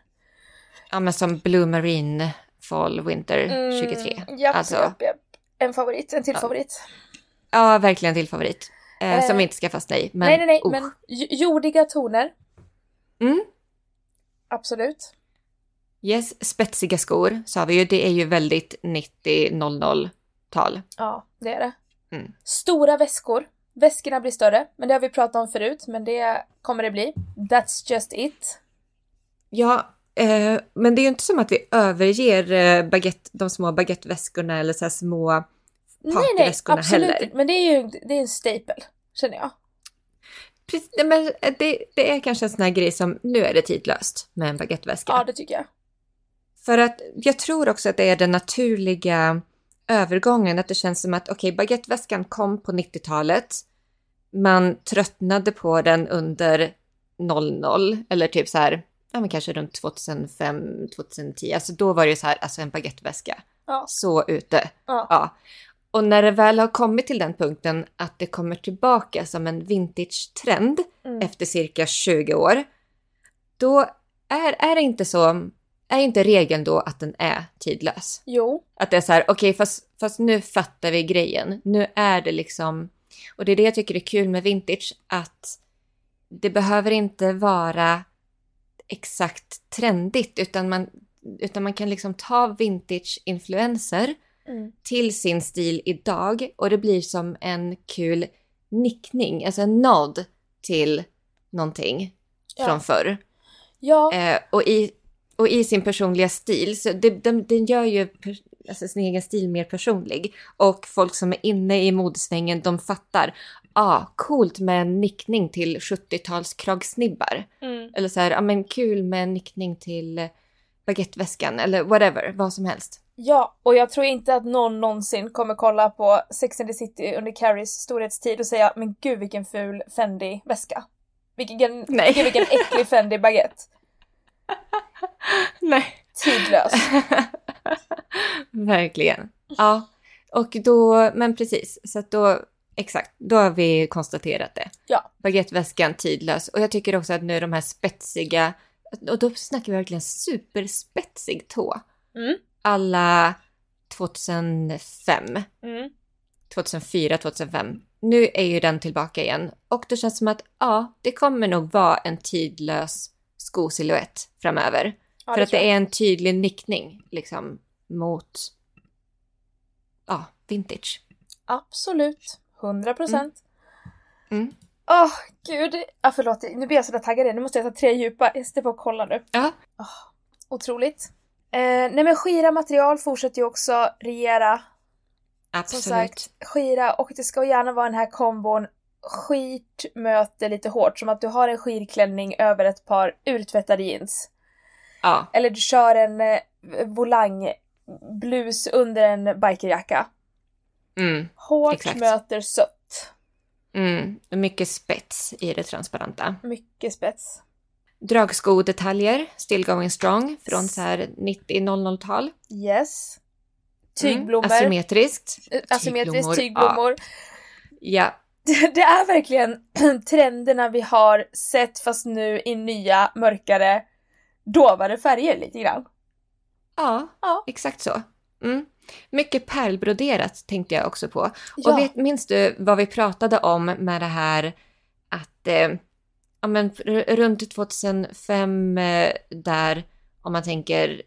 Ja, 0.91 1.01
men 1.01 1.13
som 1.13 1.39
Blue 1.39 1.67
Marine 1.67 2.35
Fall 2.63 3.01
Winter 3.01 3.71
23. 3.83 4.23
Mm, 4.29 4.39
japp, 4.39 4.57
alltså, 4.57 4.75
japp, 4.75 5.03
japp. 5.03 5.17
En 5.59 5.75
favorit, 5.75 6.13
en 6.13 6.23
till 6.23 6.35
Ja. 6.35 6.41
favorit. 6.41 6.83
ja, 7.51 7.79
verkligen 7.79 8.15
till 8.15 8.29
favorit. 8.29 8.73
Eh, 9.01 9.19
Eh, 9.19 9.27
som 9.27 9.37
vi 9.37 9.43
inte 9.43 9.57
ska 9.57 9.71
fastna 9.71 9.99
i. 9.99 10.11
Men, 10.13 10.29
nej, 10.29 10.39
nej, 10.39 10.47
nej, 10.47 10.61
oh. 10.65 10.71
men 10.71 10.91
jordiga 11.31 11.85
toner. 11.85 12.33
Mm. 13.21 13.45
Absolut. 14.49 15.13
Yes, 16.03 16.49
spetsiga 16.49 16.99
skor 16.99 17.43
sa 17.47 17.65
vi 17.65 17.75
ju. 17.75 17.85
Det 17.85 18.07
är 18.07 18.11
ju 18.11 18.25
väldigt 18.25 18.75
90-00-tal. 18.83 20.81
Ja, 20.97 21.27
det 21.39 21.55
är 21.55 21.61
det. 21.61 21.73
Mm. 22.17 22.33
Stora 22.45 22.97
väskor. 22.97 23.49
Väskorna 23.75 24.21
blir 24.21 24.31
större, 24.31 24.67
men 24.77 24.89
det 24.89 24.95
har 24.95 25.01
vi 25.01 25.09
pratat 25.09 25.37
om 25.37 25.49
förut, 25.49 25.85
men 25.87 26.05
det 26.05 26.45
kommer 26.63 26.83
det 26.83 26.91
bli. 26.91 27.13
That's 27.51 27.93
just 27.93 28.13
it. 28.13 28.61
Ja, 29.51 29.95
eh, 30.15 30.61
men 30.75 30.95
det 30.95 31.01
är 31.01 31.03
ju 31.03 31.09
inte 31.09 31.23
som 31.23 31.39
att 31.39 31.53
vi 31.53 31.69
överger 31.71 32.53
eh, 32.53 32.89
baguette, 32.89 33.31
de 33.33 33.51
små 33.51 33.73
baguetteväskorna 33.73 34.59
eller 34.59 34.73
så 34.73 34.85
här 34.85 34.91
små 36.11 36.21
Nej, 36.21 36.29
nej, 36.37 36.37
partyväskorna 36.37 36.79
absolut 36.79 37.11
heller. 37.11 37.31
Men 37.35 37.47
det 37.47 37.53
är 37.53 37.73
ju 37.73 37.91
det 38.03 38.15
är 38.15 38.21
en 38.21 38.29
staple, 38.29 38.85
känner 39.15 39.37
jag. 39.37 39.51
Precis, 40.67 40.91
men 41.05 41.27
eh, 41.43 41.55
det, 41.59 41.85
det 41.95 42.11
är 42.11 42.21
kanske 42.21 42.47
en 42.47 42.51
sån 42.51 42.63
här 42.63 42.71
grej 42.71 42.93
som 42.93 43.19
nu 43.23 43.45
är 43.45 43.55
det 43.55 43.63
tidlöst 43.63 44.31
med 44.33 44.51
en 44.51 44.57
baguetteväska. 44.57 45.13
Ja, 45.13 45.25
det 45.25 45.33
tycker 45.33 45.55
jag. 45.55 45.65
För 46.65 46.79
att 46.79 47.01
jag 47.15 47.39
tror 47.39 47.69
också 47.69 47.89
att 47.89 47.97
det 47.97 48.09
är 48.09 48.17
den 48.17 48.31
naturliga 48.31 49.43
övergången, 49.89 50.59
att 50.59 50.69
det 50.69 50.75
känns 50.75 51.03
som 51.03 51.15
att 51.15 51.29
okej, 51.29 51.53
baguetteväskan 51.53 52.25
kom 52.25 52.61
på 52.61 52.73
90-talet. 52.73 53.57
Man 54.31 54.77
tröttnade 54.85 55.53
på 55.53 55.83
den 55.83 56.09
under 56.09 56.75
00 57.19 58.05
eller 58.09 58.29
typ 58.29 58.49
så 58.49 58.59
här, 58.59 58.83
ja 59.13 59.21
men 59.21 59.29
kanske 59.29 59.53
runt 59.53 59.73
2005, 59.73 60.89
2010. 60.97 61.53
Alltså 61.53 61.73
då 61.73 61.93
var 61.93 62.07
det 62.07 62.17
så 62.17 62.27
här, 62.27 62.37
alltså 62.41 62.63
en 62.63 62.71
baguetteväska. 62.71 63.43
Ja. 63.67 63.85
Så 63.89 64.25
ute. 64.29 64.71
Ja. 64.87 65.07
Ja. 65.11 65.35
Och 65.97 66.05
när 66.05 66.23
det 66.23 66.31
väl 66.31 66.59
har 66.59 66.69
kommit 66.69 67.07
till 67.07 67.19
den 67.19 67.35
punkten 67.35 67.87
att 67.97 68.19
det 68.19 68.27
kommer 68.27 68.57
tillbaka 68.57 69.27
som 69.27 69.47
en 69.47 69.65
vintage-trend 69.65 70.81
Mm. 71.05 71.23
efter 71.23 71.47
cirka 71.47 71.87
20 71.87 72.35
år, 72.35 72.65
då 73.57 73.81
är, 74.29 74.57
är 74.59 74.75
det 74.75 74.81
inte 74.81 75.05
så, 75.05 75.51
är 75.89 75.99
inte 75.99 76.23
regeln 76.23 76.65
då 76.65 76.79
att 76.79 77.01
den 77.01 77.15
är 77.19 77.45
tidlös? 77.59 78.23
Jo. 78.25 78.63
Att 78.75 78.91
det 78.91 78.97
är 78.97 79.01
så 79.01 79.13
här, 79.13 79.25
okej, 79.29 79.55
fast, 79.55 79.89
fast 80.01 80.19
nu 80.19 80.41
fattar 80.41 80.91
vi 80.91 81.03
grejen. 81.03 81.61
Nu 81.65 81.87
är 81.97 82.21
det 82.21 82.33
liksom, 82.33 82.89
och 83.37 83.45
det 83.45 83.53
är 83.53 83.57
det 83.57 83.63
jag 83.63 83.75
tycker 83.75 83.95
är 83.95 84.01
kul 84.01 84.29
med 84.29 84.43
vintage, 84.43 84.95
att 85.07 85.61
det 86.29 86.51
behöver 86.51 86.91
inte 86.91 87.33
vara 87.33 88.05
exakt 88.89 89.71
trendigt, 89.71 90.39
utan 90.39 90.69
man, 90.69 90.91
utan 91.39 91.63
man 91.63 91.73
kan 91.73 91.91
liksom 91.91 92.15
ta 92.15 92.47
vintage-influenser 92.59 94.15
Mm. 94.49 94.73
till 94.83 95.15
sin 95.21 95.43
stil 95.43 95.83
idag 95.85 96.49
och 96.57 96.71
det 96.71 96.79
blir 96.79 97.01
som 97.01 97.37
en 97.41 97.77
kul 97.77 98.27
nickning, 98.69 99.45
alltså 99.45 99.63
en 99.63 99.83
nod 99.83 100.25
till 100.63 101.03
någonting 101.51 102.13
Ja. 102.57 102.67
från 102.67 102.81
förr. 102.81 103.17
Ja. 103.81 104.13
Eh, 104.13 104.39
och, 104.51 104.63
i, 104.63 104.91
och 105.37 105.49
i 105.49 105.65
sin 105.65 105.83
personliga 105.83 106.29
stil, 106.29 106.81
så 106.81 106.93
det, 106.93 107.11
den, 107.11 107.47
den 107.47 107.67
gör 107.67 107.85
ju 107.85 108.07
per, 108.07 108.37
alltså 108.69 108.89
sin 108.89 109.03
egen 109.03 109.23
stil 109.23 109.49
mer 109.49 109.65
personlig. 109.65 110.35
Och 110.57 110.87
folk 110.87 111.15
som 111.15 111.33
är 111.33 111.39
inne 111.43 111.85
i 111.85 111.93
modesvängen, 111.93 112.61
de 112.61 112.79
fattar, 112.79 113.35
ah, 113.73 114.05
coolt 114.17 114.61
med 114.61 114.81
en 114.81 115.01
nickning 115.01 115.49
till 115.49 115.79
70-tals 115.79 116.55
kragsnibbar. 116.55 117.45
Mm. 117.61 117.91
Eller 117.95 118.09
så 118.09 118.21
här, 118.21 118.31
ah, 118.31 118.41
men 118.41 118.65
kul 118.65 119.03
med 119.03 119.23
en 119.23 119.35
nickning 119.35 119.77
till 119.77 120.19
eh, 120.19 120.27
baguetteväskan 120.87 121.61
eller 121.61 121.83
whatever, 121.83 122.33
vad 122.37 122.53
som 122.53 122.65
helst. 122.65 123.01
Ja, 123.19 123.57
och 123.63 123.77
jag 123.77 123.91
tror 123.91 124.07
inte 124.07 124.35
att 124.35 124.45
någon 124.45 124.81
någonsin 124.81 125.31
kommer 125.31 125.55
kolla 125.55 125.91
på 125.91 126.21
Sex 126.31 126.61
and 126.61 126.69
the 126.69 126.75
City 126.75 127.15
under 127.19 127.37
Carries 127.37 127.71
storhetstid 127.71 128.41
och 128.41 128.47
säga 128.47 128.73
men 128.77 128.95
gud 129.01 129.19
vilken 129.19 129.45
ful 129.45 129.83
Fendi-väska. 129.97 130.85
Vilken, 131.37 131.85
Nej. 131.89 132.13
Gud, 132.13 132.25
vilken 132.25 132.43
äcklig 132.43 132.87
Fendi-baguette. 132.89 133.63
Nej. 135.61 135.85
Tidlös. 136.25 136.73
Verkligen. 138.51 139.29
Ja, 139.49 139.89
och 140.33 140.57
då, 140.65 141.11
men 141.15 141.37
precis, 141.37 141.79
så 141.85 141.99
att 141.99 142.11
då, 142.11 142.39
exakt, 142.77 143.15
då 143.19 143.37
har 143.37 143.51
vi 143.51 143.87
konstaterat 143.87 144.55
det. 144.55 144.71
Ja. 144.87 145.11
Baguetteväskan 145.19 145.95
tidlös. 145.95 146.49
Och 146.49 146.61
jag 146.61 146.71
tycker 146.71 146.97
också 146.97 147.13
att 147.13 147.23
nu 147.23 147.41
de 147.41 147.53
här 147.53 147.61
spetsiga, 147.61 148.55
och 149.11 149.19
då 149.19 149.31
snackar 149.31 149.73
vi 149.73 149.77
verkligen 149.77 150.01
superspetsig 150.01 151.49
tå. 151.49 151.81
Mm. 152.15 152.37
Alla 152.67 153.35
2005, 153.89 155.25
Mm. 155.63 155.91
2004, 156.55 157.19
2005. 157.19 157.83
Nu 158.01 158.29
är 158.35 158.45
ju 158.45 158.61
den 158.61 158.81
tillbaka 158.81 159.23
igen 159.23 159.51
och 159.69 159.85
det 159.89 159.97
känns 159.97 160.19
som 160.19 160.29
att 160.29 160.43
ja, 160.59 160.93
det 161.03 161.13
kommer 161.13 161.49
nog 161.49 161.73
vara 161.73 161.97
en 161.97 162.17
tidlös 162.17 163.11
skosilhuett 163.37 164.29
framöver. 164.43 164.97
Ja, 165.27 165.35
För 165.35 165.41
att 165.43 165.51
det 165.51 165.71
är 165.71 165.77
en 165.77 165.91
tydlig 165.91 166.35
nickning 166.35 167.03
liksom 167.11 167.59
mot 167.87 168.39
ja, 170.07 170.25
vintage. 170.47 171.03
Absolut. 171.45 172.41
100 172.63 172.95
procent. 172.95 173.35
Mm. 174.31 174.55
Åh, 174.91 175.11
gud. 175.47 175.75
Ja, 176.01 176.13
förlåt. 176.13 176.43
Nu 176.43 176.67
blir 176.67 176.77
jag 176.77 176.85
sådär 176.85 176.99
taggad 176.99 177.27
igen. 177.27 177.37
Nu 177.37 177.43
måste 177.43 177.59
jag 177.59 177.75
ta 177.75 177.81
tre 177.81 177.93
djupa. 177.93 178.33
Jag 178.35 178.47
sitter 178.47 178.63
på 178.63 178.71
och 178.71 178.77
kollar 178.77 179.07
nu. 179.07 179.25
Ja. 179.31 179.53
Otroligt. 180.49 181.13
Eh, 181.57 181.91
nej 181.93 182.05
men 182.05 182.17
skira 182.17 182.53
material 182.53 182.99
fortsätter 182.99 183.39
ju 183.39 183.45
också 183.45 183.89
regera. 184.01 184.57
Som 184.59 185.61
Absolut. 185.61 185.85
sagt, 185.85 186.31
skira 186.45 186.93
och 186.93 187.11
det 187.17 187.25
ska 187.25 187.45
gärna 187.45 187.73
vara 187.73 187.87
den 187.87 187.95
här 187.95 188.11
kombon 188.11 188.67
skit 189.03 189.85
möter 189.95 190.49
lite 190.49 190.69
hårt. 190.69 190.99
Som 190.99 191.09
att 191.09 191.21
du 191.21 191.27
har 191.27 191.49
en 191.49 191.59
skirklänning 191.59 192.35
över 192.39 192.65
ett 192.65 192.85
par 192.85 193.17
urtvättade 193.25 193.83
jeans. 193.83 194.31
Ja, 195.03 195.27
Eller 195.33 195.51
du 195.51 195.61
kör 195.61 195.95
en 195.95 196.21
eh, 196.21 196.39
volang 196.87 197.53
blus 198.21 198.67
under 198.67 199.03
en 199.03 199.41
bikerjacka. 199.41 200.07
mm, 200.99 201.29
Hårt 201.35 201.75
Exakt. 201.75 201.97
möter 201.97 202.41
sött. 202.41 203.13
mm. 203.73 204.21
Mycket 204.31 204.69
spets 204.69 205.35
i 205.41 205.55
det 205.55 205.63
transparenta. 205.63 206.35
Mycket 206.43 206.93
spets. 206.93 207.43
Dragskodetaljer, 208.01 209.27
still 209.37 209.65
going 209.65 209.91
strong, 209.91 210.37
från 210.49 210.69
så 210.69 210.81
här 210.81 210.99
90-00-tal. 211.17 212.31
Yes. 212.51 213.19
Mm, 214.03 214.15
Tygblommor. 214.17 214.47
asymmetriskt. 214.53 215.39
Eh, 215.51 215.61
Asymmetriskt 215.71 216.15
Tygblommor, 216.15 216.35
tygblommor. 216.35 216.95
Ja, 217.81 218.15
Det 218.75 218.81
är 218.81 219.07
verkligen 219.07 219.57
trenderna 220.11 220.69
vi 220.69 220.81
har 220.81 221.25
sett 221.33 221.79
fast 221.79 222.07
nu 222.07 222.43
i 222.45 222.55
nya, 222.55 223.13
mörkare, 223.15 223.83
dovare 224.45 224.97
färger 224.97 225.39
lite 225.41 225.59
grann. 225.59 225.85
ja, 226.77 227.09
Ja. 227.23 227.45
exakt 227.47 227.81
så. 227.81 228.03
Mm. 228.45 228.67
Mycket 229.11 229.47
pärlbroderat 229.47 230.47
tänkte 230.47 230.75
jag 230.75 230.87
också 230.87 231.09
på. 231.09 231.31
Ja. 231.57 231.73
Och 231.73 231.79
vet, 231.79 231.97
minns 231.97 232.27
du 232.27 232.57
vad 232.59 232.77
vi 232.79 232.87
pratade 232.87 233.39
om 233.39 233.65
med 233.65 234.03
det 234.03 234.07
här 234.07 234.53
att 235.09 235.47
eh, 235.47 235.69
ja, 236.41 236.49
men, 236.49 236.71
runt 237.07 237.51
2005 237.51 238.79
eh, 238.79 239.13
där, 239.31 239.85
om 240.23 240.33
man 240.33 240.43
tänker, 240.43 241.03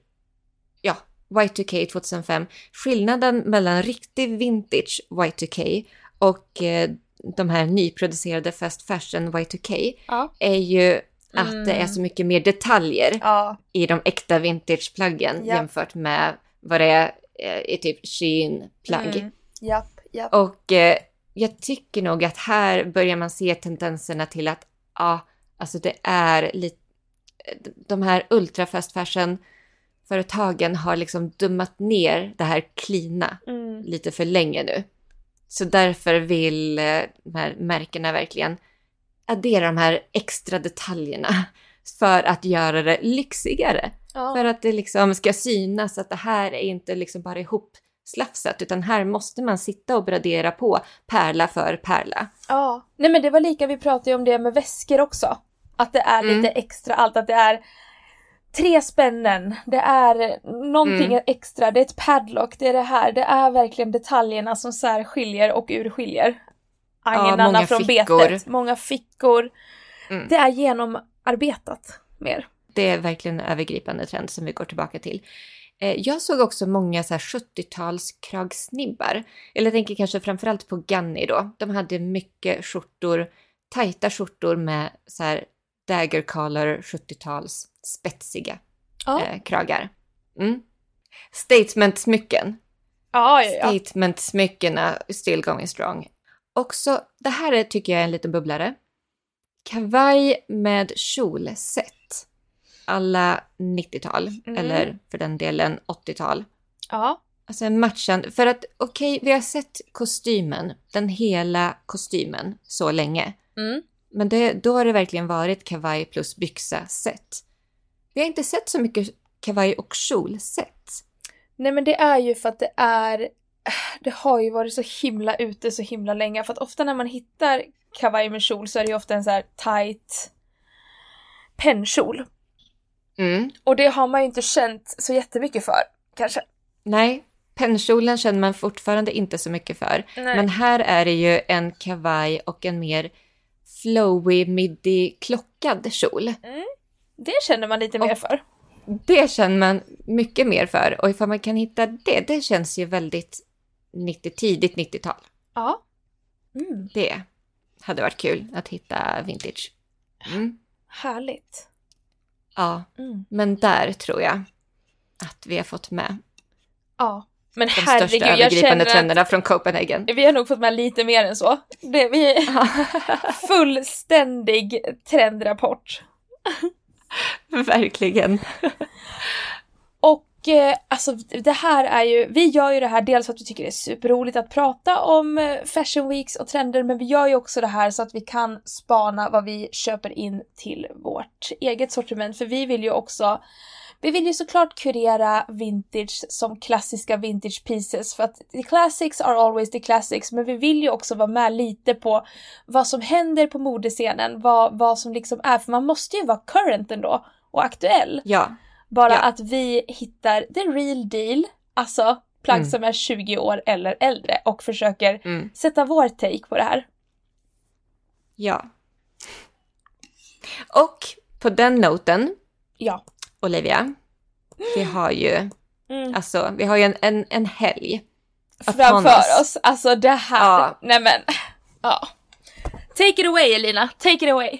ja, 0.82 0.98
Y2K 1.30 1.86
2005, 1.92 2.46
skillnaden 2.74 3.38
mellan 3.38 3.84
riktig 3.84 4.38
vintage 4.38 5.02
Y2K 5.10 5.86
och 6.20 6.62
eh, 6.64 6.90
de 7.38 7.50
här 7.50 7.66
nyproducerade 7.66 8.52
fast 8.52 8.82
fashion 8.88 9.32
Y2K 9.34 9.94
Ja. 10.08 10.34
är 10.40 10.56
ju 10.56 11.02
att 11.34 11.50
Mm. 11.54 11.66
det 11.66 11.72
är 11.74 11.88
så 11.88 12.02
mycket 12.02 12.26
mer 12.26 12.40
detaljer 12.40 13.18
Ja. 13.22 13.58
i 13.72 13.86
de 13.88 14.02
äkta 14.06 14.40
vintageplaggen 14.40 15.36
Ja. 15.46 15.56
jämfört 15.56 15.96
med 15.96 16.34
vad 16.60 16.82
det 16.82 16.86
är 16.86 17.12
eh, 17.40 17.60
i 17.74 17.78
typ 17.78 18.00
Shein-plagg. 18.08 19.16
Mm. 19.16 19.32
Japp, 19.62 20.00
japp. 20.12 20.34
Och 20.34 20.72
eh, 20.72 20.98
jag 21.34 21.58
tycker 21.62 22.02
nog 22.02 22.24
att 22.24 22.38
här 22.38 22.84
börjar 22.86 23.16
man 23.16 23.30
se 23.30 23.56
tendenserna 23.56 24.26
till 24.26 24.48
att 24.48 24.66
ja, 25.00 25.28
alltså 25.58 25.80
det 25.80 25.94
är 26.04 26.52
lite... 26.54 26.78
De 27.88 28.02
här 28.02 28.28
ultra 28.30 28.66
fast 28.66 28.92
fashion-företagen 28.92 30.76
har 30.76 30.96
liksom 30.96 31.30
dummat 31.30 31.80
ner 31.80 32.34
det 32.38 32.44
här 32.44 32.64
klina 32.76 33.38
Mm. 33.48 33.82
lite 33.82 34.12
för 34.12 34.26
länge 34.26 34.64
nu. 34.64 34.84
Så 35.48 35.66
därför 35.66 36.20
vill 36.20 36.80
eh, 36.80 37.02
de 37.24 37.36
här 37.36 37.56
märkena 37.60 38.12
verkligen 38.12 38.58
addera 39.26 39.66
de 39.66 39.78
här 39.78 40.00
extra 40.12 40.60
detaljerna 40.60 41.46
för 42.00 42.24
att 42.24 42.46
göra 42.46 42.84
det 42.84 43.00
lyxigare. 43.02 43.92
Ja. 44.14 44.36
För 44.36 44.46
att 44.46 44.62
det 44.62 44.72
liksom 44.72 45.16
ska 45.16 45.34
synas 45.34 45.98
att 45.98 46.10
det 46.10 46.16
här 46.16 46.54
är 46.54 46.60
inte 46.60 46.96
liksom 46.96 47.22
bara 47.22 47.40
ihopslafsat 48.18 48.62
utan 48.62 48.84
här 48.84 49.06
måste 49.06 49.42
man 49.42 49.58
sitta 49.58 49.98
och 49.98 50.04
bradera 50.06 50.52
på 50.52 50.80
pärla 51.08 51.48
för 51.48 51.78
pärla. 51.84 52.28
ja. 52.48 52.86
Nej 52.98 53.12
men 53.12 53.22
det 53.22 53.30
var 53.30 53.40
lika, 53.40 53.68
vi 53.68 53.78
pratade 53.78 54.10
ju 54.10 54.16
om 54.16 54.26
det 54.26 54.40
med 54.40 54.54
väskor 54.54 55.02
också. 55.02 55.38
Att 55.78 55.94
det 55.94 56.00
är 56.00 56.24
Mm. 56.24 56.38
lite 56.38 56.50
extra 56.50 56.94
allt, 56.96 57.18
att 57.18 57.28
det 57.28 57.34
är 57.34 57.60
tre 58.58 58.82
spännen, 58.82 59.56
det 59.66 59.78
är 59.78 60.40
någonting 60.72 61.12
Mm. 61.14 61.24
extra, 61.28 61.72
det 61.72 61.80
är 61.80 61.86
ett 61.86 61.96
padlock, 61.96 62.60
det 62.60 62.68
är 62.68 62.74
det 62.74 62.82
här, 62.82 63.12
det 63.12 63.24
är 63.24 63.52
verkligen 63.52 63.92
detaljerna 63.92 64.56
som 64.56 64.74
särskiljer 64.74 65.54
och 65.54 65.66
urskiljer 65.70 66.44
agnarna 67.04 67.44
många 67.46 67.68
från 67.68 67.84
fickor. 67.86 68.18
betet. 68.30 68.48
Många 68.48 68.76
fickor. 68.76 69.50
Mm. 70.10 70.28
Det 70.30 70.36
är 70.36 70.48
genomarbetat 70.50 72.00
mer. 72.18 72.48
Det 72.74 72.90
är 72.90 72.98
verkligen 72.98 73.40
en 73.40 73.46
övergripande 73.52 74.06
trend 74.06 74.30
som 74.30 74.46
vi 74.46 74.52
går 74.52 74.66
tillbaka 74.66 75.00
till. 75.00 75.22
Eh, 75.82 75.96
Jag 76.00 76.22
såg 76.22 76.40
också 76.40 76.68
många 76.68 77.04
så 77.04 77.14
här 77.14 77.20
70-tals 77.20 78.12
kragsnibbar. 78.20 79.24
Eller 79.54 79.66
jag 79.66 79.74
tänker 79.74 79.96
kanske 79.96 80.20
framförallt 80.20 80.68
på 80.68 80.76
Ganni 80.88 81.26
då. 81.26 81.52
De 81.58 81.70
hade 81.70 82.00
mycket 82.00 82.66
skjortor, 82.66 83.32
tajta 83.70 84.10
skjortor 84.10 84.56
med 84.56 84.90
så 85.08 85.24
här 85.24 85.46
dagger 85.88 86.22
collar 86.22 86.78
70-tals 86.82 87.68
spetsiga 87.84 88.60
Ja. 89.06 89.22
eh, 89.24 89.42
kragar. 89.44 89.90
Mm. 90.40 90.62
Statement-smycken. 91.32 92.56
Ja, 93.12 93.44
ja, 93.44 93.52
ja. 93.52 93.66
Statement-smyckena 93.68 94.98
still 95.10 95.42
going 95.42 95.68
strong. 95.68 96.08
Också, 96.54 97.02
det 97.20 97.30
här 97.30 97.52
är, 97.54 97.64
tycker 97.64 97.94
jag 97.94 98.00
är 98.00 98.04
en 98.06 98.12
liten 98.12 98.32
bubblare. 98.32 98.76
Kavaj 99.64 100.46
med 100.48 100.92
kjolset. 100.96 102.28
Alla 102.90 103.44
90-tal, 103.58 104.28
Mm. 104.46 104.58
eller 104.58 105.00
för 105.12 105.18
den 105.18 105.38
delen 105.38 105.80
80-tal. 105.88 106.46
ja. 106.92 107.22
Alltså 107.46 107.66
en 107.66 107.80
matchande, 107.80 108.32
för 108.32 108.48
att 108.48 108.66
okej, 108.78 109.20
vi 109.22 109.32
har 109.32 109.42
sett 109.42 109.82
kostymen, 109.92 110.74
den 110.94 111.10
hela 111.10 111.78
kostymen, 111.86 112.58
så 112.64 112.92
länge. 112.92 113.34
Mm. 113.58 113.82
Men 114.12 114.30
det, 114.30 114.54
då 114.54 114.74
har 114.74 114.86
det 114.86 114.92
verkligen 114.92 115.28
varit 115.28 115.64
kavaj 115.64 116.06
plus 116.06 116.36
byxa-set. 116.36 117.44
Vi 118.14 118.22
har 118.22 118.28
inte 118.28 118.44
sett 118.44 118.70
så 118.70 118.80
mycket 118.82 119.10
kavaj 119.40 119.74
och 119.74 119.94
kjol-set. 119.94 120.90
Nej 121.56 121.72
men 121.72 121.84
det 121.84 121.96
är 122.00 122.18
ju 122.18 122.36
för 122.36 122.50
att 122.50 122.60
det 122.60 122.72
är 122.78 123.30
det 124.02 124.14
har 124.14 124.40
ju 124.40 124.50
varit 124.50 124.74
så 124.74 124.84
himla 125.02 125.36
ute 125.36 125.72
så 125.72 125.82
himla 125.82 126.14
länge 126.14 126.44
för 126.44 126.54
att 126.54 126.60
ofta 126.60 126.84
när 126.84 126.96
man 126.96 127.08
hittar 127.08 127.64
kavaj 128.00 128.30
med 128.30 128.42
kjol 128.42 128.68
så 128.68 128.80
är 128.80 128.84
det 128.84 128.90
ju 128.90 128.96
ofta 128.96 129.14
en 129.16 129.24
så 129.24 129.30
här 129.30 129.44
tight 129.56 130.32
pennkjol. 131.56 132.26
Mm. 133.20 133.52
Och 133.64 133.76
det 133.76 133.88
har 133.88 134.08
man 134.08 134.22
ju 134.22 134.26
inte 134.26 134.42
känt 134.42 134.96
så 134.98 135.14
jättemycket 135.14 135.66
för, 135.66 135.82
kanske. 136.16 136.42
Nej, 136.84 137.24
pennkjolen 137.56 138.18
känner 138.18 138.40
man 138.40 138.54
fortfarande 138.54 139.12
inte 139.12 139.38
så 139.38 139.50
mycket 139.50 139.78
för. 139.78 140.06
Nej. 140.16 140.36
Men 140.36 140.50
här 140.50 140.80
är 140.80 141.06
det 141.06 141.14
ju 141.14 141.42
en 141.48 141.72
kavaj 141.72 142.40
och 142.40 142.66
en 142.66 142.80
mer 142.80 143.10
flowy 143.84 144.46
midi-klockad 144.46 145.94
kjol. 145.94 146.34
Det 147.16 147.34
känner 147.48 147.68
man 147.68 147.80
lite 147.80 148.00
mer 148.00 148.12
Och- 148.12 148.18
för. 148.18 148.44
Det 149.06 149.32
känner 149.32 149.58
man 149.58 149.82
mycket 150.06 150.48
mer 150.48 150.66
för 150.66 150.98
och 151.02 151.10
ifall 151.10 151.28
man 151.28 151.40
kan 151.40 151.56
hitta 151.56 151.86
det, 151.88 152.24
det 152.28 152.42
känns 152.42 152.78
ju 152.80 152.86
väldigt 152.86 153.40
90, 153.94 154.30
tidigt 154.36 154.76
90-tal. 154.78 155.22
Ja. 155.54 155.82
Mm, 156.56 156.90
Det 156.94 157.22
hade 157.82 158.02
varit 158.02 158.18
kul 158.18 158.48
att 158.56 158.68
hitta 158.68 159.22
vintage. 159.28 159.74
Mm. 160.34 160.58
härligt. 160.88 161.69
Ja, 162.56 162.84
Mm. 162.98 163.26
men 163.30 163.56
där 163.56 163.94
tror 163.94 164.22
jag 164.22 164.44
att 165.24 165.46
vi 165.46 165.58
har 165.58 165.64
fått 165.64 165.92
med 165.92 166.18
Ja. 166.98 167.26
Men 167.56 167.68
de 167.68 167.74
herregud, 167.74 168.10
största 168.10 168.28
jag 168.28 168.40
övergripande 168.40 168.86
trenderna 168.86 169.26
från 169.26 169.42
Copenhagen. 169.42 170.06
vi 170.16 170.26
har 170.26 170.34
nog 170.34 170.48
fått 170.48 170.60
med 170.60 170.74
lite 170.74 171.04
mer 171.04 171.26
än 171.26 171.36
så. 171.36 171.58
Det, 171.82 172.10
vi 172.10 172.32
är 172.36 172.42
fullständig 173.48 174.80
trendrapport. 175.10 176.04
Verkligen. 177.66 178.40
Och 180.00 180.26
Eh, 180.48 180.76
alltså 180.88 181.12
det 181.44 181.52
här 181.52 181.86
är 181.86 182.04
ju, 182.04 182.28
vi 182.30 182.46
gör 182.46 182.72
ju 182.72 182.80
det 182.80 182.88
här 182.88 183.02
dels 183.02 183.26
för 183.26 183.34
att 183.34 183.42
vi 183.42 183.46
tycker 183.46 183.64
det 183.64 183.70
är 183.70 183.72
superroligt 183.72 184.38
att 184.38 184.50
prata 184.50 185.02
om 185.02 185.38
eh, 185.38 185.64
Fashion 185.66 186.08
Weeks 186.08 186.36
och 186.36 186.48
trender, 186.48 186.84
men 186.84 186.98
vi 186.98 187.06
gör 187.06 187.28
ju 187.28 187.36
också 187.36 187.62
det 187.62 187.68
här 187.68 187.92
så 187.92 188.02
att 188.02 188.16
vi 188.16 188.22
kan 188.22 188.60
spana 188.66 189.30
vad 189.30 189.46
vi 189.46 189.70
köper 189.72 190.20
in 190.20 190.42
till 190.56 190.88
vårt 190.96 191.52
eget 191.62 191.92
sortiment, 191.92 192.38
för 192.38 192.46
vi 192.46 192.66
vill 192.66 192.84
ju 192.84 192.92
också 192.92 193.40
vi 194.02 194.12
vill 194.12 194.28
ju 194.28 194.34
såklart 194.34 194.76
kurera 194.76 195.46
vintage 195.48 196.26
som 196.30 196.60
klassiska 196.60 197.18
vintage 197.18 197.64
pieces 197.66 198.16
för 198.16 198.24
att 198.24 198.42
the 198.52 198.64
classics 198.64 199.22
are 199.22 199.38
always 199.38 199.72
the 199.72 199.80
classics 199.80 200.32
men 200.32 200.46
vi 200.46 200.58
vill 200.58 200.84
ju 200.84 200.90
också 200.90 201.16
vara 201.16 201.28
med 201.28 201.54
lite 201.54 201.94
på 201.94 202.26
vad 202.66 202.88
som 202.88 203.02
händer 203.02 203.48
på 203.48 203.60
modescenen, 203.60 204.42
vad, 204.42 204.78
vad 204.78 205.00
som 205.00 205.14
liksom 205.14 205.42
är, 205.44 205.58
för 205.58 205.72
man 205.72 205.86
måste 205.86 206.18
ju 206.18 206.26
vara 206.26 206.42
current 206.46 206.92
ändå 206.92 207.26
och 207.52 207.64
aktuell. 207.64 208.22
Ja, 208.24 208.50
bara 208.90 209.14
Ja. 209.14 209.20
att 209.20 209.40
vi 209.40 209.86
hittar 209.88 210.42
the 210.54 210.60
real 210.60 211.10
deal, 211.10 211.44
alltså 211.74 212.22
plagg 212.44 212.58
Mm. 212.58 212.70
som 212.70 212.84
är 212.84 212.92
20 212.94 213.38
år 213.38 213.62
eller 213.66 213.98
äldre 214.00 214.42
och 214.46 214.64
försöker 214.64 215.22
Mm. 215.26 215.50
sätta 215.54 215.86
vår 215.86 216.10
take 216.10 216.48
på 216.50 216.56
det 216.56 216.64
här. 216.64 216.88
Ja. 218.36 218.66
Och 220.74 220.98
på 221.40 221.50
den 221.50 221.76
noten, 221.76 222.36
Ja. 222.78 223.04
Olivia, 223.42 223.94
vi 224.76 224.84
har 224.84 225.12
ju, 225.12 225.50
Mm. 225.90 226.16
alltså, 226.16 226.54
vi 226.58 226.64
har 226.66 226.78
ju 226.78 226.84
en, 226.84 226.96
en, 227.02 227.26
en 227.30 227.46
helg. 227.46 228.04
Framför 228.66 229.42
oss. 229.42 229.58
Alltså 229.64 229.96
det 229.96 230.10
här. 230.10 230.60
Ja. 230.60 230.80
Nej 230.82 231.00
men. 231.02 231.22
Ja. 231.82 232.08
Take 232.96 233.10
it 233.22 233.28
away 233.28 233.54
Elina, 233.54 233.90
take 233.98 234.26
it 234.26 234.32
away. 234.32 234.60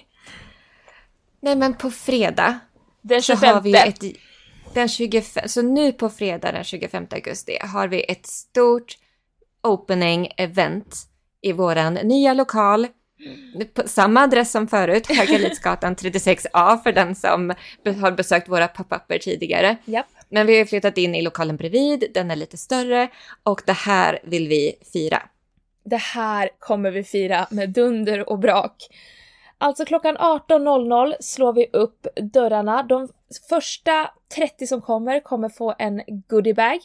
Nej 1.40 1.56
men 1.56 1.74
på 1.74 1.90
fredag 1.90 2.58
Den 3.02 3.22
så 3.22 3.32
25. 3.32 3.54
har 3.54 3.60
vi 3.60 3.74
ett, 3.76 4.16
den 4.74 4.88
25, 4.88 5.48
så 5.48 5.62
nu 5.62 5.92
på 5.92 6.08
fredag 6.08 6.52
den 6.52 6.64
25 6.64 7.06
augusti 7.10 7.58
har 7.60 7.88
vi 7.88 8.04
ett 8.08 8.26
stort 8.26 8.98
opening 9.62 10.32
event 10.36 10.96
i 11.42 11.52
våran 11.52 11.94
nya 11.94 12.34
lokal. 12.34 12.86
På 13.74 13.88
samma 13.88 14.20
adress 14.20 14.50
som 14.50 14.68
förut, 14.68 15.06
Högalidsgatan 15.06 15.96
36A 15.96 16.82
för 16.82 16.92
den 16.92 17.14
som 17.14 17.54
har 18.00 18.12
besökt 18.12 18.48
våra 18.48 18.68
pop-upper 18.68 19.18
tidigare. 19.18 19.76
Japp. 19.84 20.06
Men 20.28 20.46
vi 20.46 20.58
har 20.58 20.64
flyttat 20.64 20.98
in 20.98 21.14
i 21.14 21.22
lokalen 21.22 21.56
bredvid, 21.56 22.04
den 22.14 22.30
är 22.30 22.36
lite 22.36 22.56
större 22.56 23.08
och 23.42 23.62
det 23.66 23.72
här 23.72 24.18
vill 24.22 24.48
vi 24.48 24.74
fira. 24.92 25.22
Det 25.84 26.00
här 26.00 26.50
kommer 26.58 26.90
vi 26.90 27.04
fira 27.04 27.46
med 27.50 27.70
dunder 27.70 28.28
och 28.28 28.38
brak. 28.38 28.76
Alltså 29.62 29.84
klockan 29.84 30.16
18.00 30.16 31.14
slår 31.20 31.52
vi 31.52 31.66
upp 31.72 32.06
dörrarna. 32.16 32.82
De 32.82 33.08
första 33.48 34.10
30 34.36 34.66
som 34.66 34.80
kommer 34.82 35.20
kommer 35.20 35.48
få 35.48 35.74
en 35.78 36.02
goodiebag. 36.28 36.78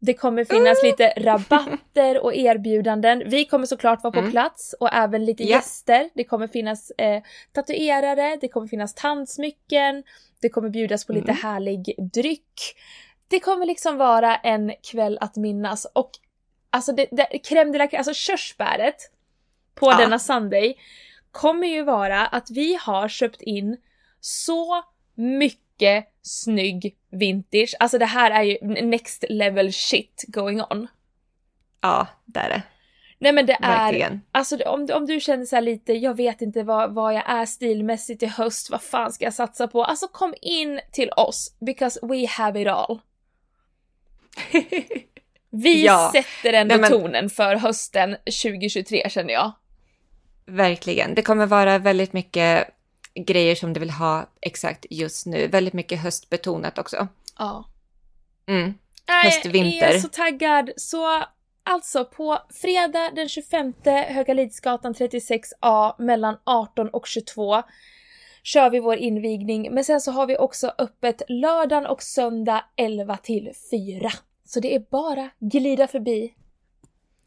Det 0.00 0.14
kommer 0.14 0.44
finnas 0.44 0.82
lite 0.82 1.08
rabatter 1.16 2.20
och 2.24 2.34
erbjudanden. 2.34 3.22
Vi 3.26 3.44
kommer 3.44 3.66
såklart 3.66 4.02
vara 4.02 4.12
på 4.12 4.18
Mm. 4.18 4.30
plats 4.30 4.74
och 4.80 4.92
även 4.92 5.24
lite 5.24 5.42
Ja. 5.44 5.56
gäster. 5.56 6.10
Det 6.14 6.24
kommer 6.24 6.46
finnas 6.46 6.90
eh, 6.90 7.22
tatuerare, 7.52 8.36
det 8.40 8.48
kommer 8.48 8.66
finnas 8.66 8.94
tandsmycken, 8.94 10.02
det 10.40 10.48
kommer 10.48 10.68
bjudas 10.68 11.06
på 11.06 11.12
lite 11.12 11.30
Mm. 11.30 11.42
härlig 11.42 11.94
dryck. 12.14 12.60
Det 13.28 13.40
kommer 13.40 13.66
liksom 13.66 13.96
vara 13.96 14.36
en 14.36 14.72
kväll 14.90 15.18
att 15.20 15.36
minnas 15.36 15.86
och 15.94 16.10
alltså 16.70 16.92
det, 16.92 17.06
det, 17.10 17.26
crème 17.48 17.72
de 17.72 17.78
la 17.78 17.88
alltså 17.98 18.12
körsbäret 18.14 18.96
på 19.74 19.86
Ja. 19.90 19.96
denna 19.98 20.18
Sunday 20.18 20.74
kommer 21.38 21.66
ju 21.66 21.82
vara 21.82 22.26
att 22.26 22.50
vi 22.50 22.78
har 22.82 23.08
köpt 23.08 23.42
in 23.42 23.76
så 24.20 24.82
mycket 25.14 26.04
snygg 26.22 26.96
vintage. 27.10 27.74
Alltså 27.80 27.98
det 27.98 28.04
här 28.06 28.30
är 28.30 28.42
ju 28.42 28.58
next 28.82 29.24
level 29.28 29.72
shit 29.72 30.24
going 30.28 30.62
on. 30.70 30.86
Ja, 31.80 32.06
det 32.24 32.40
är 32.40 32.48
det. 32.48 32.62
Nej 33.18 33.32
men 33.32 33.46
det 33.46 33.52
är, 33.62 33.84
Verkligen. 33.84 34.20
alltså 34.32 34.56
det- 34.56 34.66
om, 34.66 34.88
om 34.94 35.06
du 35.06 35.20
känner 35.20 35.44
så 35.44 35.60
lite, 35.60 35.92
jag 35.92 36.14
vet 36.16 36.42
inte 36.42 36.62
vad, 36.62 36.94
vad 36.94 37.14
jag 37.14 37.30
är 37.30 37.46
stilmässigt 37.46 38.22
i 38.22 38.26
höst, 38.26 38.70
vad 38.70 38.82
fan 38.82 39.12
ska 39.12 39.24
jag 39.24 39.34
satsa 39.34 39.68
på? 39.68 39.84
Alltså 39.84 40.08
kom 40.08 40.34
in 40.42 40.80
till 40.92 41.10
oss, 41.16 41.56
because 41.60 42.00
we 42.02 42.26
have 42.26 42.62
it 42.62 42.68
all. 42.68 43.00
Vi 45.50 45.84
Ja. 45.86 46.12
sätter 46.14 46.52
ändå 46.52 46.74
Nej, 46.74 46.80
men- 46.80 46.90
tonen 46.90 47.30
för 47.30 47.56
hösten 47.56 48.16
2023 48.42 49.10
känner 49.10 49.32
jag. 49.32 49.52
Verkligen. 50.48 51.14
Det 51.14 51.22
kommer 51.22 51.46
vara 51.46 51.78
väldigt 51.78 52.12
mycket 52.12 52.68
grejer 53.14 53.54
som 53.54 53.72
du 53.72 53.80
vill 53.80 53.90
ha 53.90 54.26
exakt 54.40 54.86
just 54.90 55.26
nu. 55.26 55.48
Väldigt 55.48 55.74
mycket 55.74 56.00
höstbetonat 56.00 56.78
också. 56.78 57.08
Ja. 57.38 57.64
Mm. 58.46 58.74
Jag 59.06 59.24
Höst-vinter. 59.24 59.86
är 59.86 59.98
så 59.98 60.08
taggad. 60.08 60.70
Så 60.76 61.24
alltså 61.62 62.04
på 62.04 62.38
fredag 62.50 63.10
den 63.14 63.28
25 63.28 63.72
Högalidsgatan 63.84 64.94
36A 64.94 65.94
mellan 65.98 66.36
18 66.44 66.88
och 66.88 67.06
22 67.06 67.62
kör 68.42 68.70
vi 68.70 68.80
vår 68.80 68.96
invigning. 68.96 69.74
Men 69.74 69.84
sen 69.84 70.00
så 70.00 70.12
har 70.12 70.26
vi 70.26 70.38
också 70.38 70.72
öppet 70.78 71.22
lördagen 71.28 71.86
och 71.86 72.02
söndag 72.02 72.64
11 72.76 73.16
till 73.16 73.52
4. 73.70 74.10
Så 74.44 74.60
det 74.60 74.74
är 74.74 74.80
bara 74.90 75.30
glida 75.38 75.86
förbi. 75.86 76.34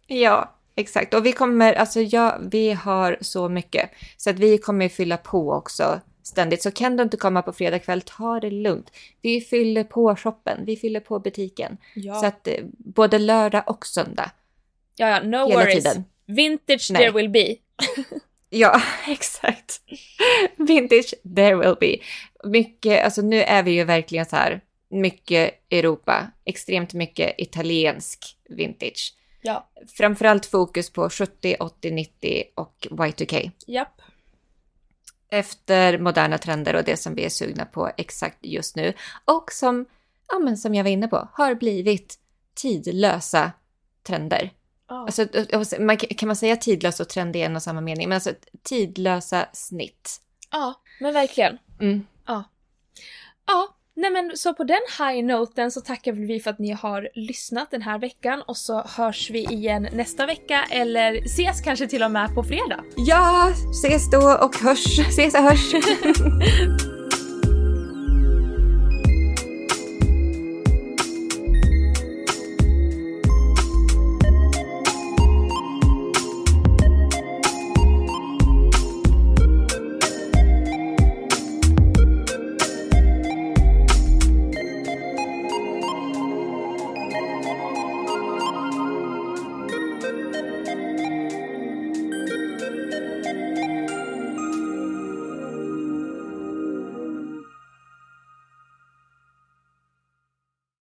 Ja, 0.07 0.55
exakt. 0.75 1.13
Och 1.13 1.25
vi 1.25 1.31
kommer, 1.31 1.73
alltså 1.73 2.01
ja, 2.01 2.37
vi 2.51 2.71
har 2.71 3.17
så 3.21 3.49
mycket. 3.49 3.89
Så 4.17 4.29
att 4.29 4.39
vi 4.39 4.57
kommer 4.57 4.89
fylla 4.89 5.17
på 5.17 5.51
också 5.51 6.01
ständigt. 6.23 6.61
Så 6.61 6.71
kan 6.71 6.97
du 6.97 7.03
inte 7.03 7.17
komma 7.17 7.41
på 7.41 7.53
fredag 7.53 7.79
kväll, 7.79 8.01
ta 8.01 8.39
det 8.39 8.49
lugnt. 8.51 8.91
Vi 9.21 9.41
fyller 9.41 9.83
på 9.83 10.15
shoppen, 10.15 10.65
vi 10.65 10.77
fyller 10.77 10.99
på 10.99 11.19
butiken. 11.19 11.77
Ja, 11.95 12.15
Så 12.15 12.25
att 12.25 12.47
eh, 12.47 12.53
både 12.77 13.19
lördag 13.19 13.63
och 13.67 13.85
söndag. 13.85 14.31
ja, 14.95 15.07
ja 15.09 15.23
no 15.23 15.47
hela 15.47 15.59
worries. 15.59 15.83
tiden. 15.83 16.03
Vintage 16.25 16.91
Nej. 16.91 17.01
there 17.01 17.11
will 17.11 17.29
be. 17.29 17.55
Ja, 18.53 18.81
exakt. 19.07 19.81
Vintage, 20.57 21.13
there 21.35 21.55
will 21.55 21.75
be. 21.79 21.97
Mycket, 22.49 23.03
alltså 23.03 23.21
nu 23.21 23.41
är 23.41 23.63
vi 23.63 23.71
ju 23.71 23.83
verkligen 23.83 24.25
så 24.25 24.35
här, 24.35 24.61
mycket 24.89 25.53
Europa, 25.69 26.27
extremt 26.45 26.93
mycket 26.93 27.35
italiensk 27.37 28.37
vintage. 28.49 29.13
Ja, 29.41 29.69
Framförallt 29.87 30.45
fokus 30.45 30.89
på 30.89 31.09
70, 31.09 31.55
80, 31.59 31.91
90 31.91 32.43
och 32.55 32.87
Y2K. 32.89 33.51
japp. 33.67 34.01
Efter 35.29 35.97
moderna 35.99 36.37
trender 36.37 36.75
och 36.75 36.83
det 36.83 36.97
som 36.97 37.15
vi 37.15 37.25
är 37.25 37.29
sugna 37.29 37.65
på 37.65 37.91
exakt 37.97 38.37
just 38.41 38.75
nu. 38.75 38.93
Och 39.25 39.51
som, 39.51 39.85
ja 40.27 40.39
men 40.39 40.57
som 40.57 40.75
jag 40.75 40.83
var 40.83 40.91
inne 40.91 41.07
på, 41.07 41.27
har 41.33 41.55
blivit 41.55 42.19
tidlösa 42.55 43.51
trender. 44.03 44.51
Alltså, 44.87 45.25
man, 45.79 45.97
kan 45.97 46.27
man 46.27 46.35
säga 46.35 46.55
tidlös 46.55 46.99
och 46.99 47.09
trend 47.09 47.35
i 47.35 47.41
en 47.41 47.55
och 47.55 47.63
samma 47.63 47.81
mening? 47.81 48.09
Men 48.09 48.15
alltså 48.15 48.33
tidlösa 48.63 49.45
snitt. 49.53 50.21
ja, 50.51 50.81
men 50.99 51.13
verkligen. 51.13 51.57
Mm. 51.79 52.07
Ja. 52.27 52.43
Ja, 53.47 53.75
nej 53.95 54.11
men 54.11 54.37
så 54.37 54.53
på 54.53 54.63
den 54.63 54.81
high 54.99 55.25
noten 55.25 55.71
så 55.71 55.81
tackar 55.81 56.11
vi 56.11 56.39
för 56.39 56.49
att 56.49 56.59
ni 56.59 56.71
har 56.71 57.09
lyssnat 57.13 57.71
den 57.71 57.81
här 57.81 57.99
veckan 57.99 58.43
och 58.47 58.57
så 58.57 58.81
hörs 58.81 59.29
vi 59.29 59.39
igen 59.39 59.87
nästa 59.93 60.25
vecka 60.25 60.65
eller 60.71 61.25
ses 61.25 61.61
kanske 61.61 61.87
till 61.87 62.03
och 62.03 62.11
med 62.11 62.35
på 62.35 62.43
fredag. 62.43 62.83
Ja, 62.97 63.53
ses 63.71 64.11
då 64.11 64.37
och 64.41 64.55
hörs. 64.55 64.99
Ses 64.99 65.33
och 65.33 65.41
hörs. 65.41 65.73